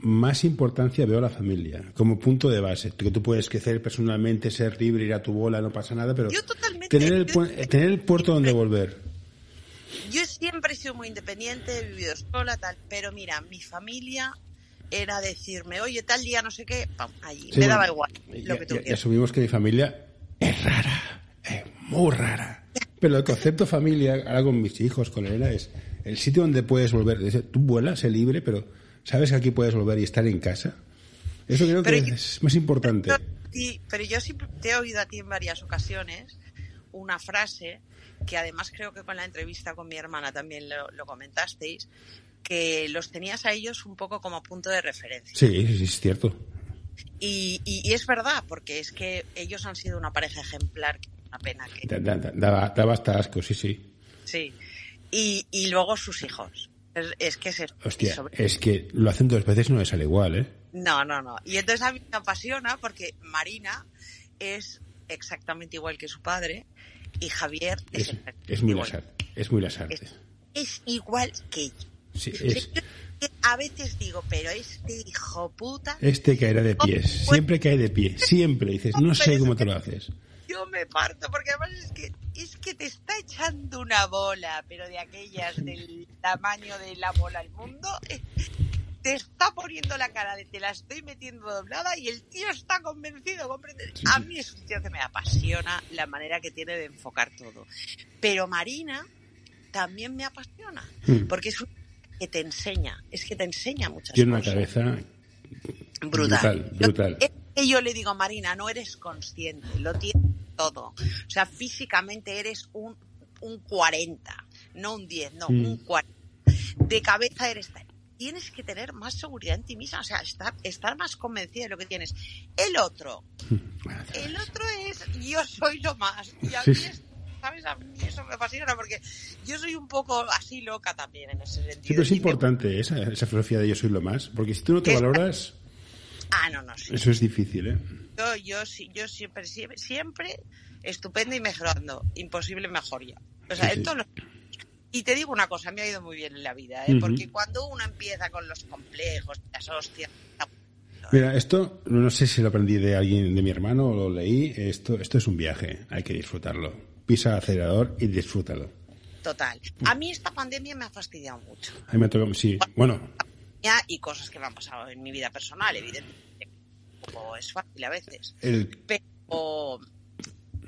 más 0.00 0.42
importancia 0.44 1.06
veo 1.06 1.18
a 1.18 1.22
la 1.22 1.28
familia 1.30 1.92
como 1.94 2.18
punto 2.18 2.48
de 2.48 2.60
base. 2.60 2.90
Que 2.92 3.10
tú 3.10 3.22
puedes 3.22 3.48
crecer 3.48 3.80
personalmente, 3.82 4.50
ser 4.50 4.80
libre, 4.80 5.04
ir 5.04 5.14
a 5.14 5.22
tu 5.22 5.32
bola, 5.32 5.60
no 5.60 5.70
pasa 5.70 5.94
nada, 5.94 6.14
pero 6.14 6.30
Yo 6.30 6.42
totalmente. 6.44 6.88
tener 6.98 7.12
el, 7.12 7.68
tener 7.68 7.90
el 7.90 8.00
puerto 8.00 8.32
donde 8.34 8.52
volver. 8.52 9.07
Yo 10.10 10.24
siempre 10.26 10.72
he 10.72 10.76
sido 10.76 10.94
muy 10.94 11.08
independiente, 11.08 11.78
he 11.78 11.88
vivido 11.88 12.14
sola, 12.16 12.56
tal, 12.56 12.76
pero 12.88 13.12
mira, 13.12 13.40
mi 13.42 13.60
familia 13.60 14.32
era 14.90 15.20
decirme, 15.20 15.80
oye, 15.80 16.02
tal 16.02 16.22
día 16.22 16.40
no 16.42 16.50
sé 16.50 16.64
qué, 16.64 16.88
pam, 16.96 17.10
allí. 17.22 17.50
Sí, 17.52 17.60
me 17.60 17.66
daba 17.66 17.86
igual 17.86 18.10
lo 18.28 18.34
Ya, 18.54 18.58
que 18.58 18.66
tú 18.66 18.74
ya- 18.76 18.82
ya 18.84 18.94
asumimos 18.94 19.32
que 19.32 19.40
mi 19.40 19.48
familia 19.48 20.06
es 20.40 20.64
rara, 20.64 21.22
es 21.44 21.62
muy 21.88 22.10
rara. 22.14 22.64
Pero 23.00 23.16
el 23.16 23.24
concepto 23.24 23.66
familia, 23.66 24.14
ahora 24.26 24.42
con 24.42 24.60
mis 24.60 24.80
hijos, 24.80 25.10
con 25.10 25.26
Elena, 25.26 25.50
es 25.50 25.70
el 26.04 26.16
sitio 26.18 26.42
donde 26.42 26.62
puedes 26.62 26.92
volver. 26.92 27.42
Tú 27.44 27.60
vuelas, 27.60 28.00
sé 28.00 28.10
libre, 28.10 28.40
pero 28.42 28.66
sabes 29.04 29.30
que 29.30 29.36
aquí 29.36 29.50
puedes 29.50 29.74
volver 29.74 29.98
y 29.98 30.04
estar 30.04 30.26
en 30.26 30.40
casa. 30.40 30.74
Eso 31.46 31.64
creo 31.66 31.82
Pero 31.82 32.02
que 32.04 32.08
yo- 32.10 32.14
es 32.14 32.42
más 32.42 32.54
importante. 32.54 33.10
Sí, 33.52 33.80
pero 33.88 34.04
yo 34.04 34.20
sí 34.20 34.34
te 34.60 34.70
he 34.70 34.76
oído 34.76 35.00
a 35.00 35.06
ti 35.06 35.18
en 35.18 35.28
varias 35.28 35.62
ocasiones 35.62 36.38
una 36.92 37.18
frase 37.18 37.80
que 38.26 38.36
además 38.36 38.70
creo 38.70 38.92
que 38.92 39.02
con 39.02 39.16
la 39.16 39.24
entrevista 39.24 39.74
con 39.74 39.88
mi 39.88 39.96
hermana 39.96 40.32
también 40.32 40.68
lo, 40.68 40.88
lo 40.92 41.06
comentasteis, 41.06 41.88
que 42.42 42.88
los 42.88 43.10
tenías 43.10 43.44
a 43.46 43.52
ellos 43.52 43.84
un 43.86 43.96
poco 43.96 44.20
como 44.20 44.42
punto 44.42 44.70
de 44.70 44.80
referencia. 44.80 45.34
Sí, 45.36 45.82
es 45.82 46.00
cierto. 46.00 46.34
Y, 47.20 47.60
y- 47.64 47.82
y 47.88 47.92
es 47.92 48.06
verdad, 48.06 48.44
porque 48.48 48.78
es 48.80 48.92
que 48.92 49.24
ellos 49.34 49.66
han 49.66 49.76
sido 49.76 49.98
una 49.98 50.12
pareja 50.12 50.40
ejemplar, 50.40 50.98
que 51.00 51.08
es 51.08 51.26
una 51.28 51.38
pena 51.38 51.66
que... 51.68 51.86
Da- 51.86 51.98
da- 52.00 52.16
da- 52.16 52.32
Daba, 52.34 52.68
daba 52.70 52.92
hasta 52.94 53.18
asco, 53.18 53.42
sí, 53.42 53.54
sí. 53.54 53.92
Sí. 54.24 54.52
Y, 55.10 55.46
y 55.50 55.68
luego 55.68 55.96
sus 55.96 56.22
hijos. 56.22 56.70
Es, 56.94 57.12
es 57.18 57.36
que 57.36 57.48
es... 57.50 57.64
Hostia, 57.84 58.14
sobre- 58.14 58.44
es 58.44 58.58
que 58.58 58.88
lo 58.92 59.10
hacen 59.10 59.28
dos 59.28 59.44
veces 59.44 59.70
no 59.70 59.78
les 59.78 59.88
sale 59.88 60.04
igual, 60.04 60.36
¿eh? 60.36 60.46
No, 60.72 61.04
no, 61.04 61.22
no. 61.22 61.36
Y 61.44 61.56
entonces 61.56 61.82
a 61.82 61.92
mí 61.92 62.00
me 62.10 62.16
apasiona 62.18 62.76
porque 62.78 63.14
Marina 63.22 63.86
es 64.38 64.80
exactamente 65.08 65.76
igual 65.76 65.96
que 65.98 66.08
su 66.08 66.20
padre 66.20 66.66
y 67.20 67.28
Javier 67.28 67.78
es, 67.92 68.08
Es, 68.08 68.08
exactamente 68.14 68.52
es 68.52 68.62
muy 68.62 68.72
igual. 68.72 68.88
lasarte. 68.88 69.26
Es 69.36 69.52
muy. 69.52 69.64
Es, 69.64 70.14
es 70.54 70.82
igual 70.86 71.32
que 71.50 71.68
yo. 71.68 71.74
Sí, 72.14 72.32
es, 72.40 72.70
a 73.42 73.56
veces 73.56 73.98
digo, 73.98 74.22
pero 74.28 74.50
este 74.50 75.02
hijo 75.06 75.50
puta, 75.50 75.96
este 76.00 76.36
caerá 76.38 76.62
de 76.62 76.76
pies. 76.76 77.26
Siempre 77.28 77.58
cae 77.60 77.76
de 77.76 77.88
pie. 77.90 78.16
Siempre. 78.18 78.72
Dices, 78.72 78.94
no 79.00 79.14
sé 79.14 79.38
cómo 79.38 79.56
te 79.56 79.64
lo 79.64 79.72
haces. 79.72 80.10
yo 80.48 80.66
me 80.66 80.86
parto, 80.86 81.28
porque 81.30 81.50
además 81.50 81.70
es 81.84 81.92
que, 81.92 82.12
es 82.34 82.56
que 82.56 82.74
te 82.74 82.86
está 82.86 83.18
echando 83.18 83.80
una 83.80 84.06
bola, 84.06 84.64
pero 84.68 84.86
de 84.88 84.98
aquellas 84.98 85.56
del 85.64 86.06
tamaño 86.20 86.78
de 86.78 86.96
la 86.96 87.12
bola 87.12 87.40
al 87.40 87.50
mundo. 87.50 87.88
Te 89.08 89.14
está 89.14 89.50
poniendo 89.54 89.96
la 89.96 90.10
cara 90.12 90.36
de 90.36 90.44
te 90.44 90.60
la 90.60 90.68
estoy 90.70 91.00
metiendo 91.02 91.50
doblada 91.50 91.96
y 91.96 92.08
el 92.08 92.22
tío 92.24 92.46
está 92.50 92.82
convencido, 92.82 93.48
¿comprendes? 93.48 93.92
Sí, 93.94 94.04
A 94.12 94.18
mí 94.18 94.38
es 94.38 94.52
un 94.52 94.66
tío 94.66 94.82
que 94.82 94.90
me 94.90 95.00
apasiona 95.00 95.82
la 95.92 96.06
manera 96.06 96.40
que 96.42 96.50
tiene 96.50 96.76
de 96.76 96.84
enfocar 96.84 97.30
todo. 97.38 97.66
Pero 98.20 98.46
Marina 98.48 99.06
también 99.70 100.14
me 100.14 100.24
apasiona, 100.26 100.86
Mm. 101.06 101.26
porque 101.26 101.48
es 101.48 101.58
un 101.62 101.68
que 102.20 102.28
te 102.28 102.40
enseña, 102.40 103.02
es 103.10 103.24
que 103.24 103.34
te 103.34 103.44
enseña 103.44 103.88
muchas 103.88 104.12
Tiene 104.14 104.30
una 104.32 104.40
cosas. 104.40 104.54
cabeza 104.54 104.80
brutal. 106.02 106.10
brutal, 106.10 106.70
brutal. 106.74 107.16
Yo, 107.18 107.26
es 107.26 107.32
que 107.54 107.66
yo 107.68 107.80
le 107.80 107.94
digo, 107.94 108.14
Marina, 108.14 108.54
no 108.56 108.68
eres 108.68 108.98
consciente, 108.98 109.66
lo 109.78 109.94
tienes 109.98 110.22
todo. 110.56 110.88
O 110.88 111.30
sea, 111.30 111.46
físicamente 111.46 112.38
eres 112.40 112.68
un, 112.74 112.94
un 113.40 113.58
40, 113.60 114.46
no 114.74 114.96
un 114.96 115.08
10, 115.08 115.32
no, 115.34 115.48
Mm. 115.48 115.64
un 115.64 115.76
40. 115.78 116.14
De 116.76 117.00
cabeza 117.02 117.48
eres. 117.50 117.70
Tienes 118.18 118.50
que 118.50 118.62
tener 118.64 118.92
más 118.92 119.14
seguridad 119.14 119.54
en 119.54 119.62
ti 119.62 119.76
misma, 119.76 120.00
o 120.00 120.04
sea, 120.04 120.18
estar, 120.18 120.52
estar 120.64 120.96
más 120.98 121.16
convencida 121.16 121.62
de 121.64 121.68
lo 121.70 121.78
que 121.78 121.86
tienes. 121.86 122.14
El 122.56 122.76
otro, 122.76 123.24
el 124.14 124.36
otro 124.36 124.64
es 124.86 125.04
yo 125.20 125.44
soy 125.46 125.78
lo 125.80 125.94
más. 125.96 126.34
Y 126.42 126.54
a 126.54 126.62
mí, 126.66 126.72
es- 126.72 127.02
¿sabes? 127.40 127.64
A 127.64 127.76
mí 127.76 127.86
eso 128.06 128.24
me 128.24 128.34
apasiona 128.34 128.74
porque 128.74 129.00
yo 129.46 129.56
soy 129.58 129.76
un 129.76 129.86
poco 129.88 130.20
así 130.32 130.60
loca 130.62 130.94
también 130.94 131.30
en 131.30 131.40
ese 131.42 131.62
sentido. 131.62 131.80
Sí, 131.82 131.88
pero 131.90 132.02
es 132.02 132.10
me- 132.10 132.16
importante 132.16 132.80
esa, 132.80 132.98
esa 133.04 133.26
filosofía 133.26 133.60
de 133.60 133.68
yo 133.68 133.74
soy 133.76 133.90
lo 133.90 134.00
más. 134.00 134.28
Porque 134.28 134.52
si 134.54 134.62
tú 134.62 134.74
no 134.74 134.82
te 134.82 134.90
Es- 134.92 135.00
valoras, 135.00 135.54
Ah, 136.30 136.50
no, 136.50 136.60
no, 136.62 136.76
sí. 136.76 136.94
eso 136.94 137.10
es 137.10 137.20
difícil, 137.20 137.68
¿eh? 137.68 137.78
Yo, 138.18 138.36
yo, 138.36 138.58
yo 138.92 139.08
siempre, 139.08 139.44
siempre, 139.46 139.78
siempre 139.78 140.40
estupendo 140.82 141.34
y 141.36 141.40
mejorando. 141.40 142.04
Imposible 142.16 142.68
mejoría. 142.68 143.18
O 143.50 143.54
sea, 143.54 143.70
Sí, 143.70 143.78
en 143.78 143.84
sí. 143.86 143.94
los- 143.94 144.06
Y 144.90 145.02
te 145.02 145.14
digo 145.14 145.32
una 145.32 145.48
cosa, 145.48 145.70
me 145.70 145.82
ha 145.82 145.88
ido 145.88 146.00
muy 146.00 146.16
bien 146.16 146.34
en 146.36 146.42
la 146.42 146.54
vida, 146.54 146.84
¿eh? 146.86 146.96
Porque 147.00 147.28
cuando 147.30 147.66
uno 147.68 147.84
empieza 147.84 148.30
con 148.30 148.48
los 148.48 148.64
complejos, 148.64 149.40
las 149.52 149.68
hostias... 149.68 150.10
Mira, 151.10 151.34
esto 151.36 151.80
no 151.86 152.10
sé 152.10 152.26
si 152.26 152.42
lo 152.42 152.48
aprendí 152.48 152.74
de 152.74 152.94
alguien, 152.96 153.34
de 153.34 153.40
mi 153.42 153.48
hermano 153.50 153.88
o 153.88 153.94
lo 153.94 154.10
leí. 154.10 154.52
Esto, 154.56 155.00
esto 155.00 155.16
es 155.18 155.26
un 155.26 155.36
viaje, 155.38 155.86
hay 155.88 156.02
que 156.02 156.12
disfrutarlo. 156.12 156.74
Pisa 157.06 157.30
el 157.30 157.36
acelerador 157.38 157.96
y 157.98 158.06
disfrútalo. 158.08 158.70
Total. 159.22 159.58
A 159.86 159.94
mí 159.94 160.10
esta 160.10 160.30
pandemia 160.30 160.74
me 160.74 160.84
ha 160.84 160.90
fastidiado 160.90 161.38
mucho. 161.48 161.72
A 161.86 161.92
mí 161.92 161.98
me 161.98 162.08
toca, 162.08 162.32
sí, 162.34 162.58
bueno, 162.76 163.00
Y 163.86 163.98
cosas 163.98 164.28
que 164.30 164.38
me 164.38 164.46
han 164.46 164.54
pasado 164.54 164.88
en 164.88 165.02
mi 165.02 165.10
vida 165.10 165.30
personal, 165.30 165.74
evidentemente. 165.76 166.48
Es 167.38 167.52
fácil 167.52 167.84
a 167.84 167.88
veces. 167.90 168.34
el, 168.42 168.68
Pero 168.86 169.80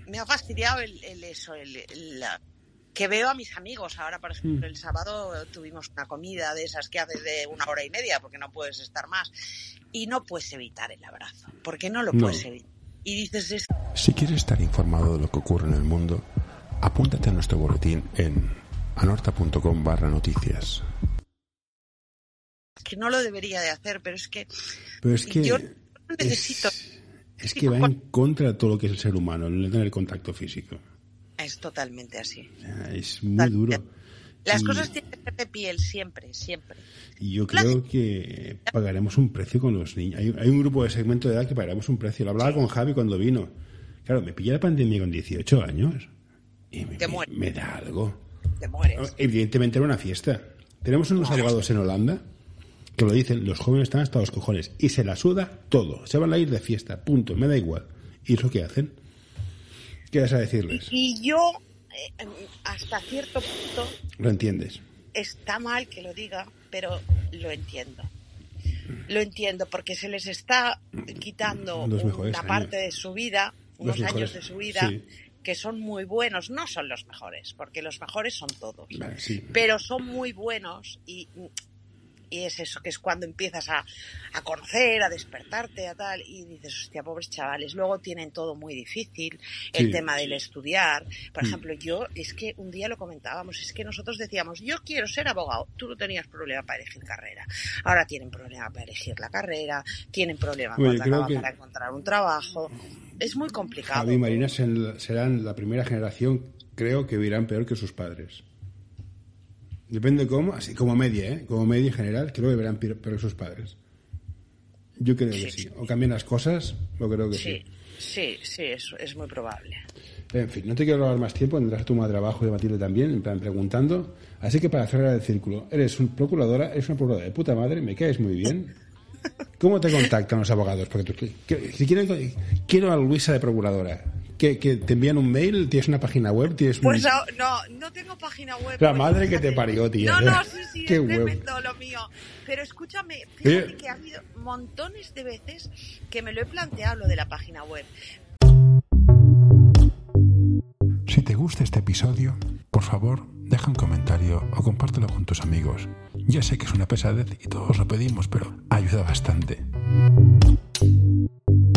me 0.06 0.18
ha 0.18 0.26
fastidiado 0.26 0.80
el, 0.80 1.02
el 1.04 1.22
eso, 1.24 1.54
el, 1.54 1.76
el- 1.76 2.20
la- 2.20 2.40
que 2.94 3.08
veo 3.08 3.28
a 3.28 3.34
mis 3.34 3.56
amigos. 3.56 3.98
Ahora, 3.98 4.18
por 4.20 4.32
ejemplo, 4.32 4.66
el 4.66 4.76
sábado 4.76 5.46
tuvimos 5.52 5.88
una 5.90 6.06
comida 6.06 6.54
de 6.54 6.64
esas 6.64 6.88
que 6.88 6.98
haces 6.98 7.22
de 7.22 7.46
una 7.46 7.64
hora 7.66 7.84
y 7.84 7.90
media 7.90 8.20
porque 8.20 8.38
no 8.38 8.50
puedes 8.50 8.80
estar 8.80 9.06
más. 9.08 9.30
Y 9.92 10.06
no 10.06 10.24
puedes 10.24 10.52
evitar 10.52 10.92
el 10.92 11.02
abrazo, 11.04 11.48
porque 11.64 11.90
no 11.90 12.02
lo 12.02 12.12
No. 12.12 12.20
puedes 12.20 12.44
evitar. 12.44 12.70
Y 13.04 13.16
dices, 13.16 13.50
es 13.52 13.66
Si 13.94 14.12
quieres 14.12 14.36
estar 14.36 14.60
informado 14.60 15.14
de 15.16 15.22
lo 15.22 15.30
que 15.30 15.38
ocurre 15.38 15.66
en 15.68 15.74
el 15.74 15.82
mundo, 15.84 16.22
apúntate 16.82 17.30
a 17.30 17.32
nuestro 17.32 17.58
boletín 17.58 18.04
en 18.16 18.50
anorta.com 18.96 19.82
barra 19.84 20.08
noticias. 20.08 20.82
que 22.84 22.96
no 22.96 23.08
lo 23.10 23.22
debería 23.22 23.60
de 23.60 23.70
hacer, 23.70 24.00
pero 24.02 24.16
es 24.16 24.28
que 24.28 24.46
Pero 25.02 25.14
es 25.14 25.26
que 25.26 25.44
yo 25.44 25.58
necesito. 26.18 26.68
es, 26.68 27.00
es 27.38 27.54
que 27.54 27.68
va 27.68 27.76
en 27.78 27.94
contra 28.10 28.48
de 28.48 28.54
todo 28.54 28.70
lo 28.70 28.78
que 28.78 28.86
es 28.86 28.92
el 28.92 28.98
ser 28.98 29.14
humano, 29.14 29.46
el 29.46 29.70
tener 29.70 29.90
contacto 29.90 30.32
físico. 30.34 30.76
Es 31.44 31.58
totalmente 31.58 32.18
así. 32.18 32.48
Es 32.92 33.22
muy 33.22 33.36
Tal- 33.36 33.52
duro. 33.52 33.84
Las 34.44 34.62
Y- 34.62 34.64
cosas 34.64 34.90
tienen 34.90 35.10
que 35.10 35.18
ser 35.22 35.36
de 35.36 35.46
piel 35.46 35.78
siempre, 35.78 36.32
siempre. 36.32 36.76
Y 37.18 37.32
yo 37.34 37.46
creo 37.46 37.82
que 37.84 38.56
pagaremos 38.72 39.18
un 39.18 39.30
precio 39.30 39.60
con 39.60 39.78
los 39.78 39.96
niños. 39.98 40.18
Hay, 40.18 40.34
hay 40.38 40.48
un 40.48 40.60
grupo 40.60 40.82
de 40.82 40.90
segmento 40.90 41.28
de 41.28 41.34
edad 41.34 41.46
que 41.46 41.54
pagaremos 41.54 41.88
un 41.90 41.98
precio. 41.98 42.24
Lo 42.24 42.30
hablaba 42.30 42.54
con 42.54 42.66
Javi 42.66 42.94
cuando 42.94 43.18
vino. 43.18 43.48
Claro, 44.04 44.22
me 44.22 44.32
pillé 44.32 44.52
la 44.52 44.60
pandemia 44.60 44.98
con 45.00 45.10
18 45.10 45.62
años 45.62 46.08
y 46.70 46.86
me, 46.86 46.96
Te 46.96 47.06
me- 47.06 47.26
me 47.28 47.50
da 47.52 47.76
algo. 47.76 48.18
Te 48.58 48.66
mueres. 48.68 49.14
Evidentemente 49.18 49.78
era 49.78 49.84
una 49.84 49.98
fiesta. 49.98 50.40
Tenemos 50.82 51.10
unos 51.10 51.30
abogados 51.30 51.68
en 51.70 51.76
Holanda 51.76 52.22
que 52.96 53.04
lo 53.04 53.12
dicen, 53.12 53.44
los 53.44 53.58
jóvenes 53.58 53.84
están 53.88 54.00
hasta 54.00 54.18
los 54.20 54.30
cojones 54.30 54.72
y 54.78 54.88
se 54.88 55.04
la 55.04 55.16
suda 55.16 55.60
todo. 55.68 56.06
Se 56.06 56.16
van 56.18 56.32
a 56.32 56.38
ir 56.38 56.48
de 56.50 56.60
fiesta, 56.60 57.04
punto, 57.04 57.36
me 57.36 57.46
da 57.46 57.56
igual. 57.58 57.86
¿Y 58.24 58.34
es 58.34 58.42
lo 58.42 58.50
que 58.50 58.62
hacen? 58.64 58.92
¿Qué 60.10 60.20
vas 60.20 60.32
a 60.32 60.38
decirles? 60.38 60.88
Y 60.90 61.20
yo, 61.22 61.52
eh, 62.18 62.26
hasta 62.64 63.00
cierto 63.00 63.40
punto, 63.40 63.88
¿Lo 64.18 64.30
entiendes? 64.30 64.80
está 65.14 65.58
mal 65.58 65.88
que 65.88 66.02
lo 66.02 66.12
diga, 66.14 66.46
pero 66.70 67.00
lo 67.32 67.50
entiendo. 67.50 68.02
Lo 69.08 69.20
entiendo 69.20 69.66
porque 69.66 69.94
se 69.94 70.08
les 70.08 70.26
está 70.26 70.80
quitando 71.20 71.84
una 71.84 72.02
años. 72.02 72.46
parte 72.46 72.76
de 72.76 72.90
su 72.90 73.12
vida, 73.12 73.54
unos 73.78 74.00
años 74.02 74.32
de 74.32 74.42
su 74.42 74.56
vida 74.56 74.88
sí. 74.88 75.04
que 75.42 75.54
son 75.54 75.80
muy 75.80 76.04
buenos. 76.04 76.50
No 76.50 76.66
son 76.66 76.88
los 76.88 77.06
mejores, 77.06 77.54
porque 77.54 77.82
los 77.82 78.00
mejores 78.00 78.34
son 78.34 78.48
todos. 78.58 78.88
Vale, 78.98 79.18
sí. 79.20 79.44
Pero 79.52 79.78
son 79.78 80.06
muy 80.06 80.32
buenos 80.32 80.98
y, 81.06 81.28
y 82.30 82.44
es 82.44 82.58
eso, 82.60 82.80
que 82.80 82.88
es 82.90 82.98
cuando 82.98 83.26
empiezas 83.26 83.68
a, 83.68 83.84
a 84.32 84.42
conocer, 84.42 85.02
a 85.02 85.08
despertarte, 85.08 85.88
a 85.88 85.94
tal, 85.94 86.22
y 86.22 86.44
dices, 86.44 86.74
hostia, 86.84 87.02
pobres 87.02 87.28
chavales. 87.28 87.74
Luego 87.74 87.98
tienen 87.98 88.30
todo 88.30 88.54
muy 88.54 88.74
difícil, 88.74 89.38
el 89.72 89.86
Sí. 89.86 89.92
tema 89.92 90.16
del 90.16 90.32
estudiar. 90.32 91.04
Por 91.32 91.42
Mm. 91.42 91.46
ejemplo, 91.46 91.72
yo, 91.74 92.06
es 92.14 92.32
que 92.32 92.54
un 92.56 92.70
día 92.70 92.88
lo 92.88 92.96
comentábamos, 92.96 93.60
es 93.60 93.72
que 93.72 93.84
nosotros 93.84 94.16
decíamos, 94.16 94.60
yo 94.60 94.76
quiero 94.84 95.06
ser 95.08 95.26
abogado. 95.28 95.66
Tú 95.76 95.88
no 95.88 95.96
tenías 95.96 96.26
problema 96.28 96.62
para 96.62 96.80
elegir 96.82 97.02
carrera. 97.04 97.44
Ahora 97.84 98.06
tienen 98.06 98.30
problema 98.30 98.70
para 98.70 98.84
elegir 98.84 99.18
la 99.18 99.28
carrera, 99.28 99.84
tienen 100.10 100.36
problema 100.36 100.76
cuando 100.76 101.26
que- 101.26 101.34
para 101.34 101.50
encontrar 101.50 101.92
un 101.92 102.04
trabajo. 102.04 102.70
Es 103.18 103.34
muy 103.36 103.50
complicado. 103.50 104.00
Javi 104.00 104.14
y 104.14 104.18
Marina 104.18 104.48
serán 104.48 105.44
la 105.44 105.54
primera 105.54 105.84
generación, 105.84 106.46
creo 106.74 107.06
que 107.06 107.16
vivirán 107.16 107.46
peor 107.46 107.66
que 107.66 107.76
sus 107.76 107.92
padres. 107.92 108.42
Depende 109.90 110.26
cómo, 110.26 110.52
así 110.52 110.72
como 110.74 110.94
media, 110.94 111.28
¿eh? 111.32 111.44
Como 111.46 111.66
media 111.66 111.88
en 111.88 111.92
general, 111.94 112.32
creo 112.32 112.50
que 112.50 112.56
verán 112.56 112.76
peor 112.78 113.18
sus 113.20 113.34
padres. 113.34 113.76
Yo 114.98 115.16
creo 115.16 115.30
que 115.30 115.50
Sí. 115.50 115.68
O 115.76 115.86
cambian 115.86 116.10
las 116.12 116.24
cosas, 116.24 116.74
o 116.98 117.08
creo 117.08 117.28
que 117.30 117.36
Sí, 117.36 117.62
sí. 117.98 118.36
sí, 118.36 118.36
sí, 118.42 118.62
es, 118.64 118.94
es 119.00 119.16
muy 119.16 119.26
probable. 119.26 119.76
En 120.32 120.48
fin, 120.48 120.62
no 120.66 120.74
te 120.76 120.84
quiero 120.84 121.00
robar 121.00 121.18
más 121.18 121.34
tiempo, 121.34 121.58
tendrás 121.58 121.84
tu 121.84 122.00
de 122.00 122.08
trabajo 122.08 122.46
y 122.46 122.50
Matilde 122.50 122.78
también, 122.78 123.10
en 123.10 123.20
plan 123.22 123.40
preguntando. 123.40 124.14
Así 124.40 124.60
que 124.60 124.68
para 124.70 124.86
cerrar 124.86 125.14
el 125.14 125.22
círculo, 125.22 125.66
eres 125.72 125.98
una 125.98 126.14
procuradora, 126.14 126.70
eres 126.72 126.88
una 126.88 126.96
procuradora 126.98 127.26
de 127.26 127.32
puta 127.32 127.54
madre, 127.56 127.80
me 127.80 127.96
caes 127.96 128.20
muy 128.20 128.34
bien. 128.34 128.72
¿Cómo 129.58 129.80
te 129.80 129.90
contactan 129.90 130.38
los 130.38 130.50
abogados? 130.50 130.88
Porque 130.88 131.12
tú- 131.12 131.26
que- 131.46 131.72
si 131.72 131.84
quieren, 131.86 132.32
quiero 132.68 132.92
a 132.92 132.96
Luisa 132.96 133.32
de 133.32 133.40
procuradora. 133.40 134.04
¿Que, 134.40 134.58
que 134.58 134.76
te 134.76 134.94
envían 134.94 135.18
un 135.18 135.30
mail? 135.30 135.68
¿Tienes 135.68 135.88
una 135.88 136.00
página 136.00 136.32
web? 136.32 136.56
¿Tienes 136.56 136.78
Pues 136.78 137.02
no, 137.02 137.10
no, 137.36 137.58
no 137.78 137.92
tengo 137.92 138.16
página 138.16 138.56
web. 138.56 138.78
La 138.80 138.94
madre 138.94 139.28
que 139.28 139.36
te 139.36 139.50
fíjate. 139.50 139.52
parió, 139.56 139.90
tía. 139.90 140.12
No, 140.12 140.20
no, 140.22 140.44
sí, 140.44 140.56
sí, 140.72 140.84
Qué 140.86 140.94
es 140.94 141.00
huevo. 141.00 141.26
tremendo 141.26 141.60
lo 141.60 141.74
mío. 141.74 142.00
Pero 142.46 142.62
escúchame, 142.62 143.16
fíjate 143.36 143.72
Eh. 143.72 143.76
que 143.76 143.88
ha 143.90 143.92
habido 143.92 144.22
montones 144.36 145.12
de 145.14 145.24
veces 145.24 145.68
que 146.08 146.22
me 146.22 146.32
lo 146.32 146.40
he 146.40 146.46
planteado 146.46 147.00
lo 147.00 147.06
de 147.06 147.16
la 147.16 147.28
página 147.28 147.64
web. 147.64 147.84
Si 151.06 151.20
te 151.20 151.34
gusta 151.34 151.62
este 151.62 151.80
episodio, 151.80 152.34
por 152.70 152.82
favor, 152.82 153.26
deja 153.34 153.66
un 153.68 153.74
comentario 153.74 154.42
o 154.56 154.62
compártelo 154.62 155.06
con 155.08 155.26
tus 155.26 155.42
amigos. 155.42 155.86
Ya 156.14 156.40
sé 156.40 156.56
que 156.56 156.64
es 156.64 156.72
una 156.72 156.88
pesadez 156.88 157.26
y 157.44 157.48
todos 157.48 157.76
lo 157.76 157.86
pedimos, 157.86 158.26
pero 158.26 158.54
ayuda 158.70 159.02
bastante. 159.02 159.62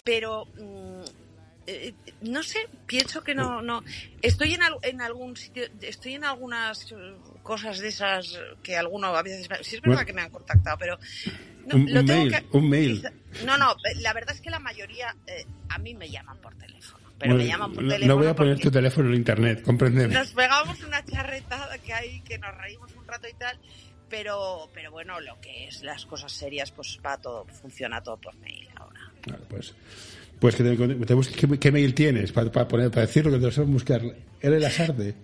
Pero 0.06 0.46
mm, 0.46 0.73
eh, 1.68 1.94
no 2.22 2.44
sé, 2.44 2.68
pienso 2.86 3.24
que 3.24 3.34
no, 3.36 3.62
no. 3.62 3.84
Estoy 4.22 4.54
en, 4.54 4.64
al- 4.64 4.78
en 4.82 5.02
algún 5.02 5.36
sitio, 5.38 5.64
estoy 5.82 6.16
en 6.16 6.24
algunas 6.26 6.94
cosas 7.42 7.80
de 7.80 7.88
esas 7.90 8.40
que 8.62 8.76
alguno 8.78 9.08
a 9.16 9.22
veces. 9.22 9.48
Sí, 9.62 9.76
es 9.76 9.82
verdad 9.82 9.96
Bueno. 9.98 10.06
que 10.06 10.14
me 10.14 10.22
han 10.22 10.30
contactado, 10.32 10.78
pero. 10.78 10.98
no, 11.68 11.76
Un- 11.78 11.94
lo 11.94 12.00
un 12.02 12.06
tengo 12.06 12.20
mail, 12.26 12.32
que- 12.32 12.58
un 12.58 12.70
mail. 12.70 13.10
No, 13.46 13.58
no, 13.58 13.76
la 14.02 14.14
verdad 14.14 14.36
es 14.36 14.42
que 14.42 14.50
la 14.50 14.60
mayoría 14.60 15.16
eh, 15.28 15.46
a 15.70 15.78
mí 15.80 15.94
me 15.94 16.10
llaman 16.10 16.38
por 16.40 16.54
teléfono. 16.56 17.04
Pero 17.20 17.36
Bueno, 17.36 17.44
me 17.46 17.48
llaman 17.50 17.74
por 17.74 17.84
no- 17.84 17.90
teléfono. 17.90 18.14
No 18.16 18.20
voy 18.22 18.28
a 18.32 18.36
poner 18.36 18.60
tu 18.60 18.70
teléfono 18.72 19.10
en 19.10 19.16
internet, 19.16 19.62
comprendeme. 19.64 20.14
nos 20.14 20.32
pegamos 20.32 20.82
una 20.84 21.04
charretada 21.06 21.78
que 21.78 21.94
hay, 21.94 22.22
que 22.22 22.38
nos 22.38 22.56
reímos 22.58 22.92
un 22.96 23.08
rato 23.08 23.28
y 23.30 23.34
tal, 23.36 23.58
pero, 24.10 24.70
pero 24.74 24.92
bueno, 24.92 25.20
lo 25.22 25.40
que 25.40 25.68
es 25.68 25.84
las 25.84 26.06
cosas 26.06 26.32
serias, 26.34 26.72
pues 26.72 27.00
va 27.06 27.18
todo, 27.18 27.46
funciona 27.46 28.02
todo 28.04 28.18
por 28.18 28.36
mail 28.38 28.68
ahora. 28.76 29.00
Vale, 29.26 29.44
pues, 29.50 29.74
pues 30.44 30.56
que 30.58 30.64
te, 30.66 30.76
te 30.76 31.16
busques- 31.16 31.36
¿qué, 31.38 31.58
qué 31.58 31.72
mail 31.72 31.94
tienes 31.94 32.34
para, 32.34 32.52
para 32.52 32.68
poner, 32.68 32.90
para 32.92 33.06
decirlo 33.06 33.32
que 33.32 33.38
te 33.38 33.46
lo 33.46 33.52
sabes 33.54 33.70
buscar. 33.70 34.02
¿Eres 34.42 34.62
Lasarte? 34.62 35.16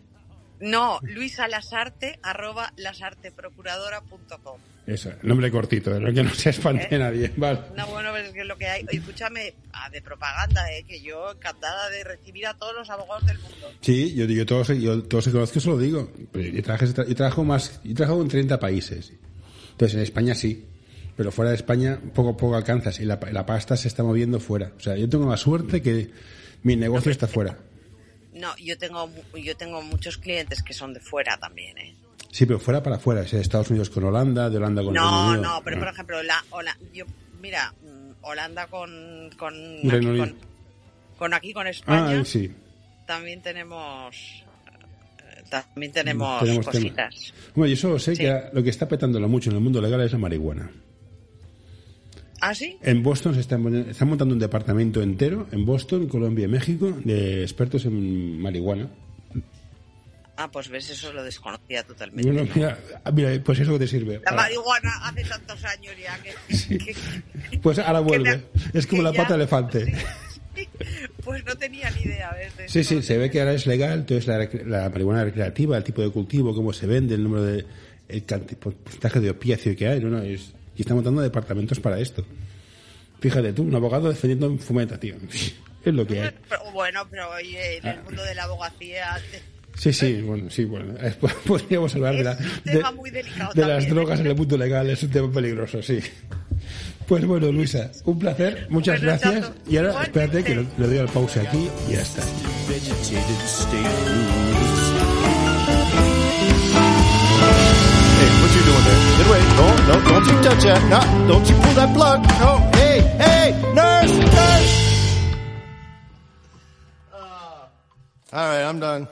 No, 0.61 0.97
Luisa 1.01 1.45
Lasarte, 1.49 2.17
arroba 2.23 2.71
lasarteprocuradora.com. 2.77 4.61
Eso, 4.87 5.11
nombre 5.23 5.51
cortito, 5.51 5.91
de 5.91 5.99
lo 5.99 6.13
que 6.13 6.23
no 6.23 6.33
se 6.33 6.51
espante 6.51 6.87
¿Eh? 6.95 6.99
nadie. 6.99 7.33
Vale. 7.35 7.59
No, 7.75 7.85
bueno, 7.87 8.15
es 8.15 8.31
que 8.31 8.45
lo 8.45 8.57
que 8.57 8.65
hay. 8.67 8.85
Escúchame, 8.89 9.53
ah, 9.73 9.89
de 9.89 10.01
propaganda, 10.01 10.71
eh, 10.71 10.85
que 10.87 11.01
yo 11.01 11.31
encantada 11.33 11.89
de 11.89 12.05
recibir 12.05 12.47
a 12.47 12.53
todos 12.53 12.73
los 12.73 12.89
abogados 12.89 13.25
del 13.27 13.39
mundo. 13.39 13.73
Sí, 13.81 14.15
yo, 14.15 14.23
yo 14.23 14.45
todos, 14.45 14.69
yo 14.69 15.03
todos 15.03 15.25
se 15.25 15.31
conozco, 15.33 15.59
se 15.59 15.67
lo 15.67 15.77
digo. 15.77 16.13
Yo, 16.33 16.63
trabajo, 16.63 16.85
yo 16.85 17.15
trabajo 17.15 17.43
más, 17.43 17.81
yo 17.83 17.93
trabajo 17.93 18.21
en 18.21 18.29
30 18.29 18.57
países. 18.57 19.11
Entonces, 19.71 19.95
en 19.97 20.03
España 20.03 20.33
sí. 20.33 20.65
Pero 21.19 21.33
fuera 21.33 21.49
de 21.51 21.57
España, 21.57 21.99
poco 22.15 22.29
a 22.29 22.37
poco 22.37 22.55
alcanzas. 22.55 22.97
Y 23.01 23.03
la, 23.03 23.19
la 23.33 23.45
pasta 23.45 23.75
se 23.75 23.89
está 23.89 24.03
moviendo 24.03 24.39
fuera. 24.39 24.71
O 24.77 24.79
sea, 24.79 24.95
yo 24.95 25.09
tengo 25.09 25.29
la 25.29 25.35
suerte 25.35 25.81
que 25.81 26.11
mi 26.63 26.77
negocio 26.77 27.11
está 27.11 27.27
fuera. 27.27 27.57
No, 28.33 28.55
yo 28.57 28.77
tengo, 28.77 29.09
yo 29.35 29.57
tengo 29.57 29.81
muchos 29.81 30.17
clientes 30.17 30.63
que 30.63 30.73
son 30.73 30.93
de 30.93 31.01
fuera 31.01 31.37
también, 31.37 31.77
eh. 31.77 31.93
Sí, 32.31 32.45
pero 32.45 32.57
fuera 32.57 32.81
para 32.81 32.99
fuera. 32.99 33.19
Es 33.23 33.31
de 33.31 33.41
Estados 33.41 33.69
Unidos 33.69 33.89
con 33.89 34.05
Holanda, 34.05 34.49
de 34.49 34.55
Holanda 34.55 34.81
con 34.81 34.93
No, 34.93 35.35
no, 35.35 35.59
pero 35.61 35.75
Ah. 35.75 35.79
por 35.81 35.87
ejemplo, 35.89 36.23
la, 36.23 36.41
Hola- 36.51 36.77
yo, 36.93 37.03
mira, 37.41 37.73
mm, 37.83 38.11
Holanda 38.25 38.67
con, 38.67 39.29
con, 39.37 39.53
aquí, 39.91 40.17
con, 40.17 40.35
con 41.17 41.33
aquí, 41.33 41.51
con 41.51 41.67
España, 41.67 42.21
Ah, 42.21 42.23
sí. 42.23 42.49
también 43.05 43.41
tenemos, 43.41 44.15
eh, 44.15 45.43
también 45.49 45.91
tenemos, 45.91 46.39
Tenemos 46.41 46.65
cositas. 46.65 47.33
Bueno, 47.55 47.71
yo 47.71 47.75
solo 47.75 47.99
sé 47.99 48.15
Sí. 48.15 48.21
que 48.23 48.41
lo 48.53 48.63
que 48.63 48.69
está 48.69 48.87
petándolo 48.87 49.27
mucho 49.27 49.49
en 49.49 49.57
el 49.57 49.61
mundo 49.61 49.81
legal 49.81 49.99
es 49.99 50.13
la 50.13 50.17
marihuana. 50.17 50.71
¿Ah, 52.41 52.53
sí? 52.55 52.77
En 52.81 53.03
Boston 53.03 53.33
se 53.33 53.41
están, 53.41 53.61
montando 53.61 54.33
un 54.33 54.39
departamento 54.39 55.01
entero, 55.01 55.47
en 55.51 55.65
Boston, 55.65 56.07
Colombia 56.07 56.45
y 56.45 56.47
México, 56.47 56.91
de 57.03 57.41
expertos 57.43 57.85
en 57.85 58.39
marihuana. 58.41 58.89
Ah, 60.41 60.49
pues 60.49 60.69
ves, 60.69 60.89
eso 60.89 61.11
lo 61.11 61.21
desconocía 61.23 61.83
totalmente. 61.83 62.31
Bueno, 62.31 62.49
mira, 62.55 62.79
ah, 63.03 63.11
mira, 63.11 63.29
pues 63.43 63.59
eso 63.59 63.77
te 63.77 63.87
sirve. 63.87 64.21
La 64.23 64.31
marihuana 64.31 64.89
hace 65.03 65.25
tantos 65.25 65.61
años 65.65 65.93
ya 66.01 66.17
que... 66.23 66.77
que- 67.51 67.59
Pues 67.59 67.77
ahora 67.79 67.99
vuelve. 67.99 68.37
me- 68.37 68.79
es 68.79 68.87
como 68.87 69.01
la 69.01 69.11
ya- 69.11 69.17
pata 69.17 69.33
de 69.33 69.41
elefante. 69.43 69.93
sí, 70.55 70.65
pues 71.25 71.43
no 71.45 71.55
tenía 71.57 71.89
ni 71.91 72.03
idea. 72.03 72.33
Sí, 72.67 72.85
sí, 72.85 73.01
se 73.03 73.17
ve 73.17 73.29
que 73.29 73.41
ahora 73.41 73.51
es 73.53 73.67
legal, 73.67 73.99
entonces 73.99 74.27
la, 74.27 74.47
la 74.65 74.89
marihuana 74.89 75.25
recreativa, 75.25 75.75
el 75.75 75.83
tipo 75.83 76.01
de 76.01 76.09
cultivo, 76.09 76.55
cómo 76.55 76.71
se 76.71 76.87
vende, 76.87 77.15
el 77.15 77.23
número 77.23 77.43
de 77.43 77.65
el 78.07 78.25
canti- 78.25 78.55
porcentaje 78.55 79.19
de 79.19 79.29
opiáceo 79.31 79.75
que 79.75 79.87
hay, 79.89 79.99
no, 79.99 80.07
no, 80.09 80.19
es, 80.23 80.53
y 80.79 80.83
están 80.83 80.95
montando 80.95 81.21
departamentos 81.21 81.77
para 81.81 81.99
esto. 81.99 82.25
Fíjate 83.19 83.51
tú, 83.51 83.63
un 83.63 83.75
abogado 83.75 84.07
defendiendo 84.07 84.45
en 84.47 84.57
fumeta, 84.59 84.97
tío. 84.97 85.15
Es 85.85 85.93
lo 85.93 86.05
que 86.07 86.21
hay. 86.21 86.31
Pero, 86.49 86.71
bueno, 86.73 87.07
pero 87.09 87.29
oye, 87.31 87.77
en 87.77 87.87
Ah. 87.87 87.91
el 87.91 88.03
mundo 88.03 88.23
de 88.23 88.35
la 88.35 88.43
abogacía... 88.43 89.17
te- 89.31 89.41
Sí, 89.77 89.93
sí, 89.93 90.21
bueno, 90.21 90.49
sí, 90.49 90.65
bueno. 90.65 90.93
Podríamos 91.45 91.95
hablar 91.95 92.15
de, 92.15 92.23
la- 92.23 92.35
de- 92.35 92.83
de 93.55 93.65
las 93.67 93.87
drogas 93.89 94.19
en 94.19 94.27
el 94.27 94.35
mundo 94.35 94.57
legal, 94.57 94.89
es 94.89 95.03
un 95.03 95.09
tema 95.09 95.31
peligroso, 95.31 95.81
sí. 95.81 95.99
Pues 97.07 97.25
bueno, 97.25 97.49
Luisa, 97.51 97.91
un 98.05 98.19
placer, 98.19 98.67
muchas 98.69 99.01
Bueno, 99.01 99.17
gracias. 99.21 99.45
chato. 99.47 99.55
Y 99.69 99.77
ahora, 99.77 100.03
espérate 100.03 100.43
que 100.43 100.55
le, 100.55 100.65
le 100.77 100.87
doy 100.87 100.97
al 100.97 101.07
pause 101.09 101.37
aquí 101.37 101.69
y 101.89 101.93
ya 101.93 102.01
está. 102.01 102.23
Hey, 108.19 108.27
what 108.41 108.51
you 108.51 108.63
doing 108.67 108.83
there? 108.83 108.99
Get 109.17 109.27
away. 109.27 109.41
Don't, 109.55 109.79
don't, 109.87 110.03
don't 110.11 110.25
you 110.27 110.35
touch 110.43 110.63
that. 110.63 110.81
No, 110.91 110.99
don't 111.27 111.49
you 111.49 111.55
pull 111.55 111.73
that 111.79 111.95
plug. 111.95 112.19
No. 112.43 112.51
Hey, 112.75 112.99
hey, 113.15 113.47
nurse, 113.73 114.11
nurse. 114.35 114.73
Uh, 117.13 117.67
all 118.33 118.47
right, 118.49 118.63
I'm 118.63 118.79
done. 118.81 119.07